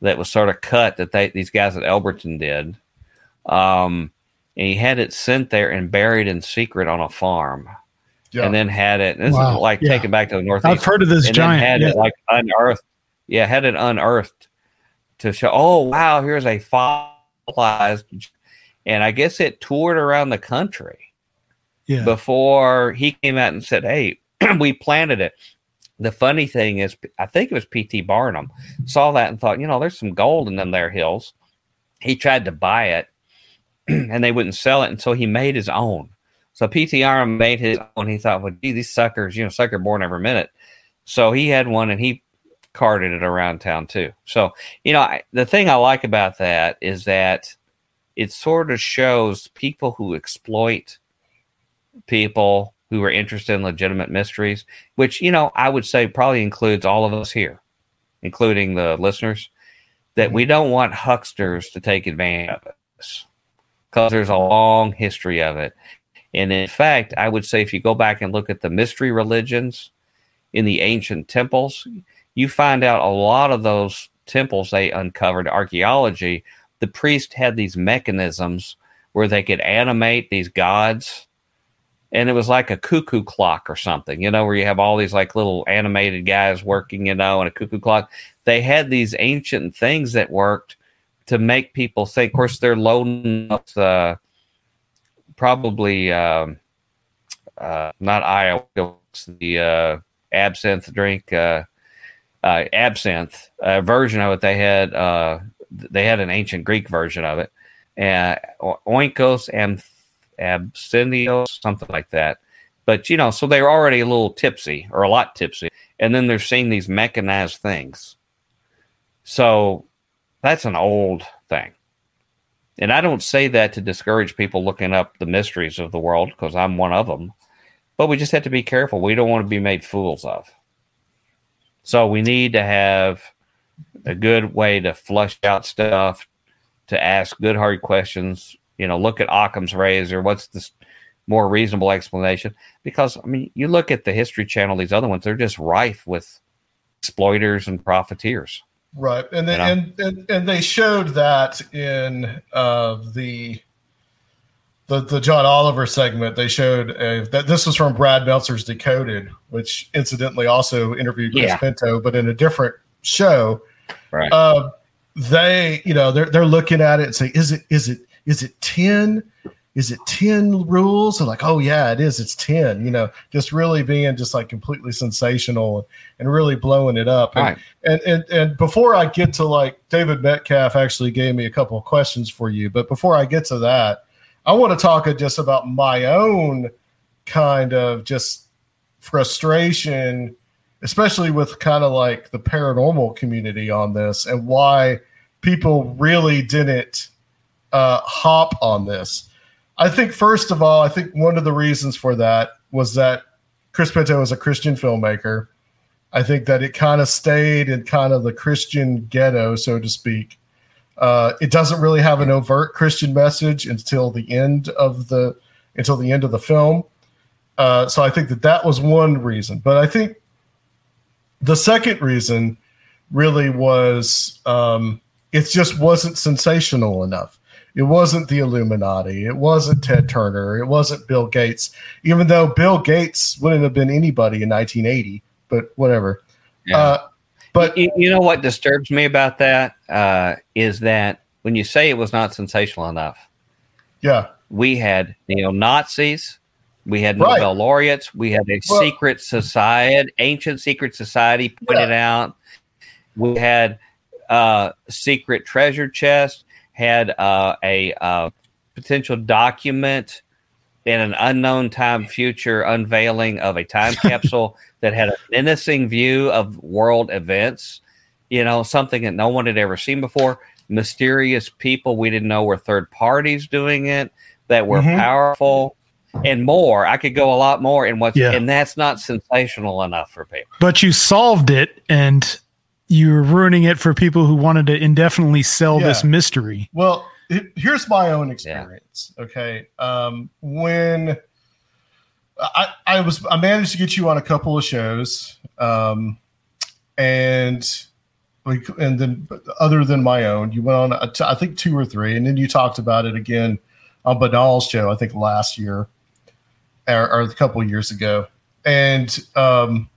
that 0.00 0.18
was 0.18 0.28
sort 0.30 0.48
of 0.48 0.60
cut 0.60 0.96
that 0.96 1.12
they 1.12 1.28
these 1.28 1.50
guys 1.50 1.76
at 1.76 1.82
Elberton 1.82 2.38
did. 2.38 2.76
Um, 3.46 4.12
and 4.56 4.66
he 4.66 4.74
had 4.74 4.98
it 4.98 5.12
sent 5.12 5.50
there 5.50 5.70
and 5.70 5.90
buried 5.90 6.28
in 6.28 6.42
secret 6.42 6.88
on 6.88 7.00
a 7.00 7.08
farm, 7.08 7.68
Yeah. 8.32 8.44
and 8.46 8.54
then 8.54 8.68
had 8.68 9.00
it. 9.00 9.18
This 9.18 9.32
Wow, 9.32 9.56
is 9.56 9.60
like 9.60 9.80
yeah. 9.82 9.88
taken 9.88 10.10
back 10.10 10.28
to 10.28 10.36
the 10.36 10.42
northeast 10.42 10.66
I've 10.66 10.84
heard 10.84 11.02
of 11.02 11.08
this 11.08 11.26
and 11.26 11.34
giant. 11.34 11.60
then 11.60 11.68
had 11.68 11.80
yeah. 11.80 11.88
it 11.88 11.96
like 11.96 12.12
unearthed. 12.28 12.84
Yeah, 13.26 13.46
had 13.46 13.64
it 13.64 13.74
unearthed 13.74 14.48
to 15.18 15.32
show. 15.32 15.50
Oh 15.52 15.80
wow, 15.82 16.22
here's 16.22 16.46
a 16.46 16.58
fossilized, 16.58 18.04
and 18.86 19.02
I 19.02 19.10
guess 19.10 19.40
it 19.40 19.60
toured 19.60 19.96
around 19.96 20.30
the 20.30 20.38
country 20.38 20.98
yeah. 21.86 22.04
before 22.04 22.92
he 22.92 23.12
came 23.12 23.36
out 23.36 23.52
and 23.52 23.64
said, 23.64 23.84
"Hey, 23.84 24.20
we 24.58 24.72
planted 24.72 25.20
it." 25.20 25.32
The 25.98 26.12
funny 26.12 26.46
thing 26.46 26.78
is, 26.78 26.96
I 27.18 27.26
think 27.26 27.50
it 27.50 27.54
was 27.54 27.66
P.T. 27.66 28.00
Barnum 28.02 28.50
saw 28.86 29.12
that 29.12 29.28
and 29.28 29.38
thought, 29.38 29.60
you 29.60 29.66
know, 29.66 29.78
there's 29.78 29.98
some 29.98 30.14
gold 30.14 30.48
in 30.48 30.56
them 30.56 30.70
there 30.70 30.88
hills. 30.88 31.34
He 32.00 32.16
tried 32.16 32.46
to 32.46 32.52
buy 32.52 32.86
it, 32.86 33.08
and 33.88 34.24
they 34.24 34.32
wouldn't 34.32 34.54
sell 34.54 34.82
it, 34.82 34.88
and 34.88 35.00
so 35.00 35.12
he 35.12 35.26
made 35.26 35.56
his 35.56 35.68
own. 35.68 36.10
So 36.52 36.68
P.T. 36.68 37.02
Barnum 37.02 37.38
made 37.38 37.60
his 37.60 37.78
own. 37.96 38.08
He 38.08 38.18
thought, 38.18 38.42
well, 38.42 38.54
gee, 38.62 38.72
these 38.72 38.90
suckers, 38.90 39.36
you 39.36 39.44
know, 39.44 39.48
sucker 39.48 39.78
born 39.78 40.02
every 40.02 40.20
minute. 40.20 40.50
So 41.04 41.32
he 41.32 41.48
had 41.48 41.68
one, 41.68 41.90
and 41.90 42.00
he 42.00 42.22
carted 42.72 43.12
it 43.12 43.22
around 43.22 43.60
town 43.60 43.86
too. 43.86 44.12
So 44.24 44.52
you 44.84 44.92
know, 44.92 45.00
I, 45.00 45.22
the 45.32 45.46
thing 45.46 45.68
I 45.68 45.74
like 45.74 46.04
about 46.04 46.38
that 46.38 46.76
is 46.80 47.04
that 47.04 47.54
it 48.16 48.32
sort 48.32 48.70
of 48.70 48.80
shows 48.80 49.48
people 49.48 49.92
who 49.92 50.14
exploit 50.14 50.98
people 52.06 52.74
who 52.90 53.02
are 53.02 53.10
interested 53.10 53.54
in 53.54 53.62
legitimate 53.62 54.10
mysteries, 54.10 54.64
which, 54.96 55.22
you 55.22 55.30
know, 55.30 55.52
I 55.54 55.68
would 55.68 55.86
say 55.86 56.06
probably 56.06 56.42
includes 56.42 56.84
all 56.84 57.04
of 57.04 57.14
us 57.14 57.30
here, 57.30 57.60
including 58.22 58.74
the 58.74 58.96
listeners, 58.98 59.48
that 60.16 60.32
we 60.32 60.42
mm-hmm. 60.42 60.48
don't 60.48 60.70
want 60.70 60.92
hucksters 60.92 61.70
to 61.70 61.80
take 61.80 62.06
advantage 62.06 62.50
of 62.50 62.72
us 62.98 63.26
because 63.90 64.10
there's 64.10 64.28
a 64.28 64.36
long 64.36 64.92
history 64.92 65.42
of 65.42 65.56
it. 65.56 65.72
And 66.32 66.52
in 66.52 66.68
fact, 66.68 67.14
I 67.16 67.28
would 67.28 67.44
say 67.44 67.60
if 67.60 67.72
you 67.72 67.80
go 67.80 67.94
back 67.94 68.22
and 68.22 68.32
look 68.32 68.50
at 68.50 68.60
the 68.60 68.70
mystery 68.70 69.10
religions 69.10 69.90
in 70.52 70.64
the 70.64 70.80
ancient 70.80 71.28
temples, 71.28 71.86
you 72.34 72.48
find 72.48 72.84
out 72.84 73.02
a 73.02 73.08
lot 73.08 73.50
of 73.50 73.62
those 73.62 74.08
temples 74.26 74.70
they 74.70 74.90
uncovered 74.90 75.48
archaeology. 75.48 76.44
The 76.78 76.86
priest 76.86 77.34
had 77.34 77.56
these 77.56 77.76
mechanisms 77.76 78.76
where 79.12 79.28
they 79.28 79.42
could 79.42 79.60
animate 79.60 80.30
these 80.30 80.48
gods 80.48 81.26
and 82.12 82.28
it 82.28 82.32
was 82.32 82.48
like 82.48 82.70
a 82.70 82.76
cuckoo 82.76 83.22
clock 83.22 83.70
or 83.70 83.76
something, 83.76 84.20
you 84.20 84.30
know, 84.30 84.44
where 84.44 84.56
you 84.56 84.64
have 84.64 84.80
all 84.80 84.96
these 84.96 85.12
like 85.12 85.36
little 85.36 85.64
animated 85.68 86.26
guys 86.26 86.64
working, 86.64 87.06
you 87.06 87.14
know, 87.14 87.40
and 87.40 87.48
a 87.48 87.52
cuckoo 87.52 87.78
clock. 87.78 88.10
They 88.44 88.60
had 88.62 88.90
these 88.90 89.14
ancient 89.18 89.76
things 89.76 90.12
that 90.14 90.30
worked 90.30 90.76
to 91.26 91.38
make 91.38 91.72
people 91.72 92.06
think. 92.06 92.32
Of 92.32 92.36
course, 92.36 92.58
they're 92.58 92.76
loading 92.76 93.50
up 93.50 93.66
the 93.70 94.18
probably 95.40 96.12
um, 96.12 96.58
uh, 97.56 97.92
not 97.98 98.22
ayahuasca, 98.22 99.38
the 99.38 99.58
uh, 99.58 99.98
absinthe 100.32 100.92
drink, 100.92 101.32
uh, 101.32 101.62
uh, 102.44 102.64
absinthe 102.74 103.50
version 103.58 104.20
of 104.20 104.34
it. 104.34 104.42
They 104.42 104.58
had 104.58 104.92
uh, 104.92 105.38
they 105.70 106.04
had 106.04 106.20
an 106.20 106.28
ancient 106.28 106.64
Greek 106.64 106.90
version 106.90 107.24
of 107.24 107.38
it, 107.38 107.50
uh, 107.98 108.36
oinkos 108.86 109.48
and 109.50 109.82
absinthios, 110.38 111.46
something 111.62 111.88
like 111.88 112.10
that. 112.10 112.36
But 112.84 113.08
you 113.08 113.16
know, 113.16 113.30
so 113.30 113.46
they're 113.46 113.70
already 113.70 114.00
a 114.00 114.06
little 114.06 114.34
tipsy 114.34 114.88
or 114.90 115.04
a 115.04 115.08
lot 115.08 115.34
tipsy, 115.36 115.70
and 115.98 116.14
then 116.14 116.26
they're 116.26 116.38
seeing 116.38 116.68
these 116.68 116.86
mechanized 116.86 117.56
things. 117.56 118.16
So 119.24 119.86
that's 120.42 120.66
an 120.66 120.76
old 120.76 121.22
thing. 121.48 121.72
And 122.80 122.90
I 122.92 123.02
don't 123.02 123.22
say 123.22 123.46
that 123.48 123.74
to 123.74 123.82
discourage 123.82 124.36
people 124.36 124.64
looking 124.64 124.94
up 124.94 125.18
the 125.18 125.26
mysteries 125.26 125.78
of 125.78 125.92
the 125.92 125.98
world 125.98 126.30
because 126.30 126.56
I'm 126.56 126.78
one 126.78 126.92
of 126.92 127.06
them. 127.06 127.32
But 127.98 128.08
we 128.08 128.16
just 128.16 128.32
have 128.32 128.44
to 128.44 128.50
be 128.50 128.62
careful. 128.62 129.02
We 129.02 129.14
don't 129.14 129.28
want 129.28 129.44
to 129.44 129.48
be 129.48 129.60
made 129.60 129.84
fools 129.84 130.24
of. 130.24 130.48
So 131.82 132.06
we 132.06 132.22
need 132.22 132.54
to 132.54 132.62
have 132.62 133.22
a 134.06 134.14
good 134.14 134.54
way 134.54 134.80
to 134.80 134.94
flush 134.94 135.38
out 135.44 135.66
stuff, 135.66 136.26
to 136.86 137.02
ask 137.02 137.38
good 137.38 137.56
hard 137.56 137.82
questions. 137.82 138.56
You 138.78 138.88
know, 138.88 138.98
look 138.98 139.20
at 139.20 139.28
Occam's 139.30 139.74
razor. 139.74 140.22
What's 140.22 140.46
the 140.48 140.66
more 141.26 141.50
reasonable 141.50 141.90
explanation? 141.90 142.54
Because 142.82 143.18
I 143.18 143.26
mean, 143.26 143.50
you 143.54 143.68
look 143.68 143.90
at 143.90 144.04
the 144.04 144.12
History 144.12 144.46
Channel; 144.46 144.78
these 144.78 144.92
other 144.92 145.08
ones, 145.08 145.24
they're 145.24 145.34
just 145.34 145.58
rife 145.58 146.06
with 146.06 146.40
exploiters 147.02 147.68
and 147.68 147.84
profiteers. 147.84 148.62
Right, 148.96 149.24
and 149.32 149.46
they, 149.48 149.52
You 149.52 149.58
know? 149.58 149.64
and, 149.64 150.00
and 150.00 150.30
and 150.30 150.48
they 150.48 150.60
showed 150.60 151.08
that 151.08 151.60
in 151.72 152.42
uh, 152.52 152.98
the 153.14 153.60
the 154.88 155.00
the 155.00 155.20
John 155.20 155.46
Oliver 155.46 155.86
segment, 155.86 156.34
they 156.34 156.48
showed 156.48 156.90
uh, 156.90 157.24
that 157.30 157.46
this 157.46 157.66
was 157.66 157.76
from 157.76 157.94
Brad 157.94 158.26
Meltzer's 158.26 158.64
Decoded, 158.64 159.30
which 159.50 159.88
incidentally 159.94 160.46
also 160.46 160.96
interviewed 160.96 161.32
Chris 161.32 161.44
Yeah. 161.44 161.56
Pinto, 161.58 162.00
but 162.00 162.16
in 162.16 162.28
a 162.28 162.34
different 162.34 162.74
show. 163.02 163.62
Right. 164.10 164.32
Uh, 164.32 164.70
they, 165.14 165.82
you 165.84 165.94
know, 165.94 166.10
they're 166.10 166.26
they're 166.26 166.44
looking 166.44 166.80
at 166.80 166.98
it 166.98 167.04
and 167.04 167.14
say, 167.14 167.30
is 167.34 167.52
it 167.52 167.62
is 167.70 167.88
it 167.88 168.00
is 168.26 168.42
it 168.42 168.60
ten? 168.60 169.22
Is 169.76 169.92
it 169.92 170.00
ten 170.06 170.66
rules? 170.66 171.20
And 171.20 171.28
like, 171.28 171.44
oh 171.44 171.60
yeah, 171.60 171.92
it 171.92 172.00
is. 172.00 172.18
It's 172.18 172.34
ten. 172.34 172.84
You 172.84 172.90
know, 172.90 173.08
just 173.30 173.52
really 173.52 173.82
being 173.84 174.16
just 174.16 174.34
like 174.34 174.48
completely 174.48 174.90
sensational 174.90 175.88
and 176.18 176.30
really 176.30 176.56
blowing 176.56 176.96
it 176.96 177.06
up. 177.06 177.36
And, 177.36 177.44
Right. 177.44 177.58
and 177.84 178.00
and 178.02 178.24
and 178.30 178.56
before 178.56 178.94
I 178.96 179.06
get 179.06 179.32
to 179.34 179.44
like 179.44 179.78
David 179.88 180.22
Metcalf 180.22 180.74
actually 180.74 181.12
gave 181.12 181.36
me 181.36 181.46
a 181.46 181.50
couple 181.50 181.78
of 181.78 181.84
questions 181.84 182.28
for 182.28 182.50
you, 182.50 182.68
but 182.68 182.88
before 182.88 183.14
I 183.14 183.24
get 183.24 183.44
to 183.46 183.58
that, 183.60 184.04
I 184.44 184.52
want 184.54 184.76
to 184.76 184.82
talk 184.82 185.06
just 185.16 185.38
about 185.38 185.68
my 185.68 186.06
own 186.06 186.70
kind 187.26 187.72
of 187.72 188.02
just 188.02 188.48
frustration, 188.98 190.34
especially 190.82 191.30
with 191.30 191.58
kind 191.60 191.84
of 191.84 191.92
like 191.92 192.30
the 192.30 192.38
paranormal 192.38 193.14
community 193.16 193.70
on 193.70 193.92
this 193.94 194.26
and 194.26 194.46
why 194.46 194.98
people 195.42 195.94
really 195.98 196.42
didn't 196.42 197.08
uh, 197.72 198.00
hop 198.04 198.54
on 198.60 198.84
this. 198.86 199.28
I 199.80 199.88
think 199.88 200.12
first 200.12 200.50
of 200.50 200.62
all, 200.62 200.82
I 200.82 200.90
think 200.90 201.12
one 201.14 201.38
of 201.38 201.44
the 201.44 201.54
reasons 201.54 201.96
for 201.96 202.14
that 202.14 202.50
was 202.70 202.94
that 202.94 203.22
Chris 203.72 203.90
Pinto 203.90 204.20
is 204.20 204.30
a 204.30 204.36
Christian 204.36 204.74
filmmaker. 204.74 205.48
I 206.12 206.22
think 206.22 206.44
that 206.46 206.62
it 206.62 206.74
kind 206.74 207.00
of 207.00 207.08
stayed 207.08 207.70
in 207.70 207.84
kind 207.84 208.12
of 208.12 208.22
the 208.22 208.32
Christian 208.32 209.06
ghetto, 209.06 209.56
so 209.56 209.78
to 209.78 209.88
speak. 209.88 210.38
Uh, 210.98 211.32
it 211.40 211.50
doesn't 211.50 211.80
really 211.80 212.02
have 212.02 212.20
an 212.20 212.30
overt 212.30 212.74
Christian 212.74 213.14
message 213.14 213.66
until 213.66 214.10
the 214.10 214.30
end 214.30 214.68
of 214.70 215.08
the 215.08 215.34
until 215.76 215.96
the 215.96 216.12
end 216.12 216.24
of 216.24 216.30
the 216.30 216.38
film. 216.38 216.84
Uh, 217.56 217.88
so 217.88 218.02
I 218.02 218.10
think 218.10 218.28
that 218.28 218.42
that 218.42 218.66
was 218.66 218.82
one 218.82 219.22
reason, 219.22 219.60
but 219.60 219.78
I 219.78 219.86
think 219.86 220.16
the 221.40 221.56
second 221.56 222.02
reason 222.02 222.58
really 223.10 223.48
was 223.48 224.40
um, 224.44 225.00
it 225.32 225.48
just 225.48 225.78
wasn't 225.78 226.18
sensational 226.18 227.02
enough. 227.02 227.39
It 227.76 227.82
wasn't 227.82 228.28
the 228.28 228.38
Illuminati. 228.40 229.26
It 229.26 229.36
wasn't 229.36 229.84
Ted 229.84 230.08
Turner. 230.08 230.58
It 230.58 230.66
wasn't 230.66 231.06
Bill 231.06 231.26
Gates. 231.26 231.70
Even 232.04 232.26
though 232.26 232.48
Bill 232.48 232.78
Gates 232.78 233.38
wouldn't 233.38 233.62
have 233.62 233.72
been 233.74 233.90
anybody 233.90 234.42
in 234.42 234.48
1980, 234.48 235.22
but 235.48 235.72
whatever. 235.76 236.22
Yeah. 236.66 236.76
Uh, 236.78 237.06
but 237.52 237.76
you, 237.76 237.90
you 237.96 238.10
know 238.10 238.20
what 238.20 238.42
disturbs 238.42 238.90
me 238.90 239.04
about 239.04 239.38
that 239.38 239.74
uh, 239.88 240.36
is 240.54 240.80
that 240.80 241.22
when 241.42 241.56
you 241.56 241.64
say 241.64 241.90
it 241.90 241.94
was 241.94 242.12
not 242.12 242.34
sensational 242.34 242.88
enough, 242.88 243.18
yeah, 244.00 244.28
we 244.50 244.76
had 244.76 245.14
neo 245.28 245.50
Nazis, 245.50 246.38
we 246.86 247.02
had 247.02 247.18
Right. 247.20 247.38
Nobel 247.38 247.54
laureates, 247.54 248.14
we 248.14 248.30
had 248.32 248.48
a 248.48 248.60
Well- 248.68 248.80
secret 248.80 249.20
society, 249.20 250.10
ancient 250.18 250.60
secret 250.60 250.94
society 250.94 251.54
pointed 251.66 251.92
out. 251.92 252.36
We 253.16 253.36
had 253.38 253.78
uh, 254.28 254.70
secret 254.88 255.44
treasure 255.44 255.88
chest, 255.88 256.44
had 256.80 257.10
uh, 257.18 257.54
a 257.62 257.92
uh, 258.00 258.30
potential 258.74 259.16
document 259.16 260.22
in 260.86 260.98
an 260.98 261.14
unknown 261.18 261.68
time 261.68 262.06
future 262.06 262.62
unveiling 262.62 263.38
of 263.38 263.56
a 263.58 263.64
time 263.64 263.92
capsule 264.02 264.56
that 264.80 264.94
had 264.94 265.10
a 265.10 265.16
menacing 265.30 265.88
view 265.88 266.30
of 266.32 266.56
world 266.58 267.10
events. 267.12 267.82
You 268.30 268.44
know, 268.44 268.62
something 268.62 269.02
that 269.02 269.12
no 269.12 269.28
one 269.28 269.46
had 269.46 269.58
ever 269.58 269.76
seen 269.76 270.00
before. 270.00 270.40
Mysterious 270.68 271.48
people 271.50 271.96
we 271.96 272.10
didn't 272.10 272.28
know 272.28 272.44
were 272.44 272.56
third 272.56 272.90
parties 272.92 273.46
doing 273.46 273.86
it 273.86 274.10
that 274.48 274.66
were 274.66 274.80
Mhm. 274.80 274.96
powerful 274.96 275.76
and 276.24 276.44
more. 276.44 276.86
I 276.86 276.96
could 276.96 277.14
go 277.14 277.32
a 277.34 277.36
lot 277.36 277.60
more 277.60 277.86
in 277.86 277.98
what's 277.98 278.16
Yeah. 278.16 278.32
and 278.32 278.48
that's 278.48 278.76
not 278.76 279.00
sensational 279.00 279.82
enough 279.82 280.10
for 280.12 280.24
people. 280.24 280.50
But 280.60 280.82
you 280.82 280.92
solved 280.92 281.50
it 281.50 281.82
and 281.88 282.38
you're 282.90 283.22
ruining 283.22 283.62
it 283.62 283.78
for 283.78 283.94
people 283.94 284.26
who 284.26 284.34
wanted 284.34 284.66
to 284.66 284.76
indefinitely 284.76 285.44
sell 285.44 285.78
this 285.78 286.02
mystery. 286.02 286.68
Well, 286.72 287.08
here's 287.54 287.88
my 287.88 288.10
own 288.10 288.32
experience. 288.32 289.14
Okay, 289.16 289.68
um, 289.78 290.28
when 290.40 291.16
I, 292.38 292.66
I 292.88 293.00
was, 293.00 293.24
I 293.30 293.36
managed 293.36 293.72
to 293.72 293.78
get 293.78 293.96
you 293.96 294.08
on 294.08 294.16
a 294.18 294.22
couple 294.22 294.58
of 294.58 294.64
shows, 294.64 295.38
um, 295.58 296.18
and 296.98 297.64
like, 298.44 298.68
and 298.78 298.98
then 298.98 299.28
other 299.60 299.84
than 299.84 300.02
my 300.02 300.24
own, 300.24 300.50
you 300.50 300.62
went 300.62 300.76
on, 300.76 300.92
a 300.92 301.12
t- 301.12 301.24
I 301.24 301.36
think 301.36 301.56
two 301.56 301.78
or 301.78 301.84
three, 301.84 302.16
and 302.16 302.26
then 302.26 302.36
you 302.36 302.48
talked 302.48 302.80
about 302.80 303.04
it 303.04 303.14
again 303.14 303.58
on 304.04 304.18
Banal's 304.18 304.66
show, 304.66 304.90
I 304.90 304.96
think 304.96 305.14
last 305.14 305.58
year 305.58 305.86
or, 306.88 307.12
or 307.12 307.20
a 307.20 307.34
couple 307.34 307.60
of 307.60 307.70
years 307.70 307.92
ago, 307.92 308.26
and 308.64 309.16
um, 309.36 309.89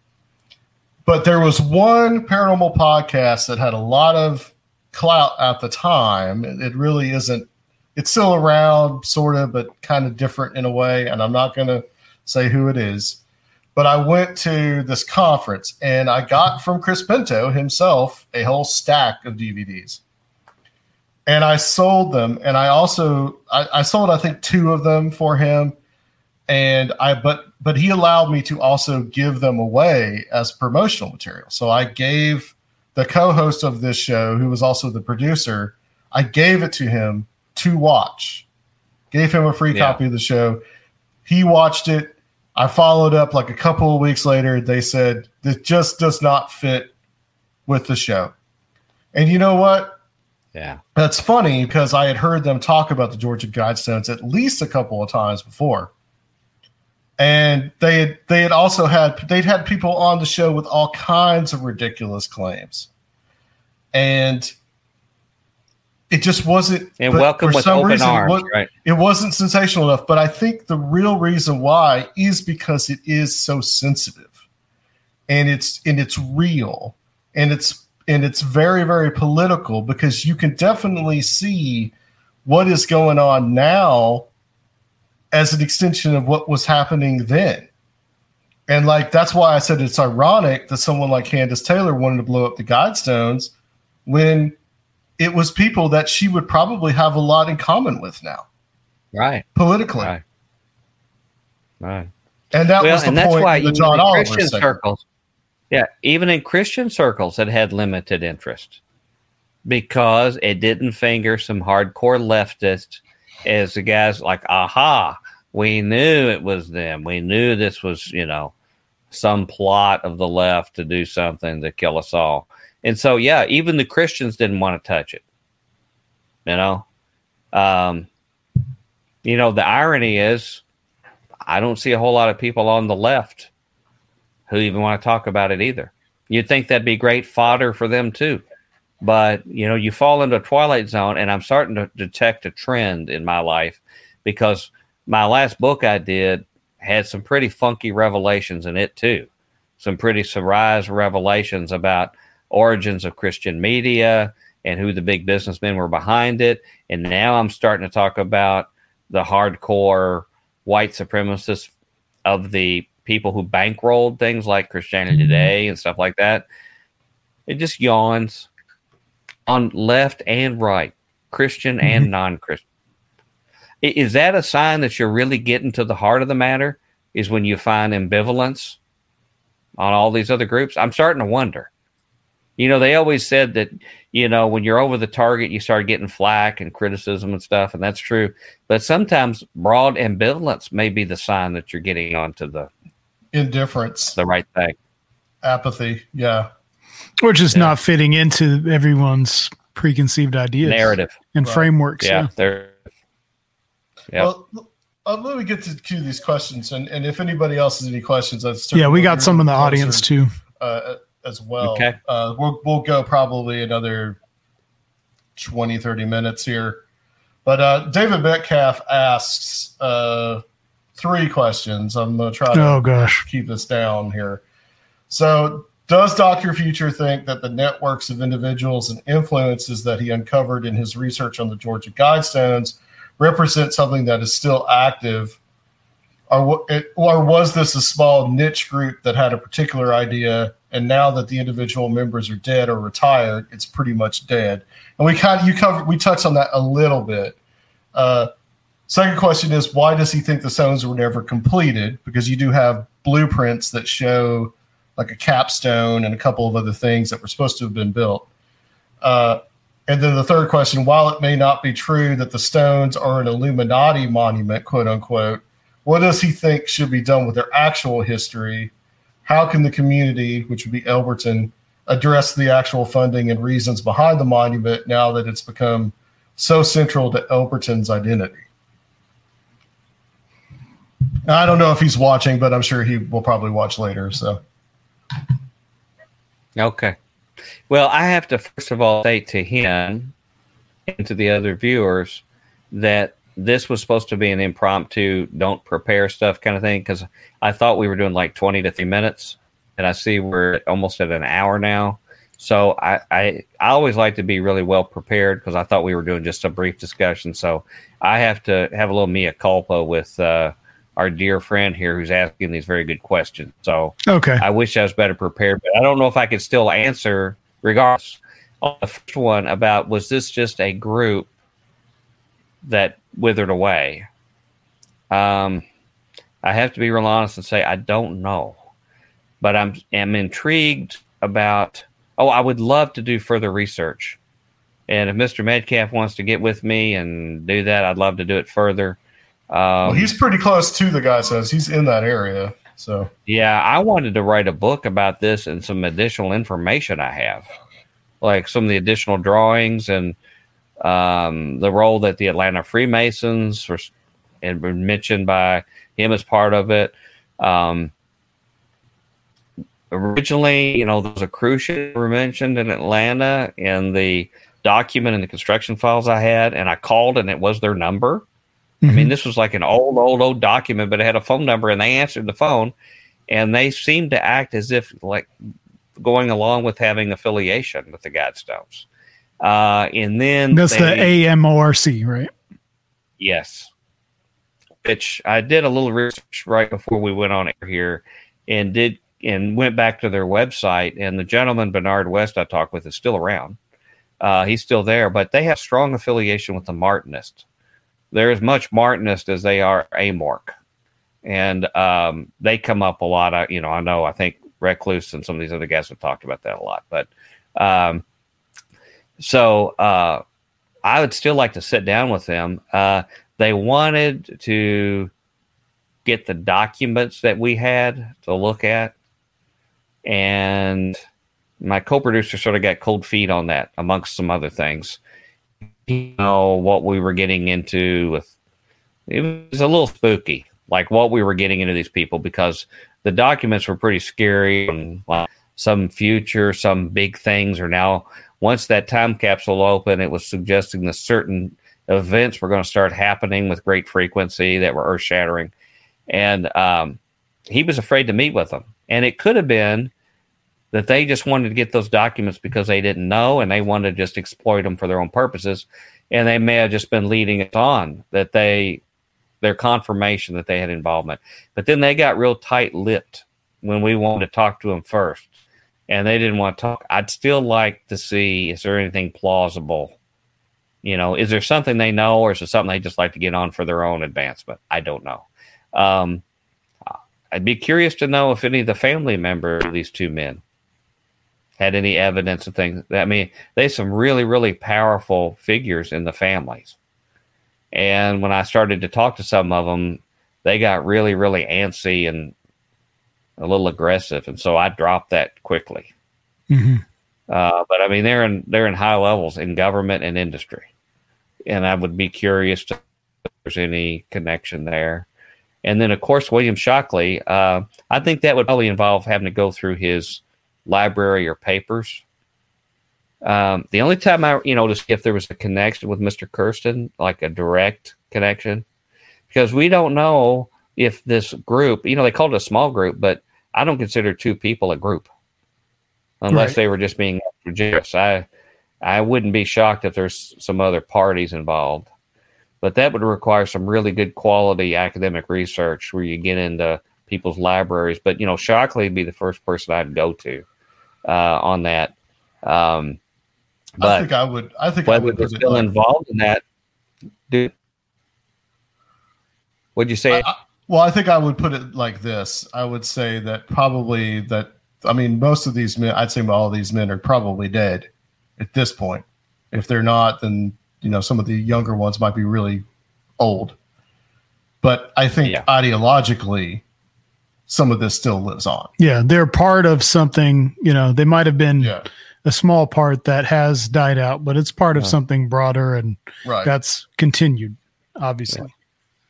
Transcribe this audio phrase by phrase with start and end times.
[1.05, 4.53] but there was one paranormal podcast that had a lot of
[4.93, 6.45] clout at the time.
[6.45, 7.49] It, really isn't.
[7.95, 11.07] It's still around, sort of, but kind of different in a way.
[11.07, 11.83] And I'm not going to
[12.25, 13.17] say who it is.
[13.75, 18.63] But I went to this conference and I got from Chris Pinto himself a whole
[18.63, 20.01] stack of DVDs.
[21.25, 22.39] And I sold them.
[22.43, 25.73] And I also I, I sold I think two of them for him.
[26.47, 31.49] And I but but he allowed me to also give them away as promotional material.
[31.49, 32.53] So I gave
[32.95, 35.75] the co-host of this show, who was also the producer,
[36.11, 38.47] I gave it to him to watch.
[39.11, 39.79] Gave him a free Yeah.
[39.79, 40.61] copy of the show.
[41.23, 42.15] He watched it.
[42.55, 44.61] I followed up like a couple of weeks later.
[44.61, 46.93] They said this just does not fit
[47.65, 48.33] with the show.
[49.13, 50.01] And you know what?
[50.53, 50.79] Yeah.
[50.95, 54.67] That's funny because I had heard them talk about the Georgia Guidestones at least a
[54.67, 55.92] couple of times before.
[57.19, 60.89] And they had they had also had they'd had people on the show with all
[60.91, 62.87] kinds of ridiculous claims.
[63.93, 64.51] And
[66.13, 68.69] it just wasn't And welcome for with some open reason, it arms, right?
[68.85, 70.05] it wasn't sensational enough.
[70.05, 74.47] But I think the real reason why is because it is so sensitive,
[75.27, 76.95] and it's and it's real,
[77.33, 81.91] and it's and it's very very political because you can definitely see
[82.45, 84.25] what is going on now
[85.33, 87.67] as an extension of what was happening then.
[88.69, 92.23] And like that's why I said it's ironic that someone like Kandiss Taylor wanted to
[92.23, 93.49] blow up the Guidestones
[94.05, 94.55] when
[95.19, 98.47] it was people that she would probably have a lot in common with now
[99.13, 99.43] Right.
[99.55, 100.05] politically.
[100.05, 100.23] Right.
[101.79, 102.09] Right.
[102.53, 104.63] And that well, was the and that's point why the John in Oliver Christian segment.
[104.63, 105.05] circles,
[105.69, 108.81] yeah, even in Christian circles, it had limited interest
[109.67, 112.99] because it didn't finger some hardcore leftists
[113.45, 115.17] as the guys like, aha,
[115.53, 117.03] we knew it was them.
[117.03, 118.53] We knew this was, you know,
[119.11, 122.47] some plot of the left to do something to kill us all.
[122.83, 125.23] And so, yeah, even the Christians didn't want to touch it.
[126.45, 126.85] You know,
[127.53, 128.07] um,
[129.23, 130.61] you know, the irony is,
[131.45, 133.51] I don't see a whole lot of people on the left
[134.49, 135.93] who even want to talk about it either.
[136.27, 138.41] You'd think that'd be great fodder for them too.
[139.01, 142.51] But, you know, you fall into a twilight zone, and I'm starting to detect a
[142.51, 143.79] trend in my life
[144.23, 144.71] because
[145.05, 146.45] my last book I did
[146.77, 149.27] had some pretty funky revelations in it too.
[149.77, 152.15] Some pretty surprise revelations about
[152.49, 154.33] origins of Christian media
[154.65, 156.61] and who the big businessmen were behind it.
[156.89, 158.69] And now I'm starting to talk about
[159.09, 160.23] the hardcore
[160.65, 161.69] white supremacists
[162.25, 165.27] of the people who bankrolled things like Christianity Mm-hmm.
[165.27, 166.47] Today and stuff like that.
[167.47, 168.47] It just yawns
[169.47, 170.93] on left and right,
[171.31, 172.09] Christian and Mhm.
[172.09, 172.69] non Christian.
[173.83, 176.79] Is that a sign that you're really getting to the heart of the matter?
[177.13, 178.77] Is when you find ambivalence
[179.77, 180.77] on all these other groups?
[180.77, 181.69] I'm starting to wonder.
[182.55, 183.69] You know, they always said that,
[184.11, 187.73] you know, when you're over the target, you start getting flack and criticism and stuff,
[187.73, 188.33] and that's true.
[188.67, 192.69] But sometimes broad ambivalence may be the sign that you're getting onto the,
[193.33, 194.75] Indifference, the right thing.
[195.43, 196.03] apathy.
[196.13, 196.49] Yeah.
[197.21, 197.59] or just Yeah.
[197.63, 201.09] not fitting into everyone's preconceived ideas Narrative.
[201.35, 201.53] and Right.
[201.53, 202.05] frameworks.
[202.05, 202.27] Yeah.
[202.37, 202.63] Yeah.
[204.13, 204.33] They're, Yeah.
[204.53, 204.69] Well,
[205.05, 207.99] uh, let me get to, to these questions, and, and if anybody else has any
[207.99, 210.27] questions, I'd Yeah, we got some in the audience too.
[210.61, 210.95] uh,
[211.25, 211.71] as well.
[211.73, 211.93] Okay.
[212.07, 214.19] Uh, we'll, we'll go probably another
[215.35, 216.81] 20, 30 minutes here.
[217.43, 220.41] But uh, David Metcalf asks uh,
[220.95, 221.95] three questions.
[221.97, 223.25] I'm going to try to Oh gosh.
[223.29, 224.43] keep this down here.
[225.09, 226.53] So, does Dr.
[226.53, 231.41] Future think that the networks of individuals and influences that he uncovered in his research
[231.41, 232.79] on the Georgia Guidestones
[233.19, 235.39] represent something that is still active?
[236.31, 240.87] Or, it- or was this a small niche group that had a particular idea, and
[240.87, 244.63] now that the individual members are dead or retired, it's pretty much dead?
[244.97, 247.37] And we kind of you covered we touched on that a little bit.
[247.93, 248.27] Uh,
[248.87, 251.97] Second question is why does he think the stones were never completed?
[252.03, 254.53] Because you do have blueprints that show
[254.97, 257.91] like a capstone and a couple of other things that were supposed to have been
[257.91, 258.27] built.
[259.01, 259.39] Uh,
[259.87, 263.19] and then the third question while it may not be true that the stones are
[263.19, 265.41] an Illuminati monument, quote unquote,
[265.83, 268.71] what does he think should be done with their actual history?
[269.23, 271.51] How can the community, which would be Elberton,
[271.87, 275.91] address the actual funding and reasons behind the monument now that it's become
[276.37, 278.35] so central to Elberton's identity?
[281.27, 284.11] I don't know if he's watching, but I'm sure he will probably watch later.
[284.11, 284.41] So,
[286.57, 286.95] Okay.
[287.69, 290.13] Well, I have to first of all say to him
[290.87, 292.23] and to the other viewers
[292.71, 297.03] that this was supposed to be an impromptu, don't prepare stuff kind of thing because
[297.41, 299.37] I thought we were doing like 20 to 30 minutes,
[299.77, 301.99] and I see we're almost at an hour now.
[302.37, 305.95] So I, I, I always like to be really well prepared because I thought we
[305.95, 307.33] were doing just a brief discussion.
[307.33, 307.63] So
[308.01, 310.51] I have to have a little mea culpa with uh,
[310.97, 313.53] our dear friend here who's asking these very good questions.
[313.61, 314.37] So Okay.
[314.41, 317.37] I wish I was better prepared, but I don't know if I could still answer
[317.61, 318.19] regardless.
[318.61, 321.27] On the first one about was this just a group
[322.69, 324.07] that withered away?
[325.11, 325.63] Um,
[326.43, 328.55] I have to be real honest and say I don't know,
[329.41, 331.83] but I'm am intrigued about.
[332.17, 334.19] Oh, I would love to do further research,
[334.87, 335.43] and if Mr.
[335.43, 338.97] Metcalf wants to get with me and do that, I'd love to do it further.
[339.49, 342.53] Um, well, he's pretty close to the guy says he's in that area.
[342.75, 347.11] So, Yeah, I wanted to write a book about this and some additional information I
[347.11, 347.47] have,
[348.21, 350.15] like some of the additional drawings and
[350.81, 353.77] um, the role that the Atlanta Freemasons were
[354.41, 355.63] had been mentioned by
[355.97, 356.93] him as part of it.
[357.39, 357.91] Um,
[359.91, 364.29] originally, you know, there was a cruise ship were mentioned in Atlanta in the
[364.63, 368.25] document and the construction files I had, and I called and it was their number.
[368.83, 371.45] I mean, this was like an old, old, old document, but it had a phone
[371.45, 372.73] number, and they answered the phone,
[373.29, 375.27] and they seemed to act as if like
[376.01, 378.85] going along with having affiliation with the Guidestones.
[379.39, 382.29] Uh, and then That's the AMORC, right?
[383.17, 383.71] Yes.
[384.85, 388.03] Which I did a little research right before we went on air here
[388.47, 392.73] and did and went back to their website and the gentleman Bernard West I talked
[392.73, 393.57] with is still around.
[394.19, 397.45] Uh, he's still there, but they have strong affiliation with the Martinist.
[398.13, 400.49] They're as much Martinist as they are Amorc.
[401.23, 403.49] And um, they come up a lot.
[403.49, 406.23] You know, I know, I think Recluse and some of these other guys have talked
[406.23, 406.83] about that a lot.
[406.89, 407.07] But
[407.55, 408.03] um,
[409.19, 410.23] so uh,
[410.83, 412.61] I would still like to sit down with them.
[412.71, 413.03] Uh,
[413.37, 415.09] they wanted to
[416.03, 418.95] get the documents that we had to look at,
[420.05, 420.97] and
[421.59, 424.99] my co-producer sort of got cold feet on that, amongst some other things.
[425.87, 428.35] You know what we were getting into with
[429.07, 429.21] it
[429.51, 432.67] was a little spooky, like what we were getting into these people because
[433.03, 438.05] the documents were pretty scary and like, some future, some big things are now
[438.43, 441.55] once that time capsule opened, it was suggesting that certain
[441.87, 445.49] events were going to start happening with great frequency that were earth shattering.
[446.09, 446.99] And um,
[447.47, 448.65] he was afraid to meet with them.
[448.89, 449.93] And it could have been
[450.73, 453.91] that they just wanted to get those documents because they didn't know and they wanted
[453.91, 455.67] to just exploit them for their own purposes.
[456.09, 458.81] And they may have just been leading it on that they,
[459.41, 461.21] their confirmation that they had involvement.
[461.53, 463.23] But then they got real tight lipped
[463.61, 465.27] when we wanted to talk to them first
[465.89, 466.83] and they didn't want to talk.
[466.89, 469.99] I'd still like to see is there anything plausible?
[470.81, 473.19] You know, is there something they know or is it something they just like to
[473.19, 474.59] get on for their own advancement?
[474.71, 475.25] I don't know.
[475.71, 476.23] Um,
[477.31, 480.41] I'd be curious to know if any of the family members of these two men
[481.63, 482.83] had any evidence of things.
[482.91, 486.75] I mean, they some really, really powerful figures in the families.
[487.71, 489.99] And when I started to talk to some of them,
[490.43, 492.35] they got really, really antsy and
[493.37, 495.91] a little aggressive, and so I dropped that quickly.
[496.49, 496.75] Mm-hmm.
[497.27, 500.65] Uh, but I mean, they're in they're in high levels in government and industry,
[501.47, 502.75] and I would be curious to
[503.25, 505.07] if there's any connection there.
[505.63, 507.21] And then, of course, William Shockley.
[507.25, 510.21] Uh, I think that would probably involve having to go through his
[510.65, 512.03] library or papers.
[513.21, 515.99] Um, the only time I, you know, to see if there was a connection with
[515.99, 516.29] Mr.
[516.29, 518.65] Kersten, like a direct connection,
[519.27, 522.99] because we don't know if this group, you know, they called it a small group,
[522.99, 525.07] but I don't consider two people a group
[526.21, 526.55] unless right.
[526.55, 527.21] they were just being
[527.53, 527.95] generous.
[527.95, 528.27] I,
[528.81, 531.87] I wouldn't be shocked if there's some other parties involved
[532.63, 537.37] but that would require some really good quality academic research where you get into people's
[537.37, 537.99] libraries.
[538.01, 540.45] But you know, Shockley would be the first person I'd go to
[541.07, 541.95] uh, on that.
[542.43, 542.99] Um,
[543.77, 544.53] but I think I would.
[544.59, 546.43] I think I would be still like, involved in that.
[547.29, 547.53] Dude,
[549.73, 550.21] what'd you say?
[550.21, 550.35] I, I,
[550.67, 552.47] well, I think I would put it like this.
[552.53, 554.53] I would say that probably that.
[554.85, 555.95] I mean, most of these men.
[555.95, 557.89] I'd say all these men are probably dead
[558.39, 559.05] at this point.
[559.51, 562.63] If they're not, then you know some of the younger ones might be really
[563.17, 563.53] old
[564.61, 565.43] but i think yeah.
[565.45, 566.61] ideologically
[567.45, 571.25] some of this still lives on yeah they're part of something you know they might
[571.25, 571.83] have been yeah.
[572.25, 576.45] a small part that has died out but it's part of something broader and right.
[576.45, 577.55] that's continued
[577.97, 578.53] obviously yeah.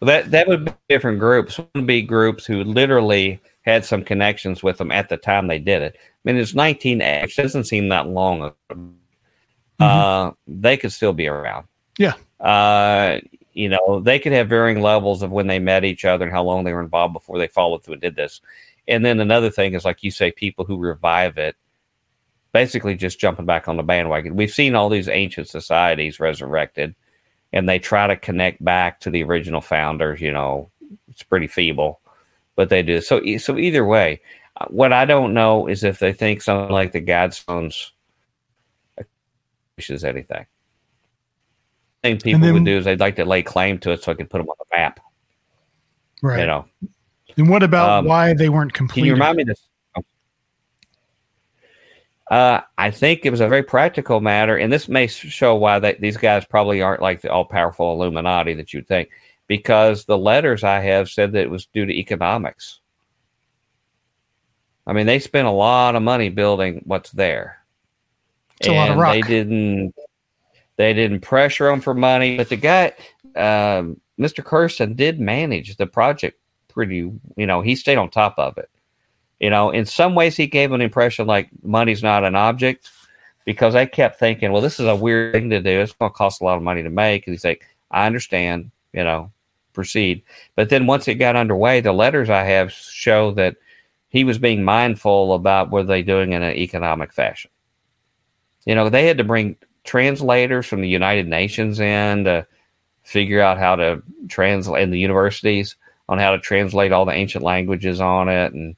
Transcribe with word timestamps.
well, 0.02 0.08
that 0.08 0.32
that 0.32 0.48
would 0.48 0.66
be 0.66 0.72
different 0.90 1.20
groups 1.20 1.60
would 1.76 1.88
be 1.88 2.02
groups 2.02 2.46
who 2.46 2.64
literally 2.64 3.40
had 3.62 3.86
some 3.86 4.04
connections 4.04 4.62
with 4.62 4.78
them 4.78 4.92
at 4.92 5.10
the 5.10 5.18
time 5.18 5.48
they 5.48 5.60
did 5.60 5.82
it 5.82 5.96
i 5.96 6.00
mean 6.24 6.36
it's 6.36 6.54
19 6.54 7.02
it 7.02 7.36
doesn't 7.36 7.66
seem 7.66 7.90
that 7.90 8.08
long 8.08 8.44
ago 8.44 8.56
mm-hmm. 9.80 10.28
uh, 10.30 10.32
they 10.48 10.78
could 10.78 10.92
still 10.92 11.14
be 11.14 11.28
around. 11.28 11.68
Yeah. 11.98 12.14
Uh, 12.40 13.20
you 13.54 13.70
know, 13.70 14.00
they 14.00 14.20
could 14.20 14.32
have 14.32 14.50
varying 14.50 14.82
levels 14.82 15.22
of 15.22 15.32
when 15.32 15.48
they 15.48 15.60
met 15.60 15.84
each 15.84 16.06
other 16.06 16.26
and 16.26 16.34
how 16.34 16.44
long 16.44 16.64
they 16.64 16.74
were 16.74 16.82
involved 16.82 17.14
before 17.14 17.38
they 17.38 17.48
followed 17.48 17.84
through 17.84 17.94
and 17.94 18.02
did 18.02 18.16
this. 18.16 18.42
And 18.88 19.06
then 19.06 19.20
another 19.20 19.50
thing 19.50 19.74
is, 19.74 19.86
like 19.86 20.04
you 20.04 20.12
say, 20.12 20.32
people 20.32 20.66
who 20.66 20.78
revive 20.78 21.38
it, 21.38 21.56
basically 22.52 22.96
just 22.96 23.20
jumping 23.20 23.46
back 23.46 23.68
on 23.68 23.78
the 23.78 23.84
bandwagon. 23.84 24.36
We've 24.36 24.52
seen 24.52 24.76
all 24.76 24.90
these 24.90 25.08
ancient 25.08 25.48
societies 25.48 26.20
resurrected, 26.20 26.96
and 27.52 27.68
they 27.68 27.80
try 27.80 28.08
to 28.08 28.16
connect 28.16 28.64
back 28.64 29.00
to 29.02 29.10
the 29.10 29.24
original 29.24 29.62
founders. 29.62 30.22
You 30.22 30.32
know, 30.32 30.70
it's 31.10 31.24
pretty 31.24 31.48
feeble, 31.48 32.02
but 32.56 32.70
they 32.70 32.84
do. 32.84 33.02
So, 33.02 33.22
so 33.38 33.58
either 33.58 33.86
way, 33.86 34.22
uh, 34.58 34.66
what 34.70 34.94
I 34.94 35.06
don't 35.06 35.34
know 35.34 35.68
is 35.68 35.84
if 35.84 36.00
they 36.00 36.14
think 36.14 36.42
something 36.42 36.74
like 36.74 36.92
the 36.92 37.02
Guidestones 37.02 37.92
is 39.78 40.04
anything. 40.04 40.46
I 42.04 42.10
think 42.10 42.24
people 42.24 42.42
then, 42.42 42.54
would 42.54 42.66
do 42.66 42.78
is 42.78 42.86
they'd 42.86 43.00
like 43.00 43.16
to 43.16 43.26
lay 43.26 43.44
claim 43.44 43.80
to 43.80 43.92
it 43.92 44.04
so 44.04 44.12
I 44.12 44.16
could 44.16 44.30
put 44.30 44.40
them 44.40 44.50
on 44.50 44.56
the 44.60 44.78
map. 44.78 45.00
Right. 46.22 46.40
You 46.40 46.48
know. 46.48 46.66
And 47.38 47.50
what 47.50 47.64
about 47.64 47.90
um, 47.90 48.06
why 48.06 48.34
they 48.34 48.50
weren't 48.50 48.74
completed? 48.74 49.02
Can 49.02 49.06
you 49.06 49.14
remind 49.14 49.38
me 49.38 49.44
this? 49.44 49.68
Uh, 52.32 52.62
I 52.78 52.90
think 52.90 53.26
it 53.26 53.30
was 53.30 53.42
a 53.42 53.48
very 53.48 53.64
practical 53.64 54.20
matter, 54.20 54.58
and 54.58 54.72
this 54.72 54.88
may 54.88 55.08
show 55.08 55.56
why 55.56 55.80
they, 55.80 55.94
these 55.96 56.18
guys 56.18 56.46
probably 56.46 56.82
aren't 56.82 57.02
like 57.02 57.22
the 57.22 57.32
all-powerful 57.32 57.94
Illuminati 57.94 58.54
that 58.56 58.74
you'd 58.74 58.88
think, 58.88 59.10
because 59.48 60.06
the 60.06 60.18
letters 60.18 60.64
I 60.64 60.80
have 60.80 61.10
said 61.10 61.32
that 61.34 61.44
it 61.44 61.50
was 61.50 61.68
due 61.68 61.86
to 61.86 61.94
economics. 61.94 62.80
I 64.88 64.94
mean, 64.94 65.06
they 65.06 65.20
spent 65.20 65.48
a 65.48 65.52
lot 65.52 65.96
of 65.96 66.02
money 66.02 66.30
building 66.30 66.82
what's 66.86 67.12
there. 67.12 67.64
It's 68.60 68.68
and 68.68 68.78
a 68.78 68.80
lot 68.80 68.92
of 68.92 68.98
rock. 68.98 69.14
They 69.14 69.22
didn't. 69.22 69.94
They 70.76 70.94
didn't 70.94 71.22
pressure 71.22 71.70
him 71.70 71.82
for 71.82 71.94
money, 71.94 72.38
but 72.38 72.50
the 72.50 72.56
guy, 72.56 72.94
um, 73.36 74.00
Mr. 74.20 74.44
Kersten, 74.44 74.96
did 74.96 75.20
manage 75.20 75.76
the 75.78 75.88
project 75.88 76.40
pretty. 76.68 77.12
You 77.38 77.48
know, 77.48 77.62
he 77.62 77.76
stayed 77.76 77.98
on 77.98 78.10
top 78.10 78.36
of 78.38 78.58
it. 78.58 78.70
You 79.40 79.50
know, 79.50 79.70
in 79.70 79.86
some 79.86 80.16
ways, 80.16 80.36
he 80.36 80.48
gave 80.48 80.72
an 80.72 80.82
impression 80.82 81.28
like 81.28 81.50
money's 81.64 82.02
not 82.02 82.24
an 82.24 82.36
object 82.36 82.90
because 83.46 83.76
I 83.76 83.86
kept 83.86 84.20
thinking, 84.20 84.52
well, 84.52 84.62
this 84.62 84.80
is 84.80 84.88
a 84.88 84.96
weird 84.96 85.34
thing 85.34 85.50
to 85.50 85.62
do. 85.62 85.82
It's 85.82 85.94
going 85.94 86.12
to 86.12 86.16
cost 86.16 86.42
a 86.42 86.46
lot 86.46 86.58
of 86.58 86.64
money 86.64 86.82
to 86.82 86.90
make. 86.90 87.28
And 87.28 87.34
he's 87.34 87.44
like, 87.44 87.66
I 87.92 88.06
understand. 88.08 88.72
You 88.94 89.04
know, 89.04 89.32
proceed. 89.74 90.24
But 90.56 90.70
then 90.70 90.88
once 90.88 91.08
it 91.08 91.16
got 91.16 91.36
underway, 91.36 91.82
the 91.82 91.94
letters 91.94 92.30
I 92.30 92.44
have 92.44 92.72
show 92.72 93.32
that 93.32 93.58
he 94.10 94.24
was 94.24 94.38
being 94.38 94.64
mindful 94.64 95.34
about 95.34 95.72
were 95.72 95.84
they 95.84 96.04
doing 96.04 96.34
in 96.34 96.44
an 96.44 96.56
economic 96.56 97.12
fashion. 97.12 97.50
You 98.66 98.76
know, 98.76 98.90
they 98.90 99.08
had 99.08 99.18
to 99.18 99.24
bring 99.24 99.58
translators 99.84 100.66
from 100.66 100.82
the 100.82 100.90
United 100.90 101.28
Nations 101.28 101.80
in 101.80 102.24
to 102.26 102.48
figure 103.04 103.42
out 103.42 103.58
how 103.58 103.76
to 103.76 104.02
translate 104.30 104.84
in 104.84 104.92
the 104.92 105.00
universities 105.00 105.76
on 106.10 106.18
how 106.18 106.32
to 106.32 106.40
translate 106.40 106.92
all 106.92 107.06
the 107.06 107.14
ancient 107.14 107.44
languages 107.44 108.00
on 108.00 108.30
it. 108.30 108.54
And 108.54 108.76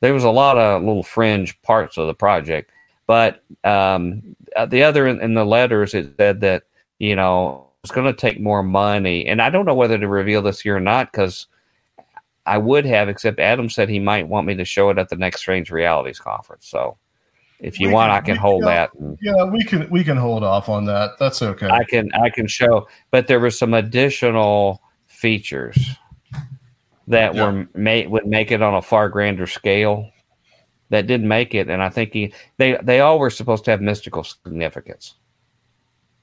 there 0.00 0.14
was 0.14 0.24
a 0.24 0.30
lot 0.30 0.58
of 0.58 0.82
little 0.82 1.02
fringe 1.02 1.60
parts 1.62 1.96
of 1.96 2.06
the 2.06 2.14
project. 2.14 2.70
But 3.06 3.44
um, 3.64 4.36
uh, 4.56 4.66
the 4.66 4.82
other 4.82 5.06
in, 5.06 5.20
in 5.20 5.34
the 5.34 5.44
letters, 5.44 5.94
it 5.94 6.14
said 6.16 6.40
that, 6.40 6.64
you 6.98 7.14
know, 7.14 7.68
it's 7.82 7.92
going 7.92 8.12
to 8.12 8.20
take 8.20 8.40
more 8.40 8.62
money. 8.62 9.26
And 9.26 9.40
I 9.40 9.50
don't 9.50 9.64
know 9.64 9.74
whether 9.74 9.96
to 9.96 10.08
reveal 10.08 10.42
this 10.42 10.60
here 10.60 10.76
or 10.76 10.80
not 10.80 11.12
because 11.12 11.46
I 12.46 12.58
would 12.58 12.84
have, 12.84 13.08
except 13.08 13.38
Adam 13.38 13.70
said 13.70 13.88
he 13.88 14.00
might 14.00 14.28
want 14.28 14.46
me 14.46 14.56
to 14.56 14.64
show 14.64 14.90
it 14.90 14.98
at 14.98 15.08
the 15.08 15.16
next 15.16 15.40
Strange 15.40 15.70
Realities 15.70 16.18
conference. 16.18 16.66
So 16.66 16.96
if 17.60 17.80
you 17.80 17.88
we 17.88 17.94
want, 17.94 18.10
can, 18.10 18.16
I 18.16 18.20
can 18.20 18.36
hold 18.36 18.62
can, 18.62 18.70
that. 18.70 18.90
Yeah, 19.20 19.44
we 19.44 19.64
can 19.64 19.88
we 19.90 20.04
can 20.04 20.16
hold 20.16 20.44
off 20.44 20.68
on 20.68 20.84
that. 20.86 21.12
That's 21.18 21.42
okay. 21.42 21.68
I 21.68 21.84
can 21.84 22.10
I 22.14 22.30
can 22.30 22.46
show, 22.46 22.86
but 23.10 23.26
there 23.26 23.40
were 23.40 23.50
some 23.50 23.74
additional 23.74 24.82
features 25.06 25.78
that 27.08 27.34
yeah. 27.34 27.44
were 27.44 27.68
made 27.74 28.10
would 28.10 28.26
make 28.26 28.50
it 28.50 28.62
on 28.62 28.74
a 28.74 28.82
far 28.82 29.08
grander 29.08 29.46
scale 29.46 30.10
that 30.90 31.06
didn't 31.06 31.28
make 31.28 31.54
it, 31.54 31.68
and 31.68 31.82
I 31.82 31.88
think 31.88 32.12
he, 32.12 32.32
they 32.58 32.78
they 32.82 33.00
all 33.00 33.18
were 33.18 33.30
supposed 33.30 33.64
to 33.64 33.70
have 33.70 33.80
mystical 33.80 34.24
significance. 34.24 35.14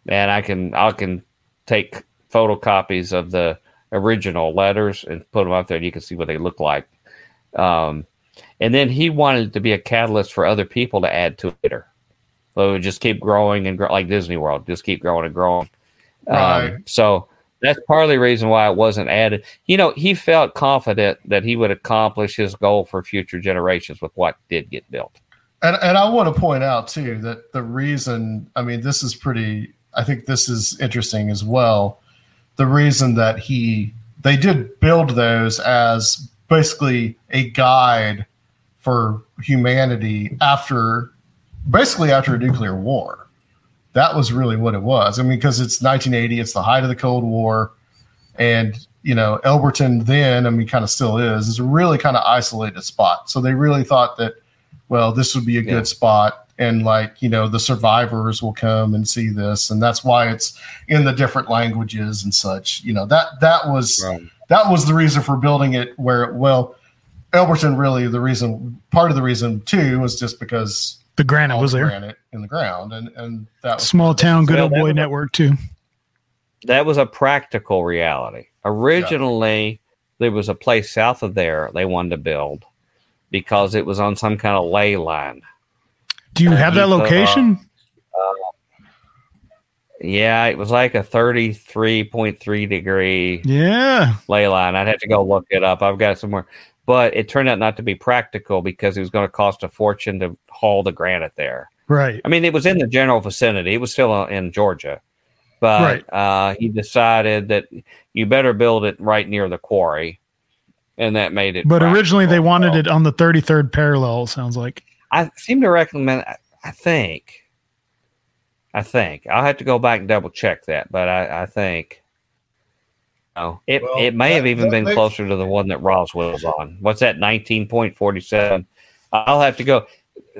And 0.07 0.29
I 0.29 0.41
can 0.41 0.73
I 0.73 0.91
can 0.91 1.23
take 1.65 2.03
photocopies 2.31 3.13
of 3.13 3.31
the 3.31 3.59
original 3.91 4.53
letters 4.53 5.03
and 5.03 5.29
put 5.31 5.43
them 5.45 5.53
up 5.53 5.67
there, 5.67 5.77
and 5.77 5.85
you 5.85 5.91
can 5.91 6.01
see 6.01 6.15
what 6.15 6.27
they 6.27 6.37
look 6.37 6.59
like. 6.59 6.87
Um, 7.55 8.05
and 8.59 8.73
then 8.73 8.89
he 8.89 9.09
wanted 9.09 9.53
to 9.53 9.59
be 9.59 9.73
a 9.73 9.77
catalyst 9.77 10.33
for 10.33 10.45
other 10.45 10.65
people 10.65 11.01
to 11.01 11.13
add 11.13 11.37
to 11.39 11.55
it. 11.63 11.71
So 12.53 12.69
it 12.69 12.71
would 12.71 12.83
just 12.83 13.01
keep 13.01 13.19
growing 13.19 13.67
and 13.67 13.77
grow, 13.77 13.91
like 13.91 14.07
Disney 14.07 14.37
World, 14.37 14.65
just 14.67 14.83
keep 14.83 15.01
growing 15.01 15.25
and 15.25 15.33
growing. 15.33 15.69
Right. 16.27 16.73
Um, 16.73 16.83
so 16.85 17.27
that's 17.61 17.79
partly 17.87 18.15
the 18.15 18.19
reason 18.19 18.49
why 18.49 18.69
it 18.69 18.75
wasn't 18.75 19.09
added. 19.09 19.45
You 19.65 19.77
know, 19.77 19.91
he 19.91 20.13
felt 20.13 20.53
confident 20.53 21.17
that 21.25 21.43
he 21.43 21.55
would 21.55 21.71
accomplish 21.71 22.35
his 22.35 22.55
goal 22.55 22.85
for 22.85 23.01
future 23.03 23.39
generations 23.39 24.01
with 24.01 24.11
what 24.15 24.35
did 24.49 24.69
get 24.69 24.89
built. 24.91 25.19
And, 25.61 25.77
and 25.81 25.97
I 25.97 26.09
want 26.09 26.33
to 26.33 26.39
point 26.39 26.63
out 26.63 26.87
too 26.89 27.19
that 27.19 27.53
the 27.53 27.63
reason, 27.63 28.49
I 28.55 28.61
mean, 28.61 28.81
this 28.81 29.01
is 29.01 29.15
pretty, 29.15 29.73
I 29.93 30.03
think 30.03 30.25
this 30.25 30.49
is 30.49 30.79
interesting 30.79 31.29
as 31.29 31.43
well. 31.43 32.01
The 32.57 32.67
reason 32.67 33.15
that 33.15 33.39
he, 33.39 33.93
they 34.21 34.35
did 34.35 34.79
build 34.79 35.11
those 35.11 35.59
as 35.61 36.29
basically 36.53 37.17
a 37.31 37.49
guide 37.51 38.25
for 38.79 39.23
humanity 39.41 40.37
after, 40.41 41.11
basically 41.69 42.11
after 42.11 42.35
a 42.35 42.37
nuclear 42.39 42.75
war. 42.75 43.27
That 43.93 44.15
was 44.15 44.33
really 44.33 44.55
what 44.57 44.73
it 44.73 44.81
was. 44.81 45.19
I 45.19 45.23
mean, 45.23 45.37
because 45.37 45.59
it's 45.59 45.81
1980, 45.81 46.39
it's 46.39 46.53
the 46.53 46.63
height 46.63 46.83
of 46.83 46.89
the 46.89 46.95
Cold 46.95 47.23
War. 47.23 47.73
And, 48.35 48.75
you 49.03 49.13
know, 49.15 49.39
Elberton 49.45 50.05
then, 50.05 50.47
I 50.47 50.49
mean, 50.49 50.67
kind 50.67 50.83
of 50.83 50.89
still 50.89 51.17
is, 51.17 51.47
is 51.47 51.59
a 51.59 51.63
really 51.63 51.97
kind 51.97 52.17
of 52.17 52.23
isolated 52.25 52.81
spot. 52.83 53.29
So 53.29 53.39
they 53.39 53.53
really 53.53 53.83
thought 53.83 54.17
that, 54.17 54.33
well, 54.89 55.11
this 55.11 55.35
would 55.35 55.45
be 55.45 55.57
a 55.57 55.61
Yeah. 55.61 55.71
good 55.71 55.87
spot. 55.87 56.47
And 56.59 56.83
like, 56.83 57.21
you 57.21 57.29
know, 57.29 57.47
the 57.47 57.59
survivors 57.59 58.41
will 58.43 58.53
come 58.53 58.93
and 58.95 59.07
see 59.07 59.29
this. 59.29 59.69
And 59.71 59.81
that's 59.81 60.03
why 60.03 60.29
it's 60.29 60.59
in 60.87 61.03
the 61.03 61.11
different 61.11 61.49
languages 61.49 62.23
and 62.23 62.33
such. 62.33 62.83
You 62.83 62.93
know, 62.93 63.05
that 63.07 63.39
that 63.41 63.67
was 63.69 64.03
that 64.49 64.69
was 64.69 64.85
the 64.85 64.93
reason 64.93 65.21
for 65.21 65.37
building 65.37 65.73
it 65.73 65.97
where 65.97 66.33
well, 66.33 66.75
Elberton 67.33 67.77
really 67.77 68.07
the 68.07 68.21
reason 68.21 68.81
part 68.91 69.09
of 69.09 69.15
the 69.15 69.21
reason 69.23 69.61
too 69.61 69.99
was 69.99 70.19
just 70.19 70.39
because 70.39 70.97
The 71.15 71.23
granite 71.23 71.57
was 71.59 71.71
the 71.71 71.79
there. 71.79 71.87
granite 71.87 72.17
in 72.31 72.41
the 72.41 72.47
ground 72.47 72.93
and 72.93 73.09
and 73.15 73.47
that 73.61 73.75
was 73.75 73.87
Small 73.87 74.13
town, 74.13 74.45
good 74.45 74.55
Well, 74.55 74.63
old 74.65 74.73
boy 74.73 74.83
was- 74.85 74.95
network 74.95 75.31
too. 75.31 75.53
That 76.65 76.85
was 76.85 76.97
a 76.97 77.05
practical 77.05 77.83
reality. 77.83 78.47
Originally, 78.63 79.81
there 80.19 80.31
was 80.31 80.47
a 80.47 80.55
place 80.55 80.93
south 80.93 81.21
of 81.23 81.33
there 81.33 81.69
they 81.73 81.83
wanted 81.85 82.11
to 82.11 82.17
build 82.17 82.63
because 83.31 83.75
it 83.75 83.85
was 83.85 83.99
on 83.99 84.15
some 84.15 84.37
kind 84.37 84.55
of 84.55 84.65
ley 84.71 84.95
line. 84.95 85.41
Do 86.33 86.43
you 86.43 86.51
have 86.51 86.75
that 86.75 86.83
Uh, 86.85 86.87
location? 86.87 87.59
Yeah, 90.03 90.45
it 90.47 90.57
was 90.57 90.69
like 90.69 90.95
a 90.95 91.03
33.3 91.03 92.67
degree 92.67 93.41
Yeah. 93.45 94.15
ley 94.27 94.47
line. 94.47 94.75
I'd 94.75 94.87
have 94.87 94.99
to 94.99 95.07
go 95.07 95.23
look 95.23 95.45
it 95.49 95.63
up. 95.63 95.81
I've 95.81 95.97
got 95.97 96.11
it 96.11 96.19
somewhere. 96.19 96.45
But 96.85 97.15
it 97.15 97.29
turned 97.29 97.47
out 97.47 97.59
not 97.59 97.77
to 97.77 97.83
be 97.83 97.95
practical 97.95 98.61
because 98.61 98.97
it 98.97 98.99
was 98.99 99.09
going 99.09 99.25
to 99.25 99.31
cost 99.31 99.63
a 99.63 99.69
fortune 99.69 100.19
to 100.19 100.37
haul 100.49 100.83
the 100.83 100.91
granite 100.91 101.31
there. 101.37 101.69
Right. 101.87 102.19
I 102.25 102.27
mean, 102.27 102.43
it 102.43 102.51
was 102.51 102.65
in 102.65 102.77
the 102.77 102.87
general 102.87 103.21
vicinity. 103.21 103.73
It 103.73 103.77
was 103.77 103.93
still 103.93 104.11
uh, 104.11 104.25
in 104.27 104.51
Georgia, 104.51 104.99
but 105.61 106.11
uh, 106.13 106.55
he 106.59 106.67
decided 106.67 107.47
that 107.47 107.65
you 108.11 108.25
better 108.25 108.51
build 108.51 108.83
it 108.83 108.99
right 108.99 109.27
near 109.27 109.47
the 109.47 109.57
quarry, 109.57 110.19
and 110.97 111.15
that 111.15 111.31
made 111.31 111.55
it. 111.55 111.67
But 111.67 111.83
originally 111.83 112.25
they 112.25 112.41
wanted 112.41 112.75
it 112.75 112.87
on 112.89 113.03
the 113.03 113.13
33rd 113.13 113.71
parallel, 113.71 114.27
sounds 114.27 114.57
like. 114.57 114.83
I 115.11 115.29
seem 115.37 115.61
to 115.61 115.69
recommend. 115.69 116.25
I 116.65 116.71
think. 116.71 117.42
I 118.73 118.81
think 118.81 119.27
I'll 119.27 119.43
have 119.43 119.57
to 119.57 119.63
go 119.63 119.77
back 119.79 119.99
and 119.99 120.07
double 120.09 120.29
check 120.29 120.65
that, 120.65 120.91
but 120.91 121.07
I, 121.07 121.43
I 121.43 121.45
think. 121.45 122.01
Oh, 123.35 123.59
it 123.65 123.81
Well, 123.81 123.95
it 123.99 124.13
may 124.15 124.33
have 124.33 124.45
even 124.45 124.69
been 124.69 124.83
makes- 124.83 124.95
closer 124.95 125.27
to 125.27 125.35
the 125.35 125.45
one 125.45 125.67
that 125.69 125.81
Roswell's 125.81 126.43
on. 126.43 126.77
What's 126.81 126.99
that? 126.99 127.17
Nineteen 127.17 127.67
point 127.67 127.95
forty 127.97 128.19
seven. 128.19 128.67
I'll 129.11 129.41
have 129.41 129.57
to 129.57 129.63
go. 129.63 129.85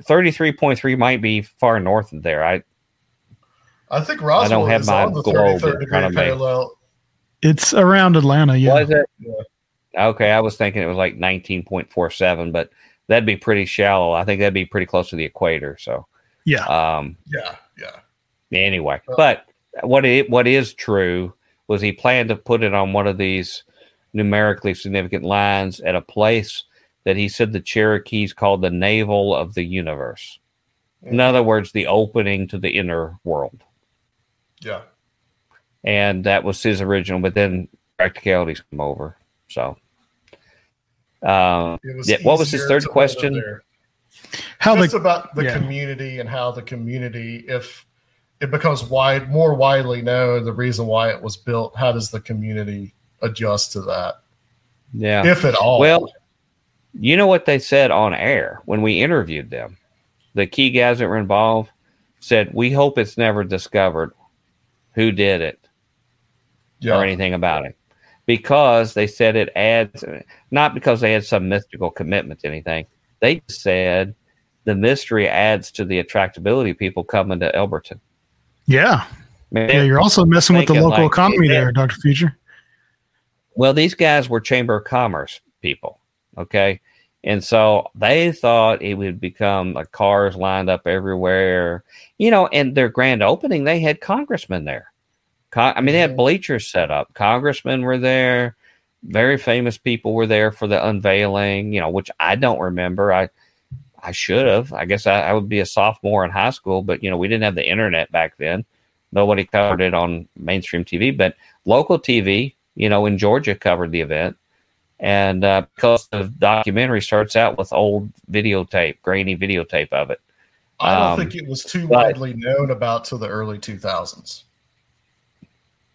Thirty 0.03 0.31
three 0.31 0.51
point 0.51 0.77
three 0.79 0.95
might 0.95 1.21
be 1.21 1.41
far 1.41 1.79
north 1.79 2.13
of 2.13 2.21
there. 2.23 2.43
I 2.43 2.63
I 3.89 4.01
think 4.01 4.21
Roswell 4.21 4.45
I 4.45 4.47
don't 4.61 4.69
have 4.69 4.81
is 4.81 4.87
my 4.87 5.03
on 5.05 5.13
the 5.13 5.21
globe 5.21 5.61
33rd 5.61 5.79
degree 5.79 6.03
of 6.03 6.13
parallel. 6.13 6.77
It's 7.43 7.73
around 7.73 8.15
Atlanta, 8.15 8.55
yeah. 8.55 8.73
Was 8.79 8.89
it? 8.89 9.05
Okay, 9.95 10.31
I 10.31 10.39
was 10.39 10.55
thinking 10.55 10.81
it 10.81 10.87
was 10.87 10.97
like 10.97 11.17
19.47, 11.17 12.51
but 12.51 12.69
that'd 13.07 13.25
be 13.27 13.35
pretty 13.35 13.65
shallow. 13.65 14.13
I 14.13 14.23
think 14.23 14.39
that'd 14.39 14.53
be 14.53 14.65
pretty 14.65 14.85
close 14.87 15.09
to 15.09 15.15
the 15.15 15.25
equator. 15.25 15.77
So, 15.79 16.07
Yeah. 16.45 16.63
um, 16.65 17.17
Yeah, 17.27 17.55
yeah. 17.77 17.99
Anyway, 18.55 19.01
but 19.15 19.45
what 19.81 20.05
it 20.05 20.29
what 20.29 20.47
is 20.47 20.73
true 20.73 21.33
was 21.67 21.81
he 21.81 21.91
planned 21.91 22.29
to 22.29 22.35
put 22.35 22.63
it 22.63 22.73
on 22.73 22.93
one 22.93 23.07
of 23.07 23.17
these 23.17 23.63
numerically 24.13 24.73
significant 24.73 25.23
lines 25.23 25.79
at 25.81 25.95
a 25.95 26.01
place 26.01 26.63
that 27.03 27.17
he 27.17 27.27
said 27.27 27.51
the 27.51 27.59
Cherokees 27.59 28.33
called 28.33 28.61
the 28.61 28.69
navel 28.69 29.35
of 29.35 29.53
the 29.55 29.63
universe. 29.63 30.39
In 31.01 31.19
other 31.19 31.43
words, 31.43 31.71
the 31.71 31.87
opening 31.87 32.47
to 32.47 32.57
the 32.57 32.69
inner 32.69 33.17
world. 33.23 33.61
Yeah. 34.61 34.83
and 35.83 36.23
that 36.23 36.43
was 36.45 36.63
his 36.63 36.79
original. 36.79 37.19
But 37.19 37.33
then 37.33 37.67
practicalities 37.97 38.63
come 38.69 38.79
over. 38.79 39.17
So, 39.49 39.77
um, 41.21 41.79
was 41.83 42.09
Yeah, 42.09 42.17
what 42.23 42.39
was 42.39 42.51
his 42.51 42.61
third 42.65 42.83
to 42.83 42.87
build 42.87 42.89
it 42.89 42.91
question? 42.91 43.61
How 44.59 44.75
Just 44.77 44.91
the 44.91 44.97
about 44.97 45.35
the 45.35 45.43
yeah. 45.43 45.57
community 45.57 46.19
and 46.19 46.29
how 46.29 46.51
the 46.51 46.61
community, 46.61 47.43
if 47.47 47.85
it 48.43 48.51
becomes 48.51 48.83
wide, 48.83 49.31
more 49.31 49.53
widely 49.53 50.01
known, 50.01 50.43
the 50.43 50.51
reason 50.51 50.85
why 50.85 51.09
it 51.09 51.21
was 51.21 51.37
built, 51.37 51.73
how 51.77 51.93
does 51.93 52.11
the 52.11 52.19
community 52.19 52.93
adjust 53.21 53.71
to 53.71 53.81
that, 53.83 54.15
yeah. 54.91 55.25
if 55.25 55.45
at 55.45 55.55
all? 55.55 55.79
Well, 55.79 56.11
you 56.93 57.15
know 57.15 57.25
what 57.25 57.45
they 57.45 57.57
said 57.57 57.89
on 57.89 58.13
air 58.13 58.61
when 58.65 58.81
we 58.81 59.01
interviewed 59.01 59.49
them? 59.49 59.77
The 60.33 60.45
key 60.45 60.71
guys 60.71 60.99
that 60.99 61.07
were 61.07 61.17
involved 61.17 61.69
said, 62.19 62.53
"We 62.53 62.69
hope 62.69 62.97
it's 62.97 63.17
never 63.17 63.45
discovered 63.45 64.11
who 64.93 65.13
did 65.13 65.39
it 65.39 65.69
yeah, 66.81 66.97
or 66.97 67.03
anything 67.03 67.33
about 67.33 67.65
it." 67.65 67.77
Because 68.25 68.93
they 68.93 69.07
said 69.07 69.37
it 69.37 69.53
adds, 69.55 70.03
not 70.51 70.73
because 70.73 70.99
they 70.99 71.13
had 71.13 71.23
some 71.23 71.47
mystical 71.47 71.91
commitment 71.91 72.41
to 72.41 72.47
anything. 72.47 72.87
They 73.21 73.41
said 73.47 74.15
the 74.65 74.75
mystery 74.75 75.29
adds 75.29 75.71
to 75.71 75.85
the 75.85 76.03
attractability 76.03 76.71
of 76.71 76.77
people 76.77 77.05
coming 77.05 77.39
to 77.39 77.55
Elberton. 77.55 78.01
Yeah. 78.65 79.05
I 79.05 79.07
mean, 79.51 79.69
Yeah, 79.69 79.83
you're 79.83 80.01
also 80.01 80.25
messing 80.25 80.55
with 80.55 80.67
the 80.67 80.73
local 80.73 80.89
like, 81.03 81.11
economy 81.11 81.47
there, 81.47 81.71
Dr. 81.71 81.95
Future. 81.97 82.37
Well, 83.55 83.73
these 83.73 83.93
guys 83.93 84.29
were 84.29 84.41
Chamber 84.41 84.77
of 84.77 84.85
Commerce 84.85 85.41
people, 85.61 85.99
okay? 86.37 86.81
And 87.23 87.43
so 87.43 87.89
they 87.95 88.31
thought 88.31 88.81
it 88.81 88.95
would 88.95 89.19
become 89.19 89.73
like 89.73 89.91
cars 89.91 90.35
lined 90.35 90.69
up 90.69 90.87
everywhere, 90.87 91.83
you 92.17 92.31
know. 92.31 92.47
And 92.47 92.75
their 92.75 92.89
grand 92.89 93.23
opening, 93.23 93.63
they 93.63 93.79
had 93.79 94.01
congressmen 94.01 94.65
there. 94.65 94.91
Con- 95.51 95.73
I 95.75 95.81
mean, 95.81 95.93
they 95.93 95.99
had 95.99 96.17
bleachers 96.17 96.67
set 96.67 96.91
up. 96.91 97.13
Congressmen 97.13 97.83
were 97.83 97.97
there. 97.97 98.57
Very 99.03 99.37
famous 99.37 99.77
people 99.77 100.13
were 100.13 100.27
there 100.27 100.51
for 100.51 100.67
the 100.67 100.85
unveiling, 100.85 101.71
you 101.71 101.79
know, 101.79 101.89
which 101.89 102.09
I 102.19 102.35
don't 102.35 102.59
remember. 102.59 103.13
I 103.13 103.29
I 104.03 104.11
should 104.11 104.45
have. 104.47 104.73
I 104.73 104.85
guess 104.85 105.07
I, 105.07 105.21
I 105.21 105.33
would 105.33 105.47
be 105.47 105.59
a 105.59 105.65
sophomore 105.65 106.25
in 106.25 106.31
high 106.31 106.49
school, 106.49 106.81
but 106.83 107.03
you 107.03 107.09
know, 107.09 107.17
we 107.17 107.27
didn't 107.27 107.43
have 107.43 107.55
the 107.55 107.67
internet 107.67 108.11
back 108.11 108.35
then. 108.37 108.65
Nobody 109.11 109.45
covered 109.45 109.81
it 109.81 109.93
on 109.93 110.27
mainstream 110.35 110.83
TV, 110.83 111.15
but 111.15 111.35
local 111.65 111.99
TV, 111.99 112.55
you 112.75 112.89
know, 112.89 113.05
in 113.05 113.17
Georgia 113.17 113.55
covered 113.55 113.91
the 113.91 114.01
event. 114.01 114.35
And 114.99 115.43
uh, 115.43 115.65
because 115.75 116.07
the 116.07 116.23
documentary 116.39 117.01
starts 117.01 117.35
out 117.35 117.57
with 117.57 117.71
old 117.73 118.11
videotape, 118.31 119.01
grainy 119.01 119.37
videotape 119.37 119.91
of 119.91 120.09
it. 120.11 120.19
I 120.79 120.95
don't 120.95 121.11
um, 121.11 121.19
think 121.19 121.35
it 121.35 121.47
was 121.47 121.63
too 121.63 121.87
but- 121.87 122.05
widely 122.05 122.33
known 122.33 122.71
about 122.71 123.05
till 123.05 123.17
the 123.17 123.27
early 123.27 123.57
2000s. 123.59 124.43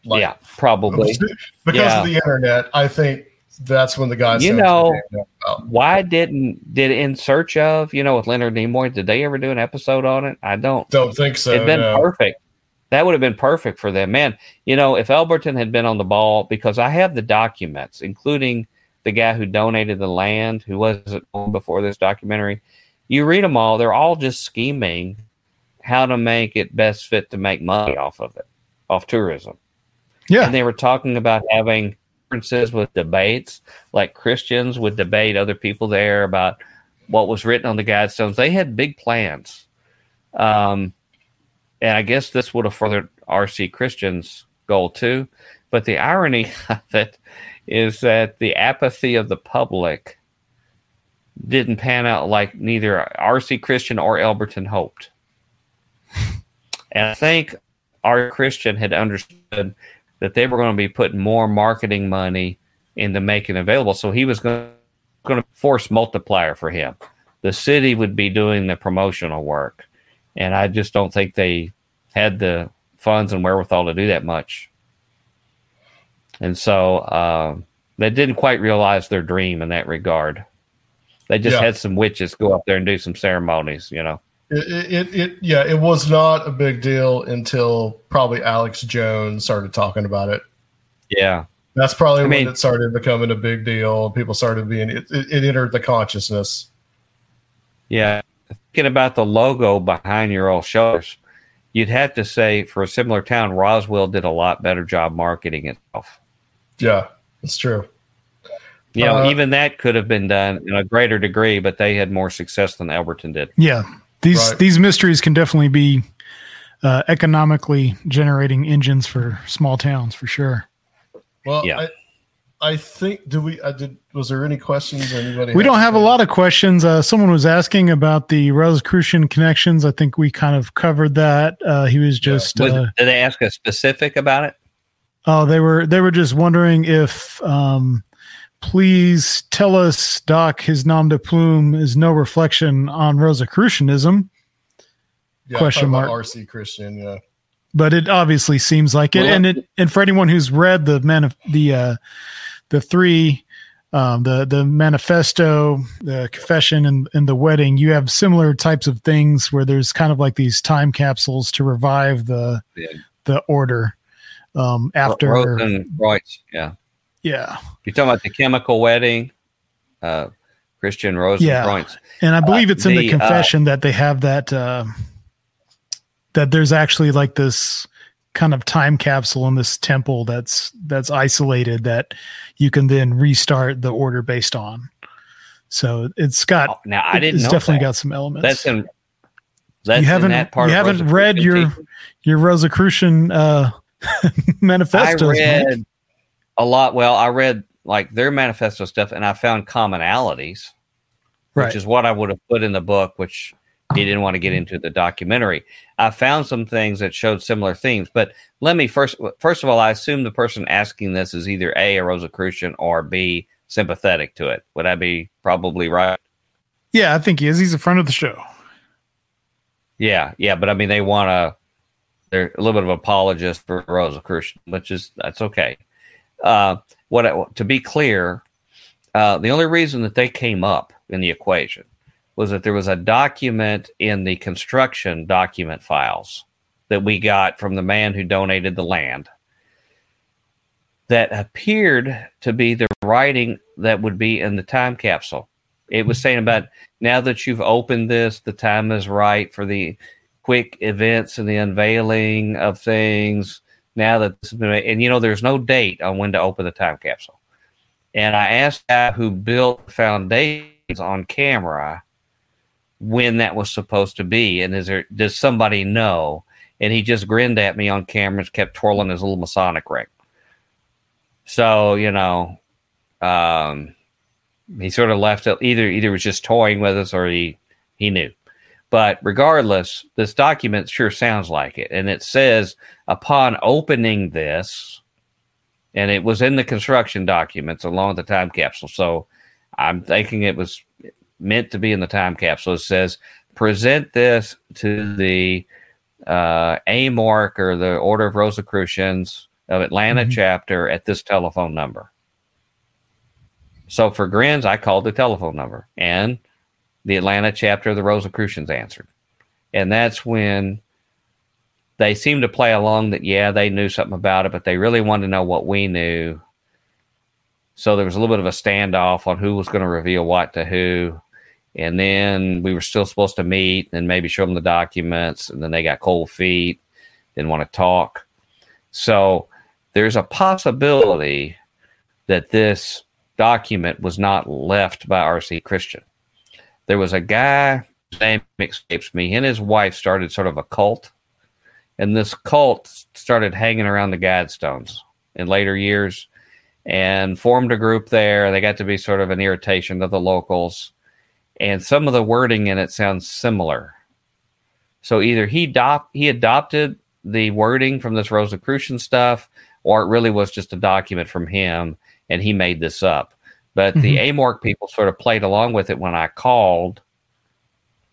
Like, 0.05 0.21
yeah, 0.21 0.35
probably. 0.57 1.17
because 1.65 1.81
Yeah. 1.81 2.01
of 2.01 2.07
the 2.07 2.15
internet, 2.15 2.71
I 2.73 2.89
think 2.89 3.27
that's 3.61 3.99
when 3.99 4.09
the 4.09 4.17
guys 4.17 4.45
You 4.45 4.55
know- 4.55 4.93
to 4.93 5.17
get 5.17 5.27
about. 5.43 5.69
Why 5.69 6.03
didn't 6.03 6.75
did 6.75 6.91
In 6.91 7.17
Search 7.17 7.57
of, 7.57 7.93
you 7.93 8.03
know, 8.03 8.17
with 8.17 8.27
Leonard 8.27 8.55
Nimoy, 8.55 8.93
did 8.93 9.07
they 9.07 9.25
ever 9.25 9.39
do 9.39 9.51
an 9.51 9.59
episode 9.59 10.05
on 10.05 10.25
it? 10.25 10.39
I 10.43 10.57
don't. 10.57 10.89
Don't 10.91 11.15
think 11.15 11.37
so. 11.37 11.53
It'd 11.53 11.67
been 11.67 11.81
no. 11.81 12.01
perfect. 12.01 12.41
That 12.91 13.05
would 13.05 13.13
have 13.13 13.21
been 13.21 13.35
perfect 13.35 13.79
for 13.79 13.93
them. 13.93 14.13
Man, 14.13 14.39
you 14.65 14.75
know, 14.75 14.97
if 14.97 15.09
Elberton 15.09 15.57
had 15.57 15.71
been 15.71 15.85
on 15.85 15.99
the 15.99 16.05
ball, 16.05 16.45
because 16.45 16.79
I 16.79 16.89
have 16.89 17.15
the 17.15 17.23
documents, 17.23 18.01
including 18.01 18.67
the 19.05 19.13
guy 19.13 19.35
who 19.35 19.47
donated 19.47 19.99
the 19.99 20.09
land, 20.09 20.63
who 20.63 20.79
wasn't 20.79 21.27
on 21.33 21.53
before 21.53 21.83
this 21.83 21.97
documentary. 21.97 22.61
You 23.09 23.25
read 23.25 23.45
them 23.45 23.57
all, 23.57 23.79
they're 23.79 23.93
all 23.93 24.17
just 24.17 24.43
scheming 24.43 25.23
how 25.83 26.05
to 26.07 26.19
make 26.19 26.57
it 26.57 26.77
best 26.77 27.07
fit 27.07 27.31
to 27.31 27.39
make 27.39 27.63
money 27.63 27.97
off 27.97 28.21
of 28.21 28.37
it, 28.37 28.47
off 28.91 29.07
tourism. 29.07 29.57
Yeah. 30.29 30.45
And 30.45 30.55
they 30.55 30.63
were 30.63 30.75
talking 30.75 31.17
about 31.17 31.43
having 31.51 31.97
conferences 32.29 32.73
with 32.73 32.93
debates, 32.95 33.63
like 33.93 34.15
Christians 34.15 34.79
would 34.79 34.97
debate 34.97 35.37
other 35.37 35.55
people 35.55 35.89
there 35.89 36.25
about 36.25 36.63
what 37.09 37.29
was 37.29 37.45
written 37.45 37.67
on 37.67 37.77
the 37.77 37.85
guidestones. 37.85 38.37
They 38.37 38.51
had 38.51 38.77
big 38.77 38.97
plans. 38.99 39.67
Um, 40.35 40.93
and 41.81 41.97
I 41.97 42.03
guess 42.03 42.31
this 42.31 42.53
would 42.53 42.65
have 42.65 42.75
furthered 42.75 43.09
RC 43.29 43.73
Christian's 43.73 44.45
goal 44.67 44.91
too. 44.91 45.27
But 45.71 45.85
the 45.85 45.99
irony 45.99 46.53
of 46.69 46.95
it 46.95 47.19
is 47.67 48.01
that 48.01 48.39
the 48.39 48.55
apathy 48.57 49.15
of 49.15 49.29
the 49.29 49.37
public 49.37 50.19
didn't 51.47 51.77
pan 51.77 52.05
out 52.05 52.29
like 52.29 52.55
neither 52.55 53.11
RC 53.19 53.63
Christian 53.63 53.99
or 53.99 54.19
Elberton 54.19 54.67
hoped. 54.67 55.11
And 56.91 57.05
I 57.05 57.13
think 57.13 57.55
our 58.03 58.31
Christian 58.31 58.75
had 58.75 58.95
understood 58.95 59.75
that 60.21 60.35
they 60.35 60.47
were 60.47 60.59
going 60.59 60.73
to 60.73 60.77
be 60.77 60.89
putting 60.89 61.19
more 61.19 61.49
marketing 61.49 62.09
money 62.09 62.59
into 62.97 63.21
making 63.21 63.57
it 63.57 63.61
available. 63.61 63.95
So 63.95 64.11
he 64.11 64.25
was 64.25 64.41
going 64.41 64.71
to 65.27 65.45
force 65.53 65.91
multiplier 65.91 66.55
for 66.55 66.71
him. 66.71 66.97
The 67.43 67.53
city 67.53 67.95
would 67.95 68.17
be 68.17 68.29
doing 68.29 68.67
the 68.67 68.77
promotional 68.77 69.45
work. 69.45 69.87
And 70.37 70.55
I 70.55 70.69
just 70.69 70.93
don't 70.93 71.13
think 71.13 71.35
they 71.35 71.73
had 72.15 72.39
the 72.39 72.71
funds 72.97 73.33
and 73.33 73.45
wherewithal 73.45 73.87
to 73.87 73.95
do 73.95 74.09
that 74.09 74.25
much. 74.25 74.71
And 76.41 76.57
so 76.57 76.99
uh, 76.99 77.57
they 77.99 78.11
didn't 78.11 78.37
quite 78.37 78.61
realize 78.61 79.09
their 79.09 79.23
dream 79.23 79.63
in 79.63 79.69
that 79.71 79.87
regard. 79.87 80.45
They 81.29 81.39
just 81.39 81.55
Yeah. 81.55 81.63
had 81.65 81.77
some 81.77 81.95
witches 81.95 82.35
go 82.35 82.53
up 82.53 82.63
there 82.67 82.77
and 82.77 82.87
do 82.87 82.99
some 82.99 83.15
ceremonies, 83.15 83.91
you 83.93 84.03
know. 84.03 84.21
It, 84.51 84.93
it, 84.93 85.15
it, 85.15 85.39
yeah, 85.43 85.65
it 85.67 85.79
was 85.79 86.11
not 86.11 86.47
a 86.47 86.51
big 86.51 86.81
deal 86.81 87.23
until 87.25 88.01
probably 88.09 88.43
Alex 88.43 88.81
Jones 88.81 89.45
started 89.45 89.73
talking 89.75 90.05
about 90.07 90.31
it. 90.31 90.41
Yeah. 91.11 91.45
That's 91.75 91.95
probably 91.95 92.21
I 92.21 92.25
when 92.25 92.31
mean- 92.31 92.49
it 92.49 92.59
started 92.59 92.93
becoming 92.93 93.31
a 93.31 93.35
big 93.35 93.65
deal. 93.65 94.11
People 94.11 94.35
started 94.35 94.69
being 94.69 94.89
it, 94.89 95.05
it, 95.11 95.31
it 95.31 95.45
entered 95.45 95.73
the 95.73 95.81
consciousness. 95.81 96.69
Yeah. 97.89 98.23
Thinking 98.73 98.87
about 98.87 99.15
the 99.15 99.25
logo 99.27 99.81
behind 99.81 100.33
your 100.33 100.49
old 100.49 100.65
shoulders, 100.65 101.19
you'd 101.73 101.89
have 101.91 102.15
to 102.15 102.25
say 102.25 102.65
for 102.65 102.83
a 102.83 102.89
similar 102.89 103.21
town, 103.21 103.53
Roswell 103.53 104.09
did 104.09 104.25
a 104.25 104.31
lot 104.31 104.63
better 104.63 104.85
job 104.85 105.15
marketing 105.15 105.67
itself. 105.67 106.21
Yeah, 106.79 107.09
it's 107.43 107.59
true. 107.59 107.87
You 108.95 109.05
know, 109.05 109.19
Uh, 109.25 109.31
even 109.31 109.51
that 109.51 109.79
could 109.79 109.95
have 109.95 110.09
been 110.09 110.29
done 110.29 110.63
in 110.67 110.75
a 110.75 110.83
greater 110.85 111.19
degree, 111.19 111.59
but 111.59 111.77
they 111.77 111.95
had 111.95 112.11
more 112.11 112.31
success 112.31 112.77
than 112.77 112.89
Elberton 112.89 113.35
did. 113.35 113.51
Yeah, 113.57 113.83
these 114.23 114.39
Right. 114.51 114.59
these 114.59 114.79
mysteries 114.79 115.21
can 115.21 115.35
definitely 115.35 115.69
be 115.69 116.03
uh, 116.83 117.03
economically 117.09 117.97
generating 118.07 118.67
engines 118.67 119.07
for 119.07 119.39
small 119.47 119.77
towns 119.77 120.15
for 120.15 120.27
sure. 120.27 120.65
Well, 121.45 121.67
Yeah. 121.67 121.79
I, 121.81 121.89
I 122.61 122.77
think 122.77 123.29
do 123.29 123.41
we? 123.41 123.61
I 123.63 123.71
did. 123.71 123.97
Was 124.15 124.29
there 124.29 124.45
any 124.45 124.57
questions? 124.57 125.13
Anybody? 125.13 125.55
We 125.55 125.63
don't 125.63 125.79
have 125.79 125.95
a 125.95 125.99
lot 125.99 126.21
of 126.21 126.29
questions. 126.29 126.85
Uh, 126.85 127.01
someone 127.03 127.31
was 127.31 127.47
asking 127.47 127.89
about 127.89 128.29
the 128.31 128.51
Rosicrucian 128.51 129.29
connections. 129.29 129.85
I 129.85 129.93
think 129.93 130.19
we 130.19 130.29
kind 130.31 130.57
of 130.57 130.75
covered 130.75 131.15
that. 131.15 131.57
Uh, 131.65 131.85
he 131.87 132.01
was 132.01 132.19
just 132.19 132.59
Was, 132.59 132.73
uh, 132.73 132.87
did 132.97 133.07
they 133.07 133.21
ask 133.21 133.41
a 133.43 133.51
specific 133.53 134.17
about 134.17 134.43
it? 134.45 134.55
oh 135.27 135.45
they 135.47 135.61
were 135.61 135.87
they 135.87 136.01
were 136.01 136.11
just 136.11 136.35
wondering 136.35 136.85
if 136.85 137.41
um, 137.43 138.03
please 138.61 139.43
tell 139.51 139.77
us 139.77 140.21
Doc 140.23 140.61
his 140.61 140.85
nom 140.87 141.09
de 141.09 141.19
plume 141.19 141.75
is 141.75 141.97
no 141.97 142.13
reflection 142.13 142.89
on 142.89 143.17
Rosicrucianism, 143.19 144.29
Yeah, 145.47 145.59
question 145.59 145.91
mark. 145.91 146.11
RC 146.11 146.47
Christian. 146.49 146.99
Yeah, 146.99 147.17
but 147.75 147.93
it 147.95 148.09
obviously 148.09 148.59
seems 148.59 148.95
like 148.95 149.15
it. 149.17 149.23
Well, 149.23 149.35
and 149.35 149.47
it 149.47 149.69
and 149.79 149.93
for 149.93 150.03
anyone 150.03 150.29
who's 150.29 150.51
read 150.51 150.87
the 150.87 151.01
man 151.01 151.25
of 151.25 151.37
the 151.51 151.75
uh, 151.75 151.97
the 152.71 152.81
three 152.81 153.45
um, 153.93 154.23
the 154.25 154.45
the 154.45 154.65
manifesto, 154.65 155.79
the 156.03 156.29
confession, 156.33 156.85
and, 156.85 157.09
and 157.15 157.27
the 157.27 157.35
wedding, 157.35 157.79
you 157.79 157.91
have 157.93 158.11
similar 158.11 158.53
types 158.55 158.87
of 158.87 159.01
things 159.01 159.51
where 159.51 159.65
there's 159.65 159.93
kind 159.93 160.13
of 160.13 160.19
like 160.19 160.35
these 160.35 160.61
time 160.61 160.93
capsules 160.93 161.51
to 161.53 161.65
revive 161.65 162.27
the 162.27 162.61
Yeah. 162.77 162.89
the 163.25 163.39
order 163.49 163.97
um, 164.55 164.91
after. 164.95 165.31
right, 165.99 166.23
Yeah. 166.53 166.73
Yeah, 167.23 167.57
You're 167.85 167.93
talking 167.95 168.11
about 168.11 168.23
the 168.23 168.31
chemical 168.31 168.81
wedding, 168.81 169.33
uh, 170.03 170.29
Christian 170.81 171.17
Rosenkreuz. 171.17 171.97
and 172.23 172.35
I 172.35 172.41
believe 172.41 172.71
it's 172.71 172.87
in 172.87 172.95
the, 172.95 173.09
the, 173.09 173.09
uh, 173.09 173.19
confession 173.19 173.65
that 173.65 173.83
they 173.83 173.93
have 173.93 174.21
that 174.21 174.53
uh, 174.53 174.85
that 176.35 176.51
there's 176.51 176.73
actually 176.73 177.11
like 177.11 177.35
this 177.35 177.87
kind 178.35 178.55
of 178.55 178.65
time 178.65 178.97
capsule 178.97 179.49
in 179.49 179.57
this 179.57 179.77
temple 179.77 180.25
that's 180.25 180.71
that's 180.87 181.11
isolated 181.11 181.83
that 181.85 182.15
you 182.59 182.71
can 182.71 182.87
then 182.87 183.13
restart 183.13 183.83
the 183.83 183.91
order 183.91 184.23
based 184.23 184.55
on. 184.55 184.89
So 185.71 186.09
it's 186.17 186.45
got 186.45 186.71
Oh, 186.71 186.79
now 186.87 187.03
I 187.05 187.19
didn't 187.19 187.41
it's 187.41 187.49
definitely 187.49 187.77
that. 187.79 187.89
got 187.89 187.97
some 187.97 188.13
elements. 188.13 188.43
That's 188.43 188.67
in. 188.67 188.89
That's 189.85 190.03
you 190.03 190.07
haven't 190.07 190.31
that 190.31 190.53
part 190.53 190.71
you 190.71 190.77
haven't 190.77 191.09
read 191.09 191.39
your 191.39 191.73
your 192.23 192.39
Rosicrucian 192.39 193.33
uh, 193.33 193.71
I 194.03 194.31
manifestos. 194.61 195.23
Mike. 195.23 195.39
read 195.39 195.87
a 196.59 196.65
lot. 196.65 196.95
Well, 196.95 197.15
I 197.15 197.29
read 197.29 197.65
like 197.85 198.11
their 198.13 198.31
manifesto 198.31 198.85
stuff, 198.85 199.13
and 199.13 199.25
I 199.25 199.33
found 199.33 199.67
commonalities, 199.67 200.69
Right. 201.55 201.67
which 201.67 201.77
is 201.77 201.87
what 201.87 202.05
I 202.05 202.13
would 202.13 202.29
have 202.29 202.41
put 202.51 202.63
in 202.63 202.73
the 202.73 202.81
book, 202.81 203.15
which 203.17 203.55
he 203.95 204.05
didn't 204.05 204.21
want 204.21 204.35
to 204.35 204.39
get 204.39 204.53
into 204.53 204.79
the 204.79 204.91
documentary. 204.91 205.65
I 205.97 206.11
found 206.11 206.47
some 206.47 206.67
things 206.67 206.99
that 206.99 207.15
showed 207.15 207.43
similar 207.43 207.75
themes, 207.75 208.09
but 208.13 208.33
let 208.61 208.77
me 208.77 208.87
first. 208.87 209.17
First 209.39 209.63
of 209.63 209.71
all, 209.71 209.79
I 209.79 209.91
assume 209.91 210.25
the 210.25 210.31
person 210.31 210.69
asking 210.69 211.13
this 211.15 211.33
is 211.33 211.49
either 211.49 211.73
a 211.77 211.97
a 211.97 212.05
Rosicrucian 212.05 212.75
or 212.79 213.03
b 213.03 213.49
sympathetic 213.69 214.35
to 214.35 214.49
it. 214.49 214.63
Would 214.75 214.87
I 214.87 214.95
be 214.95 215.31
probably 215.43 215.89
right? 215.89 216.19
Yeah, 216.93 217.15
I 217.15 217.19
think 217.19 217.41
he 217.41 217.49
is. 217.49 217.59
He's 217.59 217.75
a 217.75 217.79
friend 217.79 217.99
of 217.99 218.07
the 218.07 218.13
show. 218.13 218.43
Yeah, 219.99 220.33
yeah, 220.39 220.55
but 220.55 220.69
I 220.69 220.75
mean, 220.75 220.89
they 220.89 221.01
want 221.01 221.29
to. 221.29 221.57
They're 222.31 222.53
a 222.59 222.61
little 222.63 222.79
bit 222.79 222.89
of 222.89 222.91
apologist 222.91 223.67
for 223.67 223.85
Rosicrucian, 223.89 224.61
which 224.67 224.91
is 224.91 225.13
that's 225.17 225.41
okay. 225.41 225.79
Uh, 226.43 226.77
what 227.09 227.27
I, 227.27 227.45
to 227.55 227.65
be 227.65 227.81
clear, 227.81 228.43
uh, 229.15 229.39
the 229.39 229.51
only 229.51 229.67
reason 229.67 230.03
that 230.03 230.15
they 230.15 230.29
came 230.29 230.65
up 230.65 230.93
in 231.09 231.21
the 231.21 231.31
equation 231.31 231.85
was 232.37 232.51
that 232.51 232.63
there 232.63 232.73
was 232.73 232.89
a 232.89 232.97
document 232.97 233.91
in 233.99 234.25
the 234.25 234.37
construction 234.37 235.27
document 235.27 235.83
files 235.83 236.45
that 236.89 237.03
we 237.03 237.19
got 237.19 237.59
from 237.59 237.75
the 237.75 237.83
man 237.83 238.15
who 238.15 238.23
donated 238.23 238.77
the 238.77 238.85
land 238.85 239.29
that 241.09 241.33
appeared 241.33 242.29
to 242.43 242.53
be 242.53 242.75
the 242.75 242.87
writing 243.03 243.59
that 243.79 244.01
would 244.03 244.19
be 244.19 244.41
in 244.41 244.57
the 244.57 244.63
time 244.63 244.95
capsule. 244.95 245.49
It 245.91 246.07
was 246.07 246.21
saying 246.21 246.39
about 246.39 246.69
now 247.01 247.21
that 247.23 247.47
you've 247.47 247.63
opened 247.63 248.11
this, 248.11 248.41
the 248.41 248.53
time 248.53 248.93
is 248.93 249.09
right 249.09 249.53
for 249.53 249.65
the 249.65 249.97
quick 250.43 250.77
events 250.81 251.39
and 251.39 251.49
the 251.49 251.57
unveiling 251.57 252.57
of 252.57 252.81
things. 252.81 253.63
Now 253.99 254.21
that 254.21 254.41
this 254.41 254.53
has 254.53 254.59
been, 254.61 254.71
and 254.71 255.03
you 255.03 255.09
know, 255.09 255.19
there's 255.19 255.43
no 255.43 255.59
date 255.59 256.01
on 256.01 256.19
when 256.19 256.31
to 256.33 256.41
open 256.41 256.65
the 256.65 256.71
time 256.71 256.99
capsule. 256.99 257.41
And 258.15 258.37
I 258.37 258.47
asked 258.47 258.87
guy 258.87 259.11
who 259.11 259.33
built 259.33 259.91
foundations 259.91 261.01
on 261.01 261.25
camera 261.25 262.05
when 263.01 263.39
that 263.39 263.57
was 263.57 263.73
supposed 263.73 264.17
to 264.17 264.25
be, 264.25 264.63
and 264.63 264.73
is 264.73 264.87
there 264.87 265.05
does 265.15 265.37
somebody 265.37 265.83
know? 265.83 266.45
And 266.81 266.93
he 266.93 267.03
just 267.03 267.27
grinned 267.27 267.59
at 267.59 267.77
me 267.77 267.89
on 267.89 268.05
camera 268.05 268.39
and 268.39 268.53
kept 268.53 268.75
twirling 268.75 269.09
his 269.09 269.21
little 269.21 269.37
Masonic 269.37 269.91
ring. 269.91 270.07
So 271.45 271.97
you 271.97 272.13
know, 272.13 272.57
um, 273.21 273.97
he 274.79 274.91
sort 274.91 275.11
of 275.11 275.19
left 275.19 275.49
it 275.49 275.59
either 275.61 275.89
either 275.89 276.13
was 276.13 276.23
just 276.23 276.45
toying 276.45 276.79
with 276.79 276.97
us 276.97 277.13
or 277.13 277.27
he 277.27 277.59
he 277.97 278.11
knew. 278.11 278.31
But 278.91 279.19
regardless, 279.23 280.07
this 280.17 280.33
document 280.33 280.89
sure 280.89 281.11
sounds 281.11 281.51
like 281.51 281.77
it, 281.77 281.89
and 281.91 282.09
it 282.09 282.23
says 282.23 282.77
upon 283.07 283.59
opening 283.63 284.31
this, 284.31 285.03
and 285.95 286.11
it 286.11 286.25
was 286.25 286.41
in 286.41 286.57
the 286.57 286.65
construction 286.65 287.27
documents 287.27 287.85
along 287.85 288.09
with 288.17 288.27
the 288.27 288.33
time 288.33 288.51
capsule. 288.51 288.89
So 288.89 289.27
I'm 289.77 290.03
thinking 290.03 290.43
it 290.43 290.57
was 290.57 290.83
meant 291.39 291.71
to 291.73 291.79
be 291.79 291.93
in 291.93 292.01
the 292.01 292.07
time 292.07 292.35
capsule. 292.35 292.75
It 292.75 292.79
says 292.79 293.19
present 293.55 294.13
this 294.13 294.57
to 294.75 295.15
the 295.17 295.67
uh, 296.27 296.79
AMORC 296.87 297.59
or 297.59 297.77
the 297.77 297.97
Order 297.97 298.27
of 298.27 298.37
Rosicrucians 298.37 299.49
of 299.69 299.83
Atlanta 299.83 300.25
Mhm. 300.25 300.31
chapter 300.31 300.89
at 300.89 301.05
this 301.05 301.23
telephone 301.23 301.75
number. 301.75 302.11
So 303.87 304.11
for 304.11 304.27
grins, 304.27 304.65
I 304.65 304.77
called 304.77 305.05
the 305.05 305.13
telephone 305.13 305.57
number, 305.57 305.89
and 305.97 306.39
the 307.09 307.17
Atlanta 307.17 307.51
chapter 307.51 307.89
of 307.89 307.97
the 307.97 308.03
Rosicrucians 308.03 308.69
answered, 308.69 309.09
and 309.73 309.91
that's 309.91 310.27
when 310.27 310.83
they 311.97 312.15
seemed 312.15 312.43
to 312.43 312.49
play 312.49 312.73
along 312.73 313.11
that 313.11 313.25
yeah 313.25 313.51
they 313.51 313.71
knew 313.71 313.89
something 313.89 314.15
about 314.15 314.45
it, 314.45 314.53
but 314.53 314.65
they 314.65 314.77
really 314.77 315.01
wanted 315.01 315.23
to 315.23 315.31
know 315.31 315.43
what 315.43 315.67
we 315.67 315.89
knew. 315.89 316.39
So 317.77 317.97
there 317.97 318.05
was 318.05 318.15
a 318.15 318.21
little 318.21 318.37
bit 318.37 318.41
of 318.41 318.47
a 318.47 318.51
standoff 318.51 319.27
on 319.27 319.39
who 319.39 319.57
was 319.57 319.69
going 319.69 319.81
to 319.81 319.89
reveal 319.89 320.27
what 320.27 320.53
to 320.53 320.67
who, 320.67 321.19
and 321.75 321.99
then 321.99 322.63
we 322.63 322.75
were 322.75 322.83
still 322.83 323.07
supposed 323.07 323.37
to 323.37 323.43
meet 323.43 323.89
and 323.93 324.07
maybe 324.07 324.29
show 324.29 324.45
them 324.45 324.55
the 324.55 324.61
documents, 324.61 325.49
and 325.49 325.63
then 325.63 325.71
they 325.71 325.83
got 325.83 326.01
cold 326.01 326.31
feet, 326.31 326.79
didn't 327.35 327.49
want 327.49 327.63
to 327.63 327.75
talk. 327.75 328.27
So 328.91 329.49
there's 329.95 330.17
a 330.17 330.23
possibility 330.23 331.57
that 332.27 332.51
this 332.51 333.03
document 333.39 334.01
was 334.01 334.19
not 334.19 334.51
left 334.51 335.09
by 335.09 335.21
R.C. 335.21 335.61
Christian. 335.63 336.03
There 336.89 336.99
was 336.99 337.13
a 337.13 337.21
guy, 337.21 337.87
name 338.19 338.41
escapes 338.59 339.13
me, 339.13 339.35
and 339.35 339.45
his 339.45 339.61
wife 339.61 339.95
started 339.95 340.33
sort 340.33 340.47
of 340.47 340.57
a 340.57 340.65
cult. 340.65 341.13
And 341.99 342.17
this 342.17 342.35
cult 342.35 342.89
started 343.15 343.53
hanging 343.53 343.85
around 343.85 344.11
the 344.11 344.19
Guidestones 344.19 344.97
in 345.35 345.49
later 345.49 345.77
years 345.77 346.29
and 346.87 347.39
formed 347.39 347.73
a 347.73 347.77
group 347.77 348.09
there. 348.09 348.51
They 348.51 348.63
got 348.63 348.79
to 348.79 348.85
be 348.85 348.97
sort 348.97 349.21
of 349.21 349.29
an 349.29 349.41
irritation 349.41 350.01
to 350.01 350.09
the 350.09 350.19
locals. 350.19 350.93
And 351.61 351.83
some 351.83 352.07
of 352.07 352.15
the 352.15 352.23
wording 352.23 352.69
in 352.69 352.79
it 352.79 352.91
sounds 352.91 353.31
similar. 353.31 353.93
So 355.03 355.21
either 355.21 355.47
he, 355.47 355.71
adop- 355.71 356.07
he 356.15 356.31
adopted 356.31 356.99
the 357.23 357.51
wording 357.51 358.01
from 358.01 358.15
this 358.15 358.31
Rosicrucian 358.31 358.99
stuff, 358.99 359.51
or 359.83 360.03
it 360.03 360.09
really 360.09 360.31
was 360.31 360.51
just 360.51 360.73
a 360.73 360.77
document 360.77 361.29
from 361.29 361.47
him 361.47 361.99
and 362.31 362.43
he 362.43 362.55
made 362.55 362.81
this 362.81 363.03
up. 363.03 363.35
But 363.79 363.95
mm-hmm. 363.95 364.01
the 364.01 364.17
Amorc 364.17 364.61
people 364.61 364.89
sort 364.89 365.07
of 365.07 365.21
played 365.21 365.45
along 365.45 365.73
with 365.73 365.89
it 365.89 366.01
when 366.01 366.13
I 366.13 366.27
called. 366.27 367.01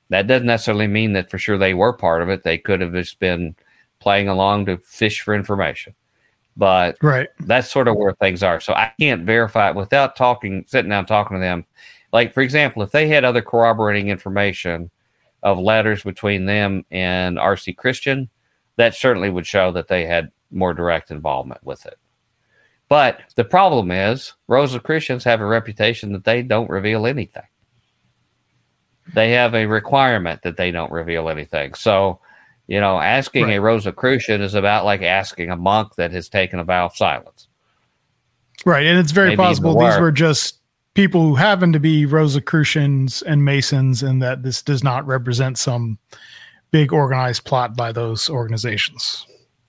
That 0.10 0.28
doesn't 0.28 0.46
necessarily 0.46 0.86
mean 0.86 1.14
that 1.14 1.32
for 1.32 1.40
sure 1.40 1.58
they 1.58 1.74
were 1.74 1.92
part 1.92 2.22
of 2.22 2.30
it. 2.30 2.44
They 2.44 2.60
could 2.60 2.82
have 2.82 2.94
just 2.94 3.18
been 3.18 3.56
playing 3.98 4.28
along 4.28 4.68
to 4.68 4.78
fish 4.78 5.22
for 5.22 5.34
information. 5.34 5.96
But 6.56 6.98
right. 7.02 7.30
that's 7.40 7.72
sort 7.72 7.88
of 7.88 7.96
where 7.96 8.14
things 8.14 8.44
are. 8.44 8.60
So 8.60 8.74
I 8.74 8.94
can't 9.00 9.26
verify 9.26 9.72
it 9.72 9.76
without 9.76 10.16
talking, 10.16 10.66
sitting 10.68 10.92
down 10.92 11.08
talking 11.08 11.38
to 11.38 11.42
them. 11.42 11.66
Like, 12.14 12.32
for 12.32 12.42
example, 12.42 12.84
if 12.84 12.92
they 12.92 13.08
had 13.08 13.26
other 13.26 13.42
corroborating 13.42 14.10
information 14.10 14.92
of 15.42 15.58
letters 15.58 16.04
between 16.04 16.46
them 16.46 16.86
and 16.92 17.38
RC 17.40 17.76
Christian, 17.76 18.30
that 18.76 18.94
certainly 18.94 19.32
would 19.32 19.48
show 19.48 19.72
that 19.72 19.88
they 19.88 20.06
had 20.06 20.32
more 20.52 20.76
direct 20.76 21.10
involvement 21.10 21.64
with 21.64 21.88
it. 21.88 21.98
But 22.96 23.20
the 23.36 23.44
problem 23.44 23.92
is, 23.92 24.32
Rosicrucians 24.48 25.26
have 25.26 25.42
a 25.42 25.46
reputation 25.46 26.14
that 26.14 26.24
they 26.24 26.42
don't 26.42 26.70
reveal 26.70 27.06
anything. 27.06 27.44
They 29.14 29.32
have 29.32 29.54
a 29.54 29.66
requirement 29.66 30.44
that 30.44 30.56
they 30.56 30.72
don't 30.72 30.94
reveal 30.94 31.28
anything. 31.28 31.74
So, 31.74 32.22
you 32.68 32.80
know, 32.80 32.98
asking 32.98 33.48
right. 33.48 33.58
a 33.58 33.62
Rosicrucian 33.62 34.42
is 34.42 34.54
about 34.54 34.86
like 34.86 35.02
asking 35.02 35.52
a 35.52 35.58
monk 35.58 35.96
that 35.96 36.14
has 36.14 36.30
taken 36.30 36.58
a 36.58 36.64
vow 36.64 36.86
of 36.86 36.96
silence. 36.96 37.50
Right. 38.66 38.86
And 38.86 38.98
it's 38.98 39.12
very 39.12 39.32
Maybe 39.32 39.44
possible 39.44 39.78
these 39.78 40.00
were 40.00 40.14
just 40.14 40.60
people 40.94 41.22
who 41.22 41.36
happen 41.36 41.74
to 41.74 41.82
be 41.82 42.06
Rosicrucians 42.06 43.22
and 43.24 43.44
Masons, 43.44 44.04
and 44.04 44.22
that 44.22 44.42
this 44.44 44.62
does 44.62 44.86
not 44.86 45.06
represent 45.06 45.58
some 45.58 46.00
big 46.72 46.94
organized 46.94 47.44
plot 47.44 47.76
by 47.76 47.92
those 47.92 48.30
organizations. 48.30 49.28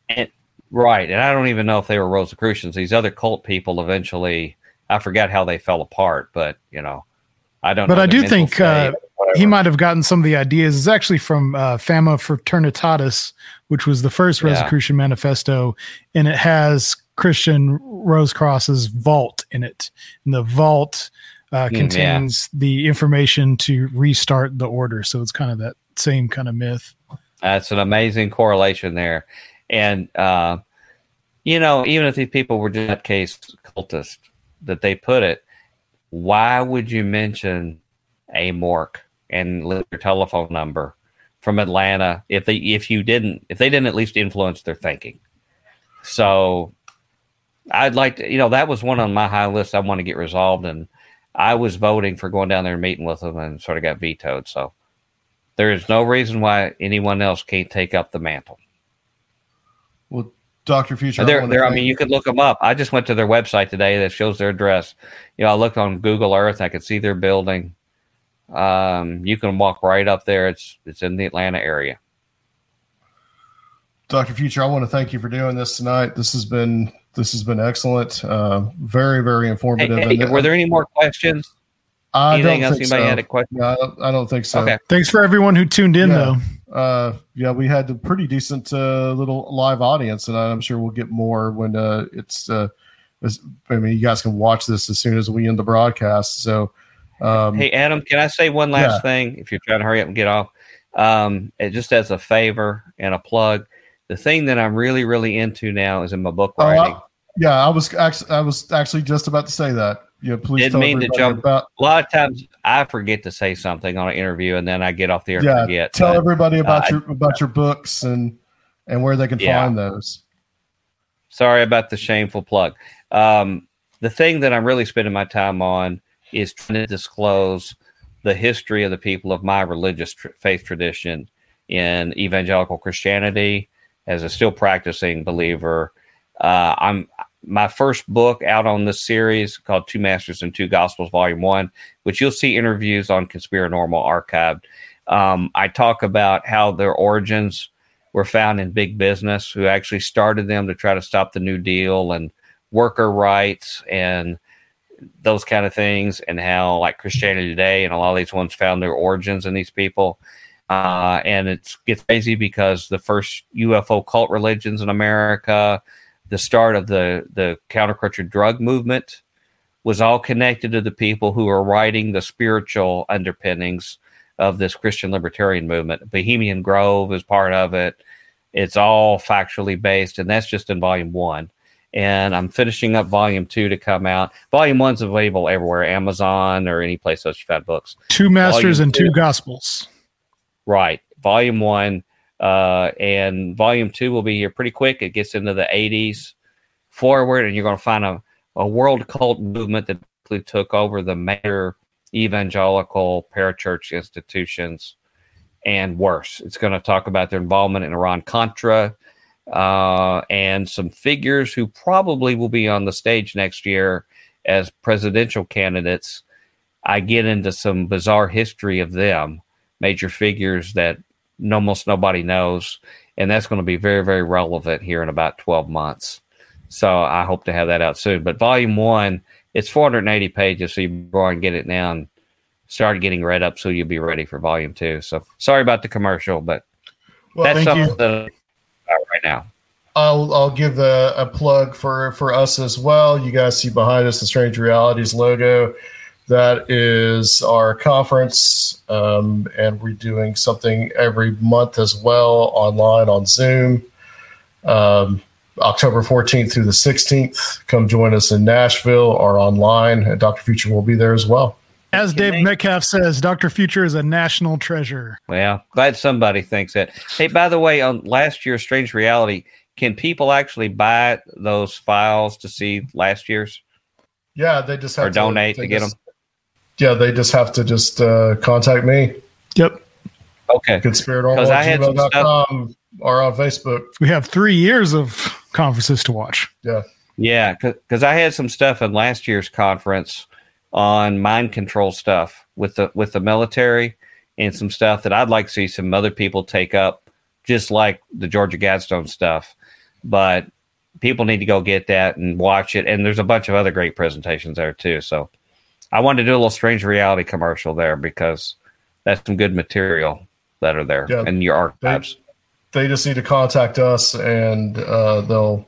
And, 0.09 0.31
right. 0.70 1.10
And 1.10 1.20
I 1.20 1.32
don't 1.32 1.48
even 1.48 1.66
know 1.66 1.78
if 1.78 1.86
they 1.86 1.98
were 1.98 2.09
Rosicrucians. 2.09 2.74
These 2.74 2.93
other 2.93 3.10
cult 3.10 3.44
people 3.44 3.80
eventually, 3.80 4.56
I 4.88 4.98
forget 4.98 5.30
how 5.30 5.44
they 5.44 5.59
fell 5.59 5.80
apart, 5.80 6.30
but, 6.32 6.59
you 6.70 6.82
know, 6.82 7.05
I 7.62 7.74
don't 7.74 7.88
But 7.88 7.98
I 7.98 8.06
do 8.06 8.28
think 8.28 8.60
uh, 8.60 8.93
he 9.34 9.47
might 9.47 9.66
have 9.66 9.76
gotten 9.76 10.02
some 10.02 10.20
of 10.20 10.24
the 10.24 10.36
ideas. 10.36 10.76
It's 10.76 10.86
actually 10.86 11.18
from 11.18 11.55
uh, 11.55 11.78
Fama 11.78 12.16
Fraternitatis, 12.16 13.32
which 13.68 13.86
was 13.86 14.02
the 14.02 14.10
first 14.10 14.43
Rosicrucian 14.43 14.94
yeah. 14.94 14.98
manifesto, 14.98 15.74
and 16.14 16.28
it 16.28 16.36
has 16.36 16.97
Christian 17.16 17.78
Rose 17.82 18.32
Cross's 18.32 18.86
vault 18.86 19.44
in 19.51 19.64
it. 19.64 19.90
And 20.24 20.34
the 20.34 20.43
vault 20.43 21.10
uh, 21.51 21.68
mm, 21.68 21.74
contains 21.74 22.48
yeah. 22.52 22.59
the 22.59 22.86
information 22.86 23.56
to 23.59 23.88
restart 23.93 24.59
the 24.59 24.68
order. 24.68 25.02
So 25.02 25.20
it's 25.22 25.32
kind 25.32 25.51
of 25.51 25.59
that 25.59 25.76
same 25.97 26.28
kind 26.28 26.48
of 26.48 26.55
myth. 26.55 26.94
That's 27.43 27.72
an 27.72 27.78
amazing 27.78 28.30
correlation 28.30 28.94
there. 28.94 29.26
And, 29.68 30.09
uh, 30.16 30.59
you 31.44 31.60
know, 31.60 31.84
even 31.86 32.06
if 32.06 32.14
these 32.14 32.28
people 32.28 32.59
were 32.59 32.70
just 32.70 33.05
case 33.05 33.38
cultists 33.64 34.18
that 34.62 34.80
they 34.80 34.94
put 34.94 35.22
it, 35.22 35.44
why 36.10 36.60
would 36.60 36.90
you 36.90 37.05
mention 37.05 37.80
Amorc 38.34 38.97
and 39.30 39.64
leave 39.64 39.84
your 39.90 39.98
telephone 39.98 40.48
number 40.52 40.97
from 41.40 41.59
Atlanta 41.59 42.24
if 42.28 42.44
they 42.44 42.56
if 42.56 42.90
you 42.90 43.02
didn't 43.02 43.47
if 43.48 43.59
they 43.59 43.70
didn't 43.70 43.86
at 43.86 43.94
least 43.94 44.16
influence 44.16 44.62
their 44.62 44.74
thinking? 44.74 45.20
So 46.02 46.74
I'd 47.70 47.94
like 47.94 48.16
to, 48.16 48.30
you 48.30 48.38
know, 48.38 48.48
that 48.51 48.68
was 48.68 48.82
one 48.82 49.01
on 49.01 49.14
my 49.14 49.28
high 49.28 49.47
list 49.47 49.74
I 49.74 49.80
want 49.80 49.98
to 49.98 50.05
get 50.05 50.16
resolved, 50.16 50.64
and 50.64 50.88
I 51.34 51.55
was 51.55 51.76
voting 51.76 52.16
for 52.16 52.28
going 52.28 52.48
down 52.48 52.64
there 52.64 52.74
and 52.74 52.82
meeting 52.82 53.05
with 53.05 53.20
them, 53.20 53.36
and 53.38 53.60
sort 53.60 53.76
of 53.76 53.82
got 53.82 53.98
vetoed. 53.98 54.48
So 54.48 54.72
there 55.56 55.72
is 55.72 55.88
no 55.88 56.02
reason 56.02 56.40
why 56.40 56.74
anyone 56.80 57.20
else 57.22 57.43
can't 57.43 57.70
take 57.70 57.94
up 57.94 58.12
the 58.12 58.18
mantle. 58.18 58.59
Well, 60.10 60.32
Doctor 60.64 60.96
Future, 60.96 61.24
there, 61.24 61.42
I, 61.42 61.46
there, 61.46 61.64
I 61.64 61.70
mean, 61.70 61.84
you 61.84 61.96
could 61.96 62.10
look 62.10 62.24
them 62.24 62.40
up. 62.40 62.58
I 62.60 62.74
just 62.74 62.92
went 62.92 63.06
to 63.06 63.14
their 63.14 63.28
website 63.28 63.68
today 63.68 63.98
that 64.00 64.10
shows 64.10 64.38
their 64.38 64.48
address. 64.48 64.94
You 65.36 65.44
know, 65.44 65.52
I 65.52 65.54
looked 65.54 65.78
on 65.78 65.98
Google 65.98 66.34
Earth. 66.34 66.60
I 66.60 66.68
could 66.68 66.82
see 66.82 66.98
their 66.98 67.14
building. 67.14 67.74
Um, 68.52 69.24
you 69.24 69.36
can 69.36 69.58
walk 69.58 69.82
right 69.82 70.06
up 70.06 70.24
there. 70.24 70.48
It's 70.48 70.78
it's 70.84 71.02
in 71.02 71.16
the 71.16 71.26
Atlanta 71.26 71.58
area. 71.58 71.98
Doctor 74.08 74.34
Future, 74.34 74.62
I 74.62 74.66
want 74.66 74.82
to 74.84 74.88
thank 74.88 75.12
you 75.12 75.18
for 75.18 75.28
doing 75.28 75.56
this 75.56 75.76
tonight. 75.76 76.14
This 76.14 76.32
has 76.32 76.44
been 76.44 76.92
this 77.14 77.32
has 77.32 77.42
been 77.42 77.58
excellent. 77.58 78.24
Uh, 78.24 78.66
very 78.80 79.22
very 79.22 79.48
informative. 79.48 79.98
Hey, 79.98 80.16
hey, 80.16 80.26
were 80.26 80.42
there 80.42 80.52
any 80.52 80.66
more 80.66 80.86
questions? 80.86 81.52
I 82.14 82.34
Anything 82.34 82.60
don't 82.60 82.62
else 82.62 82.78
think 82.78 82.92
anybody 82.92 83.02
so. 83.02 83.08
had 83.08 83.18
a 83.18 83.22
question? 83.22 83.58
No, 83.58 83.66
I 83.66 83.74
don't, 83.76 84.02
I 84.02 84.10
don't 84.10 84.30
think 84.30 84.44
so. 84.46 84.60
Okay. 84.60 84.78
Thanks 84.88 85.10
for 85.10 85.22
everyone 85.22 85.54
who 85.54 85.66
tuned 85.66 85.96
in, 85.96 86.08
yeah. 86.08 86.16
though. 86.16 86.36
Uh, 86.77 87.16
yeah, 87.35 87.51
we 87.51 87.66
had 87.66 87.89
a 87.89 87.94
pretty 87.94 88.27
decent 88.27 88.70
uh, 88.70 89.12
little 89.12 89.48
live 89.51 89.81
audience, 89.81 90.28
and 90.28 90.36
I'm 90.36 90.61
sure 90.61 90.78
we'll 90.78 90.90
get 90.90 91.09
more 91.09 91.51
when 91.51 91.74
uh, 91.74 92.05
it's. 92.12 92.51
Uh, 92.51 92.69
I 93.70 93.77
mean, 93.77 93.94
you 93.94 94.03
guys 94.03 94.20
can 94.20 94.35
watch 94.35 94.66
this 94.66 94.90
as 94.90 94.98
soon 94.98 95.16
as 95.16 95.31
we 95.31 95.48
end 95.48 95.59
the 95.59 95.62
broadcast. 95.62 96.43
So, 96.43 96.73
um, 97.23 97.57
hey, 97.57 97.70
Adam, 97.70 98.03
can 98.03 98.19
I 98.19 98.27
say 98.27 98.51
one 98.51 98.70
last 98.70 98.97
yeah. 98.97 99.01
thing? 99.01 99.36
If 99.39 99.51
you're 99.51 99.61
trying 99.66 99.81
to 99.81 99.86
hurry 99.86 100.03
up 100.03 100.07
and 100.09 100.15
get 100.15 100.27
off, 100.27 100.51
um, 100.94 101.51
just 101.59 101.94
as 101.94 102.11
a 102.11 102.19
favor 102.19 102.85
and 102.98 103.15
a 103.15 103.19
plug, 103.19 103.66
the 104.09 104.16
thing 104.19 104.44
that 104.44 104.59
I'm 104.59 104.74
really, 104.74 105.07
really 105.07 105.39
into 105.39 105.73
now 105.73 106.03
is 106.03 106.12
in 106.12 106.20
my 106.20 106.31
book 106.31 106.57
oh, 106.59 106.66
writing. 106.66 107.01
yeah, 107.39 107.65
I 107.65 107.70
was 107.70 107.94
actually, 107.94 108.31
I 108.31 108.43
was 108.43 108.70
actually 108.70 109.03
just 109.03 109.28
about 109.28 109.47
to 109.47 109.53
say 109.53 109.73
that. 109.73 110.03
Yeah, 110.22 110.36
please. 110.36 110.64
Didn't 110.64 110.80
mean 110.80 111.01
to 111.01 111.09
jump. 111.16 111.40
About, 111.40 111.66
a 111.78 111.82
lot 111.82 112.05
of 112.05 112.10
times, 112.10 112.44
I 112.64 112.84
forget 112.84 113.22
to 113.24 113.30
say 113.30 113.55
something 113.55 113.98
on 113.98 114.09
an 114.09 114.14
interview, 114.14 114.56
and 114.56 114.66
then 114.66 114.82
I 114.82 114.93
get 114.93 115.10
off 115.10 115.24
the 115.24 115.34
air 115.34 115.44
yeah, 115.44 115.59
and 115.59 115.66
forget. 115.66 115.93
Tell 115.93 116.12
but, 116.12 116.16
everybody 116.16 116.59
about 116.59 116.84
uh, 116.84 116.97
your 116.97 117.10
about 117.10 117.38
your 117.40 117.48
books 117.48 118.02
and 118.02 118.38
and 118.86 119.02
where 119.02 119.16
they 119.16 119.28
can 119.28 119.38
yeah. 119.38 119.64
find 119.64 119.76
those. 119.76 120.22
Sorry 121.28 121.62
about 121.62 121.90
the 121.90 121.97
shameful 121.97 122.43
plug. 122.43 122.74
Um, 123.10 123.68
the 124.01 124.10
thing 124.10 124.40
that 124.40 124.52
I'm 124.52 124.64
really 124.64 124.84
spending 124.84 125.12
my 125.12 125.24
time 125.24 125.60
on 125.60 126.01
is 126.32 126.55
trying 126.55 126.80
to 126.80 126.86
disclose 126.86 127.74
the 128.22 128.34
history 128.34 128.84
of 128.84 128.90
the 128.90 128.98
people 128.98 129.32
of 129.32 129.44
my 129.44 129.60
religious 129.60 130.14
tr- 130.14 130.28
faith 130.38 130.64
tradition 130.64 131.28
in 131.68 132.18
evangelical 132.18 132.78
Christianity 132.78 133.68
as 134.06 134.22
a 134.22 134.28
still 134.28 134.52
practicing 134.52 135.24
believer. 135.24 135.93
Uh, 136.40 136.74
I'm 136.78 137.09
my 137.47 137.68
first 137.68 138.06
book 138.09 138.43
out 138.43 138.66
on 138.66 138.85
this 138.85 139.02
series 139.02 139.56
called 139.56 139.86
Two 139.86 139.98
Masters 139.98 140.43
and 140.43 140.55
Two 140.55 140.66
Gospels, 140.66 141.10
Volume 141.10 141.40
One, 141.40 141.70
which 142.02 142.20
you'll 142.20 142.32
see 142.32 142.56
interviews 142.56 143.09
on 143.09 143.27
Conspiranormal 143.27 144.05
archived. 144.05 144.62
Um, 145.06 145.51
I 145.55 145.68
talk 145.68 146.02
about 146.02 146.47
how 146.47 146.73
their 146.73 146.93
origins 146.93 147.70
were 148.12 148.24
found 148.24 148.60
in 148.60 148.73
big 148.73 148.98
business, 148.98 149.51
who 149.51 149.66
actually 149.66 150.01
started 150.01 150.48
them 150.48 150.66
to 150.66 150.74
try 150.74 150.94
to 150.94 151.02
stop 151.02 151.32
the 151.32 151.40
New 151.40 151.59
Deal 151.59 152.12
and 152.12 152.32
worker 152.73 153.12
rights 153.12 153.82
and 153.90 154.39
those 155.20 155.44
kind 155.44 155.66
of 155.66 155.74
things, 155.74 156.20
and 156.20 156.40
how 156.40 156.78
like 156.78 156.98
Christianity 156.98 157.48
Today 157.48 157.85
and 157.85 157.94
a 157.94 157.98
lot 157.98 158.10
of 158.10 158.16
these 158.16 158.32
ones 158.32 158.55
found 158.55 158.82
their 158.82 158.93
origins 158.93 159.47
in 159.47 159.55
these 159.55 159.70
people. 159.70 160.18
Uh, 160.68 161.20
and 161.24 161.47
it 161.47 161.77
gets 161.86 162.02
crazy 162.02 162.35
because 162.35 162.89
the 162.89 162.98
first 162.98 163.44
UFO 163.55 164.05
cult 164.05 164.31
religions 164.31 164.81
in 164.81 164.89
America, 164.89 165.81
the 166.28 166.39
start 166.39 166.77
of 166.77 166.86
the 166.86 167.24
the 167.32 167.59
counterculture 167.70 168.28
drug 168.28 168.61
movement, 168.61 169.23
was 169.85 170.01
all 170.01 170.19
connected 170.19 170.73
to 170.73 170.81
the 170.81 170.90
people 170.90 171.32
who 171.32 171.48
are 171.48 171.62
writing 171.62 172.12
the 172.12 172.20
spiritual 172.20 173.05
underpinnings 173.09 173.98
of 174.39 174.59
this 174.59 174.74
Christian 174.74 175.12
libertarian 175.12 175.69
movement. 175.69 176.11
Bohemian 176.11 176.61
Grove 176.62 177.12
is 177.12 177.23
part 177.23 177.53
of 177.53 177.73
it. 177.73 178.03
It's 178.53 178.77
all 178.77 179.19
factually 179.19 179.81
based, 179.81 180.19
and 180.19 180.28
that's 180.28 180.48
just 180.48 180.70
in 180.70 180.81
volume 180.81 181.12
one. 181.12 181.51
And 181.94 182.35
I'm 182.35 182.48
finishing 182.48 182.97
up 182.97 183.07
volume 183.07 183.47
two 183.47 183.69
to 183.69 183.77
come 183.77 184.07
out. 184.07 184.32
Volume 184.51 184.78
one's 184.78 185.03
available 185.03 185.48
everywhere, 185.48 185.86
Amazon 185.86 186.69
or 186.69 186.81
any 186.81 186.97
place 186.97 187.24
else 187.24 187.39
you 187.39 187.47
found 187.47 187.65
books. 187.65 187.97
Two 188.09 188.28
masters 188.28 188.78
volume 188.78 188.82
and 188.82 188.94
two, 188.94 189.05
two 189.05 189.12
gospels. 189.12 189.89
Right. 190.66 191.01
Volume 191.23 191.61
one. 191.61 192.03
Uh, 192.40 192.90
and 193.00 193.56
volume 193.56 193.90
two 193.90 194.12
will 194.12 194.22
be 194.22 194.36
here 194.36 194.50
pretty 194.50 194.70
quick. 194.70 195.00
It 195.00 195.10
gets 195.10 195.34
into 195.34 195.54
the 195.54 195.68
80s 195.72 196.34
forward, 196.90 197.46
and 197.46 197.54
you're 197.54 197.64
going 197.64 197.76
to 197.76 197.82
find 197.82 198.04
a, 198.04 198.22
a 198.56 198.66
world 198.66 199.06
cult 199.08 199.40
movement 199.40 199.86
that 199.86 199.98
took 200.46 200.74
over 200.74 201.02
the 201.02 201.16
major 201.16 201.76
evangelical 202.14 203.28
parachurch 203.34 203.96
institutions 203.96 204.96
and 205.64 205.98
worse. 205.98 206.40
It's 206.44 206.56
going 206.56 206.72
to 206.72 206.80
talk 206.80 207.06
about 207.06 207.30
their 207.30 207.40
involvement 207.40 207.84
in 207.84 207.92
Iran 207.92 208.22
Contra 208.22 208.94
uh, 209.52 210.22
and 210.30 210.68
some 210.68 210.90
figures 210.90 211.52
who 211.52 211.66
probably 211.66 212.34
will 212.34 212.48
be 212.48 212.68
on 212.68 212.84
the 212.84 212.92
stage 212.92 213.34
next 213.34 213.66
year 213.66 214.06
as 214.44 214.70
presidential 214.70 215.44
candidates. 215.44 216.22
I 216.84 217.00
get 217.00 217.24
into 217.24 217.52
some 217.52 217.86
bizarre 217.86 218.28
history 218.28 218.80
of 218.80 218.92
them 218.92 219.42
major 219.80 220.08
figures 220.08 220.72
that 220.72 220.98
almost 221.42 221.86
nobody 221.86 222.22
knows. 222.22 222.78
And 223.16 223.30
that's 223.30 223.46
going 223.46 223.58
to 223.58 223.64
be 223.64 223.76
very, 223.76 224.04
very 224.04 224.22
relevant 224.22 224.82
here 224.82 225.02
in 225.02 225.08
about 225.08 225.38
12 225.38 225.68
months. 225.68 226.20
So 226.68 227.02
I 227.02 227.24
hope 227.24 227.44
to 227.44 227.52
have 227.52 227.68
that 227.68 227.82
out 227.82 227.96
soon. 227.96 228.22
But 228.22 228.38
volume 228.38 228.76
one, 228.76 229.22
it's 229.54 229.68
480 229.68 230.28
pages. 230.28 230.74
So 230.74 230.82
you 230.82 230.88
go 230.88 231.26
and 231.26 231.40
get 231.40 231.54
it 231.54 231.66
now 231.66 231.92
and 231.92 232.08
start 232.66 233.00
getting 233.00 233.24
read 233.24 233.42
up 233.42 233.58
so 233.58 233.68
you'll 233.68 233.86
be 233.86 233.98
ready 233.98 234.24
for 234.24 234.38
volume 234.38 234.74
two. 234.74 235.00
So 235.00 235.24
sorry 235.38 235.62
about 235.62 235.82
the 235.82 235.88
commercial, 235.88 236.40
but 236.40 236.64
well, 237.34 237.52
that's 237.52 237.64
something 237.64 237.88
you. 237.88 237.96
that 237.96 238.28
right 238.88 239.22
now. 239.22 239.46
I'll 239.94 240.34
I'll 240.34 240.50
give 240.50 240.78
a, 240.78 241.14
a 241.16 241.26
plug 241.26 241.74
for 241.74 242.12
for 242.12 242.34
us 242.34 242.58
as 242.58 242.78
well. 242.78 243.18
You 243.18 243.32
guys 243.32 243.58
see 243.58 243.70
behind 243.70 244.06
us 244.06 244.20
the 244.20 244.26
Strange 244.26 244.58
Realities 244.58 245.14
logo. 245.14 245.74
That 246.28 246.69
is 246.69 247.40
our 247.43 247.74
conference, 247.74 248.82
um, 248.89 249.47
and 249.57 249.81
we're 249.81 249.93
doing 249.93 250.35
something 250.35 250.90
every 250.97 251.32
month 251.40 251.78
as 251.78 251.94
well 252.03 252.51
online 252.55 253.09
on 253.09 253.27
Zoom. 253.27 253.85
Um, 254.65 255.23
October 255.59 256.03
14th 256.03 256.53
through 256.53 256.65
the 256.65 256.70
16th. 256.73 257.65
Come 257.69 257.86
join 257.89 258.12
us 258.12 258.32
in 258.32 258.44
Nashville 258.44 259.11
or 259.12 259.39
online. 259.39 260.03
And 260.03 260.19
Dr. 260.20 260.43
Future 260.43 260.73
will 260.74 260.82
be 260.82 260.97
there 260.97 261.15
as 261.15 261.27
well. 261.27 261.57
As 261.93 262.12
Dave 262.12 262.43
Metcalf 262.43 262.82
says, 262.85 263.20
Dr. 263.20 263.48
Future 263.48 263.85
is 263.85 263.94
a 263.94 264.03
national 264.03 264.59
treasure. 264.59 265.19
Well, 265.28 265.65
glad 265.70 265.97
somebody 265.97 266.43
thinks 266.43 266.73
that. 266.74 266.90
Hey, 267.16 267.28
by 267.28 267.48
the 267.48 267.59
way, 267.61 267.81
on 267.81 268.01
last 268.01 268.44
year's 268.44 268.61
Strange 268.62 268.93
Reality, 268.93 269.44
can 269.77 269.94
people 269.94 270.32
actually 270.32 270.69
buy 270.69 271.20
those 271.36 271.74
files 271.77 272.36
to 272.39 272.48
see 272.48 272.86
last 272.93 273.28
year's 273.28 273.62
Yeah, 274.35 274.61
they 274.61 274.77
just 274.77 274.97
have 274.97 275.07
or 275.07 275.11
donate 275.11 275.57
they 275.57 275.62
to 275.62 275.69
get 275.69 275.78
just- 275.81 275.93
them? 275.94 276.01
Yeah, 276.78 276.94
they 276.94 277.12
just 277.12 277.32
have 277.32 277.53
to 277.55 277.65
just 277.65 278.01
uh, 278.01 278.36
contact 278.36 278.85
me. 278.85 279.15
Yep. 279.57 279.82
Okay. 280.55 280.81
Goodspiritormal 280.81 281.36
'Cause 281.36 281.51
I 281.51 281.62
had 281.62 281.82
some 281.82 281.94
gmail.com 281.97 282.77
or 283.01 283.23
on 283.23 283.35
Facebook. 283.35 283.82
We 284.01 284.09
have 284.09 284.27
three 284.27 284.55
years 284.55 284.94
of 284.94 285.11
conferences 285.53 286.05
to 286.05 286.12
watch. 286.12 286.48
Yeah. 286.62 286.82
Yeah, 287.19 287.55
because 287.55 288.03
I 288.03 288.12
had 288.12 288.35
some 288.35 288.48
stuff 288.51 288.82
in 288.82 288.93
last 288.93 289.27
year's 289.27 289.48
conference 289.48 290.27
on 290.74 291.19
mind 291.20 291.53
control 291.53 291.90
stuff 291.90 292.47
with 292.57 292.74
the 292.74 292.90
with 292.94 293.12
the 293.12 293.20
military, 293.20 293.97
and 294.36 294.55
some 294.55 294.70
stuff 294.70 295.03
that 295.03 295.15
I'd 295.15 295.31
like 295.31 295.47
to 295.47 295.53
see 295.53 295.66
some 295.66 295.94
other 295.94 296.11
people 296.11 296.44
take 296.44 296.74
up, 296.74 297.09
just 297.44 297.70
like 297.70 298.03
the 298.12 298.28
Georgia 298.28 298.59
Guidestone 298.59 299.09
stuff. 299.09 299.57
But 300.05 300.47
people 301.01 301.24
need 301.24 301.39
to 301.39 301.47
go 301.47 301.62
get 301.62 301.86
that 301.86 302.19
and 302.19 302.39
watch 302.39 302.77
it. 302.77 302.86
And 302.86 303.05
there's 303.05 303.19
a 303.19 303.24
bunch 303.24 303.48
of 303.48 303.55
other 303.55 303.70
great 303.70 303.97
presentations 303.97 304.57
there 304.57 304.74
too. 304.74 305.01
So 305.01 305.31
I 305.97 306.01
wanted 306.01 306.24
to 306.24 306.27
do 306.28 306.32
a 306.32 306.36
little 306.36 306.51
strange 306.51 306.85
reality 306.85 307.24
commercial 307.24 307.73
there 307.73 307.97
because 307.97 308.56
that's 309.05 309.24
some 309.24 309.35
good 309.39 309.55
material 309.55 310.27
that 310.60 310.77
are 310.77 310.85
there 310.85 311.06
Yeah. 311.09 311.24
in 311.27 311.40
your 311.40 311.55
archives. 311.55 312.18
They 312.73 312.86
just 312.86 313.06
need 313.06 313.14
to 313.14 313.23
contact 313.23 313.78
us 313.78 314.14
and 314.14 314.77
uh, 314.78 315.23
they'll 315.23 315.66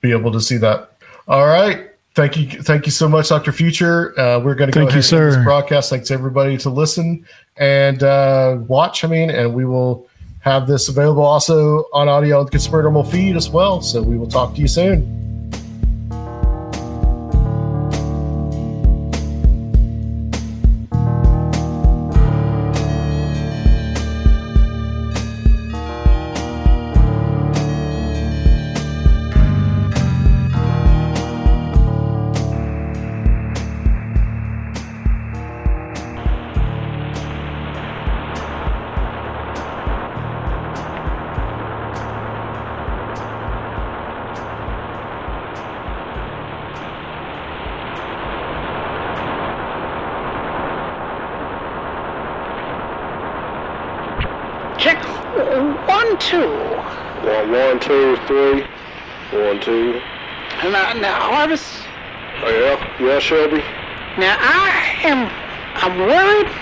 be 0.00 0.12
able 0.12 0.30
to 0.30 0.40
see 0.40 0.58
that. 0.58 0.92
All 1.26 1.46
right. 1.46 1.90
Thank 2.14 2.36
you. 2.36 2.62
Thank 2.62 2.86
you 2.86 2.92
so 2.92 3.08
much, 3.08 3.30
Dr. 3.30 3.50
Future. 3.50 4.16
Uh, 4.16 4.38
we're 4.38 4.54
going 4.54 4.70
to 4.70 4.74
go 4.78 4.86
Thank 4.86 4.90
ahead 4.90 5.10
you, 5.10 5.16
and 5.18 5.24
end 5.24 5.32
sir. 5.32 5.36
this 5.38 5.44
broadcast. 5.44 5.90
Thanks 5.90 6.12
everybody 6.12 6.56
to 6.58 6.70
listen 6.70 7.26
and 7.56 8.04
uh, 8.04 8.58
watch. 8.68 9.02
I 9.02 9.08
mean, 9.08 9.28
and 9.30 9.52
we 9.52 9.64
will 9.64 10.06
have 10.40 10.68
this 10.68 10.88
available 10.88 11.24
also 11.24 11.86
on 11.92 12.08
audio 12.08 12.38
on 12.38 12.44
the 12.46 12.52
Conspiranormal 12.52 13.10
feed 13.10 13.34
as 13.34 13.50
well. 13.50 13.80
So 13.80 14.02
we 14.02 14.16
will 14.16 14.28
talk 14.28 14.54
to 14.54 14.60
you 14.60 14.68
soon. 14.68 15.31
One, 56.02 56.18
two. 56.18 56.82
One, 57.22 57.50
one, 57.52 57.78
two, 57.78 58.16
three. 58.26 58.64
One, 59.30 59.60
two. 59.60 60.02
Now, 60.64 60.92
now, 60.94 61.20
Harvest. 61.20 61.86
Oh, 62.42 62.50
yeah, 62.98 63.06
yeah, 63.06 63.18
Shelby. 63.18 63.62
Now 64.16 64.36
I 64.38 64.96
am, 65.04 65.30
I'm 65.76 65.98
worried 65.98 66.52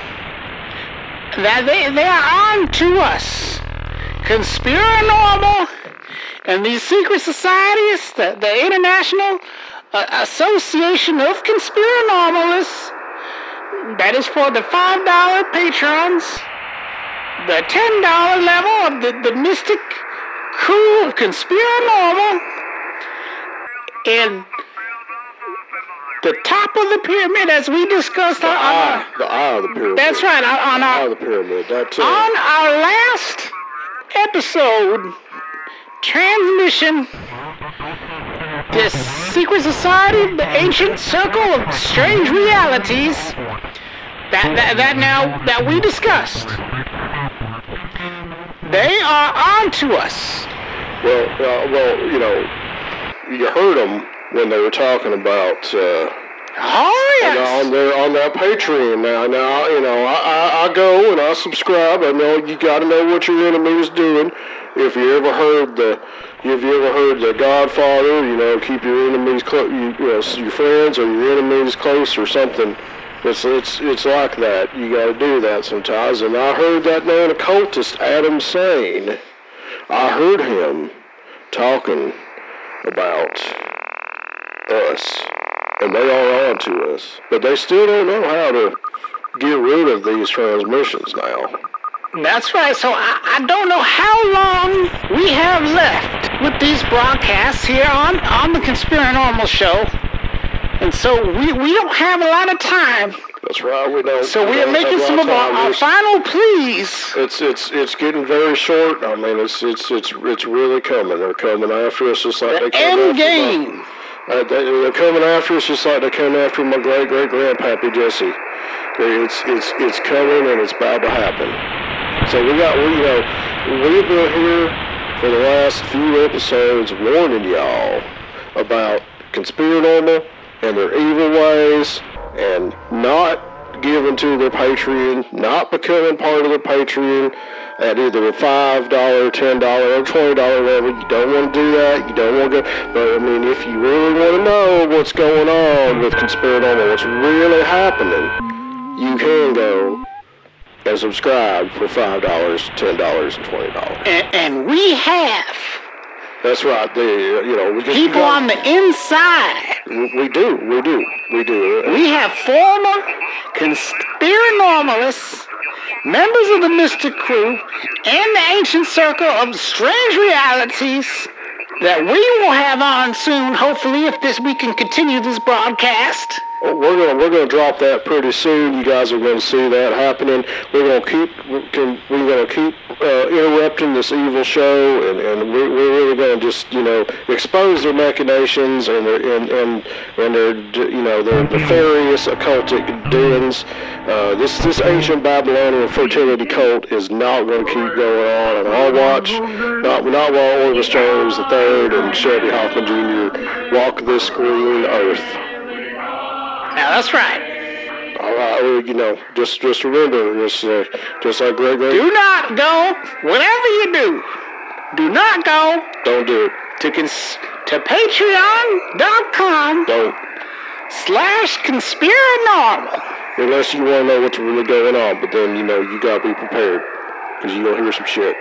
that 1.36 1.64
they 1.66 1.90
they 1.90 2.04
are 2.06 2.26
on 2.52 2.70
to 2.80 3.00
us. 3.00 3.58
Conspiranormal 4.28 5.68
and 6.44 6.64
these 6.64 6.82
secret 6.82 7.20
societies, 7.20 8.12
the, 8.12 8.36
the 8.40 8.66
International 8.66 9.38
uh, 9.92 10.06
Association 10.22 11.18
of 11.20 11.42
Conspiranormalists, 11.42 12.90
that 13.98 14.14
is 14.14 14.26
for 14.26 14.50
the 14.50 14.60
$5 14.60 15.52
patrons, 15.52 16.24
the 17.46 17.62
$10 17.68 18.46
level 18.46 18.70
of 18.86 19.02
the, 19.02 19.30
the 19.30 19.36
mystic 19.36 19.78
crew 20.52 21.06
of 21.06 21.14
Conspiranormal, 21.14 22.40
and 24.06 24.44
the 26.22 26.36
top 26.44 26.70
of 26.76 26.84
the 26.90 27.00
pyramid, 27.04 27.48
as 27.48 27.68
we 27.68 27.86
discussed 27.86 28.44
on, 28.44 28.50
on 28.50 28.56
Eye, 28.56 29.06
our, 29.12 29.18
the 29.18 29.24
eye 29.24 29.56
of 29.56 29.62
the 29.62 29.68
pyramid. 29.68 29.98
that's 29.98 30.22
right, 30.22 30.44
on, 30.44 30.82
our 30.82 31.08
the 31.08 31.16
pyramid. 31.16 31.66
That 31.68 31.92
too. 31.92 32.02
on 32.02 32.30
our 32.36 32.68
last 32.80 33.50
episode 34.14 35.14
transmission, 36.02 37.06
this 38.72 38.92
secret 39.32 39.62
society, 39.62 40.36
the 40.36 40.48
ancient 40.56 40.98
circle 40.98 41.40
of 41.40 41.74
strange 41.74 42.28
realities, 42.30 43.16
that 44.32 44.52
that, 44.56 44.76
that 44.76 44.96
now 44.96 45.44
that 45.46 45.64
we 45.66 45.80
discussed, 45.80 46.48
they 48.72 49.00
are 49.00 49.32
on 49.34 49.70
to 49.72 49.94
us. 49.94 50.46
Well, 51.02 51.26
uh, 51.26 51.68
well, 51.70 51.96
you 52.12 52.18
know, 52.18 52.48
you 53.30 53.50
heard 53.50 53.76
them 53.76 54.06
when 54.32 54.48
they 54.48 54.58
were 54.58 54.70
talking 54.70 55.12
about 55.12 55.74
uh, 55.74 56.10
Oh 56.58 57.20
on, 57.24 57.34
yes. 57.34 57.64
on 57.64 57.72
their 57.72 57.96
on 57.96 58.12
their 58.12 58.30
Patreon. 58.30 59.02
Now, 59.02 59.26
now, 59.26 59.68
you 59.68 59.80
know, 59.80 60.04
I, 60.04 60.14
I, 60.14 60.68
I 60.68 60.74
go 60.74 61.12
and 61.12 61.20
I 61.20 61.32
subscribe. 61.34 62.02
I 62.02 62.12
know 62.12 62.44
you 62.44 62.58
got 62.58 62.80
to 62.80 62.88
know 62.88 63.04
what 63.06 63.28
your 63.28 63.46
enemy 63.46 63.70
is 63.80 63.88
doing. 63.90 64.30
If 64.76 64.96
you 64.96 65.16
ever 65.16 65.32
heard 65.32 65.76
the, 65.76 66.00
if 66.44 66.62
you 66.62 66.84
ever 66.84 66.92
heard 66.92 67.20
the 67.20 67.32
Godfather, 67.38 68.26
you 68.26 68.36
know, 68.36 68.58
keep 68.58 68.82
your 68.82 69.08
enemies 69.10 69.42
close, 69.42 69.70
you, 69.70 69.94
you 69.98 70.12
know, 70.12 70.20
your 70.36 70.50
friends 70.50 70.98
or 70.98 71.06
your 71.06 71.38
enemies 71.38 71.76
close 71.76 72.18
or 72.18 72.26
something. 72.26 72.76
It's 73.22 73.44
it's 73.44 73.80
it's 73.80 74.04
like 74.06 74.36
that. 74.36 74.74
You 74.74 74.90
got 74.96 75.12
to 75.12 75.18
do 75.18 75.40
that 75.42 75.64
sometimes. 75.66 76.22
And 76.22 76.36
I 76.36 76.54
heard 76.54 76.84
that 76.84 77.04
man 77.04 77.30
occultist 77.30 77.96
Adam 78.00 78.40
Sane. 78.40 79.18
I 79.90 80.10
heard 80.10 80.40
him 80.40 80.90
talking 81.50 82.12
about 82.84 83.38
us, 84.70 85.22
and 85.82 85.94
they 85.94 86.10
are 86.10 86.50
on 86.50 86.58
to 86.60 86.94
us. 86.94 87.20
But 87.30 87.42
they 87.42 87.56
still 87.56 87.86
don't 87.86 88.06
know 88.06 88.22
how 88.22 88.52
to 88.52 88.76
get 89.38 89.54
rid 89.54 89.88
of 89.88 90.02
these 90.04 90.30
transmissions 90.30 91.14
now. 91.14 91.58
That's 92.22 92.54
right. 92.54 92.74
So 92.74 92.90
I, 92.90 93.38
I 93.38 93.46
don't 93.46 93.68
know 93.68 93.82
how 93.82 94.32
long 94.32 95.16
we 95.16 95.30
have 95.30 95.62
left 95.62 96.42
with 96.42 96.58
these 96.60 96.82
broadcasts 96.88 97.64
here 97.64 97.88
on, 97.92 98.18
on 98.20 98.52
the 98.52 98.60
Conspiranormal 98.60 99.46
Show. 99.46 100.09
And 100.80 100.94
so 100.94 101.22
we, 101.22 101.52
we 101.52 101.74
don't 101.74 101.94
have 101.94 102.22
a 102.22 102.24
lot 102.24 102.50
of 102.50 102.58
time. 102.58 103.14
That's 103.42 103.60
right. 103.60 103.92
We 103.92 104.02
don't. 104.02 104.24
So 104.24 104.48
we 104.48 104.56
don't 104.56 104.70
are 104.70 104.72
making 104.72 104.98
some 105.00 105.18
of 105.18 105.28
our, 105.28 105.52
our 105.52 105.74
final 105.74 106.20
pleas. 106.20 107.12
It's 107.16 107.42
it's 107.42 107.70
it's 107.70 107.94
getting 107.94 108.26
very 108.26 108.56
short. 108.56 109.04
I 109.04 109.14
mean, 109.14 109.38
it's 109.38 109.62
it's 109.62 109.90
it's 109.90 110.12
it's 110.16 110.46
really 110.46 110.80
coming. 110.80 111.18
They're 111.18 111.34
coming 111.34 111.70
after 111.70 112.10
us 112.10 112.22
just 112.22 112.40
like 112.40 112.60
The 112.60 112.64
they 112.64 112.70
came 112.70 112.98
end 112.98 113.10
after 113.10 113.22
game. 113.22 113.76
My, 113.76 114.34
uh, 114.34 114.44
they, 114.44 114.64
they're 114.64 114.92
coming 114.92 115.22
after 115.22 115.56
us 115.56 115.66
just 115.66 115.84
like 115.84 116.00
they 116.00 116.10
came 116.10 116.34
after 116.34 116.64
my 116.64 116.78
great 116.78 117.08
great 117.08 117.28
grandpappy 117.28 117.94
Jesse. 117.94 118.32
It's 118.98 119.42
it's 119.46 119.72
it's 119.80 120.00
coming 120.00 120.50
and 120.50 120.60
it's 120.60 120.72
about 120.72 121.02
to 121.02 121.10
happen. 121.10 121.48
So 122.28 122.42
we 122.42 122.56
got 122.56 122.76
we 122.76 122.84
you 122.84 123.02
know 123.04 123.20
we've 123.84 124.08
been 124.08 124.32
here 124.32 124.72
for 125.20 125.28
the 125.28 125.40
last 125.40 125.84
few 125.84 126.24
episodes 126.24 126.92
warning 126.92 127.44
y'all 127.44 128.02
about 128.56 129.02
conspiranormal 129.32 130.24
and 130.62 130.76
their 130.76 130.94
evil 130.94 131.30
ways 131.30 132.00
and 132.36 132.74
not 132.90 133.82
giving 133.82 134.16
to 134.16 134.36
their 134.36 134.50
Patreon, 134.50 135.32
not 135.32 135.70
becoming 135.70 136.16
part 136.16 136.44
of 136.44 136.50
their 136.50 136.58
Patreon 136.58 137.34
at 137.78 137.98
either 137.98 138.20
the 138.20 138.86
dollar, 138.90 139.30
ten 139.30 139.58
dollar, 139.58 140.00
or 140.00 140.04
twenty 140.04 140.34
dollar 140.34 140.60
level. 140.60 140.90
You 140.90 141.08
don't 141.08 141.32
want 141.32 141.54
to 141.54 141.60
do 141.60 141.72
that. 141.72 142.08
You 142.08 142.14
don't 142.14 142.38
want 142.38 142.52
to 142.52 142.62
go. 142.62 142.92
But 142.92 143.14
I 143.14 143.18
mean, 143.18 143.44
if 143.44 143.64
you 143.66 143.80
really 143.80 144.12
want 144.12 144.36
to 144.36 144.44
know 144.44 144.88
what's 144.88 145.12
going 145.12 145.48
on 145.48 146.00
with 146.00 146.12
conspiranormal, 146.14 146.90
what's 146.90 147.04
really 147.04 147.62
happening, 147.64 148.28
you 149.00 149.16
can 149.16 149.54
go 149.54 150.04
and 150.84 150.98
subscribe 150.98 151.70
for 151.72 151.86
$5, 151.86 152.20
$10, 152.20 153.36
and 153.36 153.44
$20. 153.44 154.06
And, 154.06 154.34
and 154.34 154.66
we 154.66 154.94
have 154.94 155.56
That's 156.42 156.64
right. 156.64 156.92
The, 156.94 157.38
uh, 157.38 157.42
you 157.42 157.56
know, 157.56 157.72
we 157.72 157.82
just 157.82 157.94
people 157.94 158.22
on 158.22 158.46
the 158.46 158.56
inside. 158.66 159.76
We 159.86 160.28
do, 160.28 160.56
we 160.56 160.80
do, 160.80 161.04
we 161.32 161.44
do. 161.44 161.84
Uh, 161.84 161.92
we 161.92 162.08
have 162.08 162.32
former 162.32 163.02
conspiranormalists, 163.54 165.46
members 166.06 166.48
of 166.54 166.62
the 166.62 166.70
Mystic 166.70 167.14
Crew, 167.16 167.58
and 168.06 168.36
the 168.36 168.46
ancient 168.52 168.86
circle 168.86 169.26
of 169.26 169.54
strange 169.54 170.16
realities 170.16 171.06
that 171.82 172.00
we 172.00 172.18
will 172.40 172.52
have 172.52 172.80
on 172.80 173.14
soon, 173.14 173.52
hopefully, 173.52 174.06
if 174.06 174.18
this 174.22 174.40
we 174.40 174.54
can 174.54 174.72
continue 174.74 175.20
this 175.20 175.38
broadcast. 175.38 176.40
We're 176.62 176.96
gonna 176.96 177.16
we're 177.16 177.30
gonna 177.30 177.46
drop 177.46 177.78
that 177.78 178.04
pretty 178.04 178.32
soon. 178.32 178.76
You 178.76 178.84
guys 178.84 179.12
are 179.12 179.18
gonna 179.18 179.40
see 179.40 179.68
that 179.70 179.94
happening. 179.94 180.44
We're 180.74 181.00
gonna 181.00 181.04
keep 181.04 181.30
we're 181.48 182.28
gonna, 182.28 182.46
keep 182.46 182.74
uh, 183.00 183.28
interrupting 183.28 183.94
this 183.94 184.12
evil 184.12 184.44
show, 184.44 185.08
and, 185.08 185.20
and 185.20 185.52
we're, 185.52 185.70
we're 185.70 185.90
really 185.90 186.16
gonna 186.16 186.38
just 186.38 186.70
you 186.70 186.82
know 186.82 187.06
expose 187.28 187.82
their 187.82 187.94
machinations 187.94 188.88
and 188.88 189.06
their 189.06 189.36
and 189.36 189.48
and, 189.48 189.86
and 190.18 190.34
their 190.34 190.54
you 190.90 191.02
know 191.02 191.22
their 191.22 191.44
nefarious 191.44 192.26
occultic 192.26 193.10
doings. 193.10 193.64
Uh, 194.06 194.34
this 194.34 194.58
this 194.58 194.82
ancient 194.82 195.22
Babylonian 195.22 195.88
fertility 195.88 196.44
cult 196.44 196.92
is 196.92 197.10
not 197.10 197.46
gonna 197.46 197.64
keep 197.64 197.96
going 197.96 198.28
on 198.28 198.56
on 198.56 198.66
our 198.66 198.92
watch. 198.92 199.32
Not 199.32 200.04
not 200.04 200.32
while 200.32 200.68
Orvis 200.68 200.88
Jones 200.88 201.38
III 201.38 201.98
and 201.98 202.14
Shelby 202.14 202.50
Hoffman 202.50 202.86
Jr. 202.86 203.74
walk 203.74 204.04
this 204.04 204.28
green 204.28 204.84
earth. 204.84 205.49
Now, 206.80 206.88
that's 206.96 207.12
right. 207.12 208.16
All 208.20 208.34
right, 208.34 208.82
you 208.86 208.94
know, 208.94 209.18
just 209.34 209.60
just 209.60 209.84
remember, 209.84 210.32
just 210.48 210.64
uh, 210.64 210.84
just 211.22 211.42
like 211.42 211.56
Greg, 211.56 211.76
Greg, 211.76 211.92
Do 211.92 212.10
not 212.10 212.56
go, 212.56 212.94
whatever 213.20 213.68
you 213.78 213.92
do, 213.92 214.22
do 214.96 215.10
not 215.10 215.44
go 215.44 215.82
don't 216.04 216.26
do 216.26 216.46
it. 216.46 216.52
to, 216.80 216.90
cons- 216.90 217.36
to 217.66 217.80
patreon.com 217.80 219.84
Don't 219.84 220.14
slash 220.88 221.58
conspiranormal. 221.58 223.02
unless 223.38 223.74
you 223.74 223.84
want 223.84 224.02
to 224.02 224.08
know 224.08 224.20
what's 224.22 224.38
really 224.38 224.64
going 224.64 224.96
on. 224.96 225.20
But 225.20 225.32
then 225.32 225.54
you 225.56 225.62
know 225.62 225.80
you 225.82 226.00
gotta 226.00 226.26
be 226.26 226.32
prepared 226.34 226.80
because 227.38 227.54
you 227.56 227.62
gonna 227.62 227.76
hear 227.82 227.92
some 227.92 228.06
shit. 228.06 228.34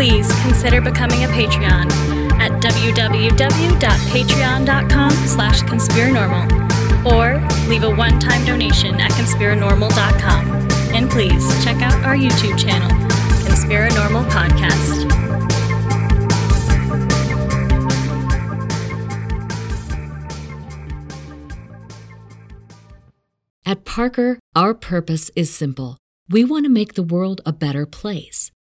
Please 0.00 0.32
consider 0.40 0.80
becoming 0.80 1.24
a 1.24 1.28
Patreon 1.28 1.84
at 2.40 2.50
www.patreon.com 2.62 5.10
slash 5.10 5.60
conspiranormal 5.64 6.50
or 7.04 7.36
leave 7.68 7.82
a 7.82 7.94
one-time 7.94 8.42
donation 8.46 8.98
at 8.98 9.10
conspiranormal.com. 9.10 10.46
And 10.94 11.10
please 11.10 11.46
check 11.62 11.82
out 11.82 12.02
our 12.02 12.16
YouTube 12.16 12.58
channel, 12.58 12.88
Conspiranormal 13.44 14.24
Podcast. 14.30 15.06
At 23.66 23.84
Parker, 23.84 24.38
our 24.56 24.72
purpose 24.72 25.30
is 25.36 25.54
simple. 25.54 25.98
We 26.30 26.42
want 26.42 26.64
to 26.64 26.70
make 26.70 26.94
the 26.94 27.02
world 27.02 27.42
a 27.44 27.52
better 27.52 27.84
place 27.84 28.50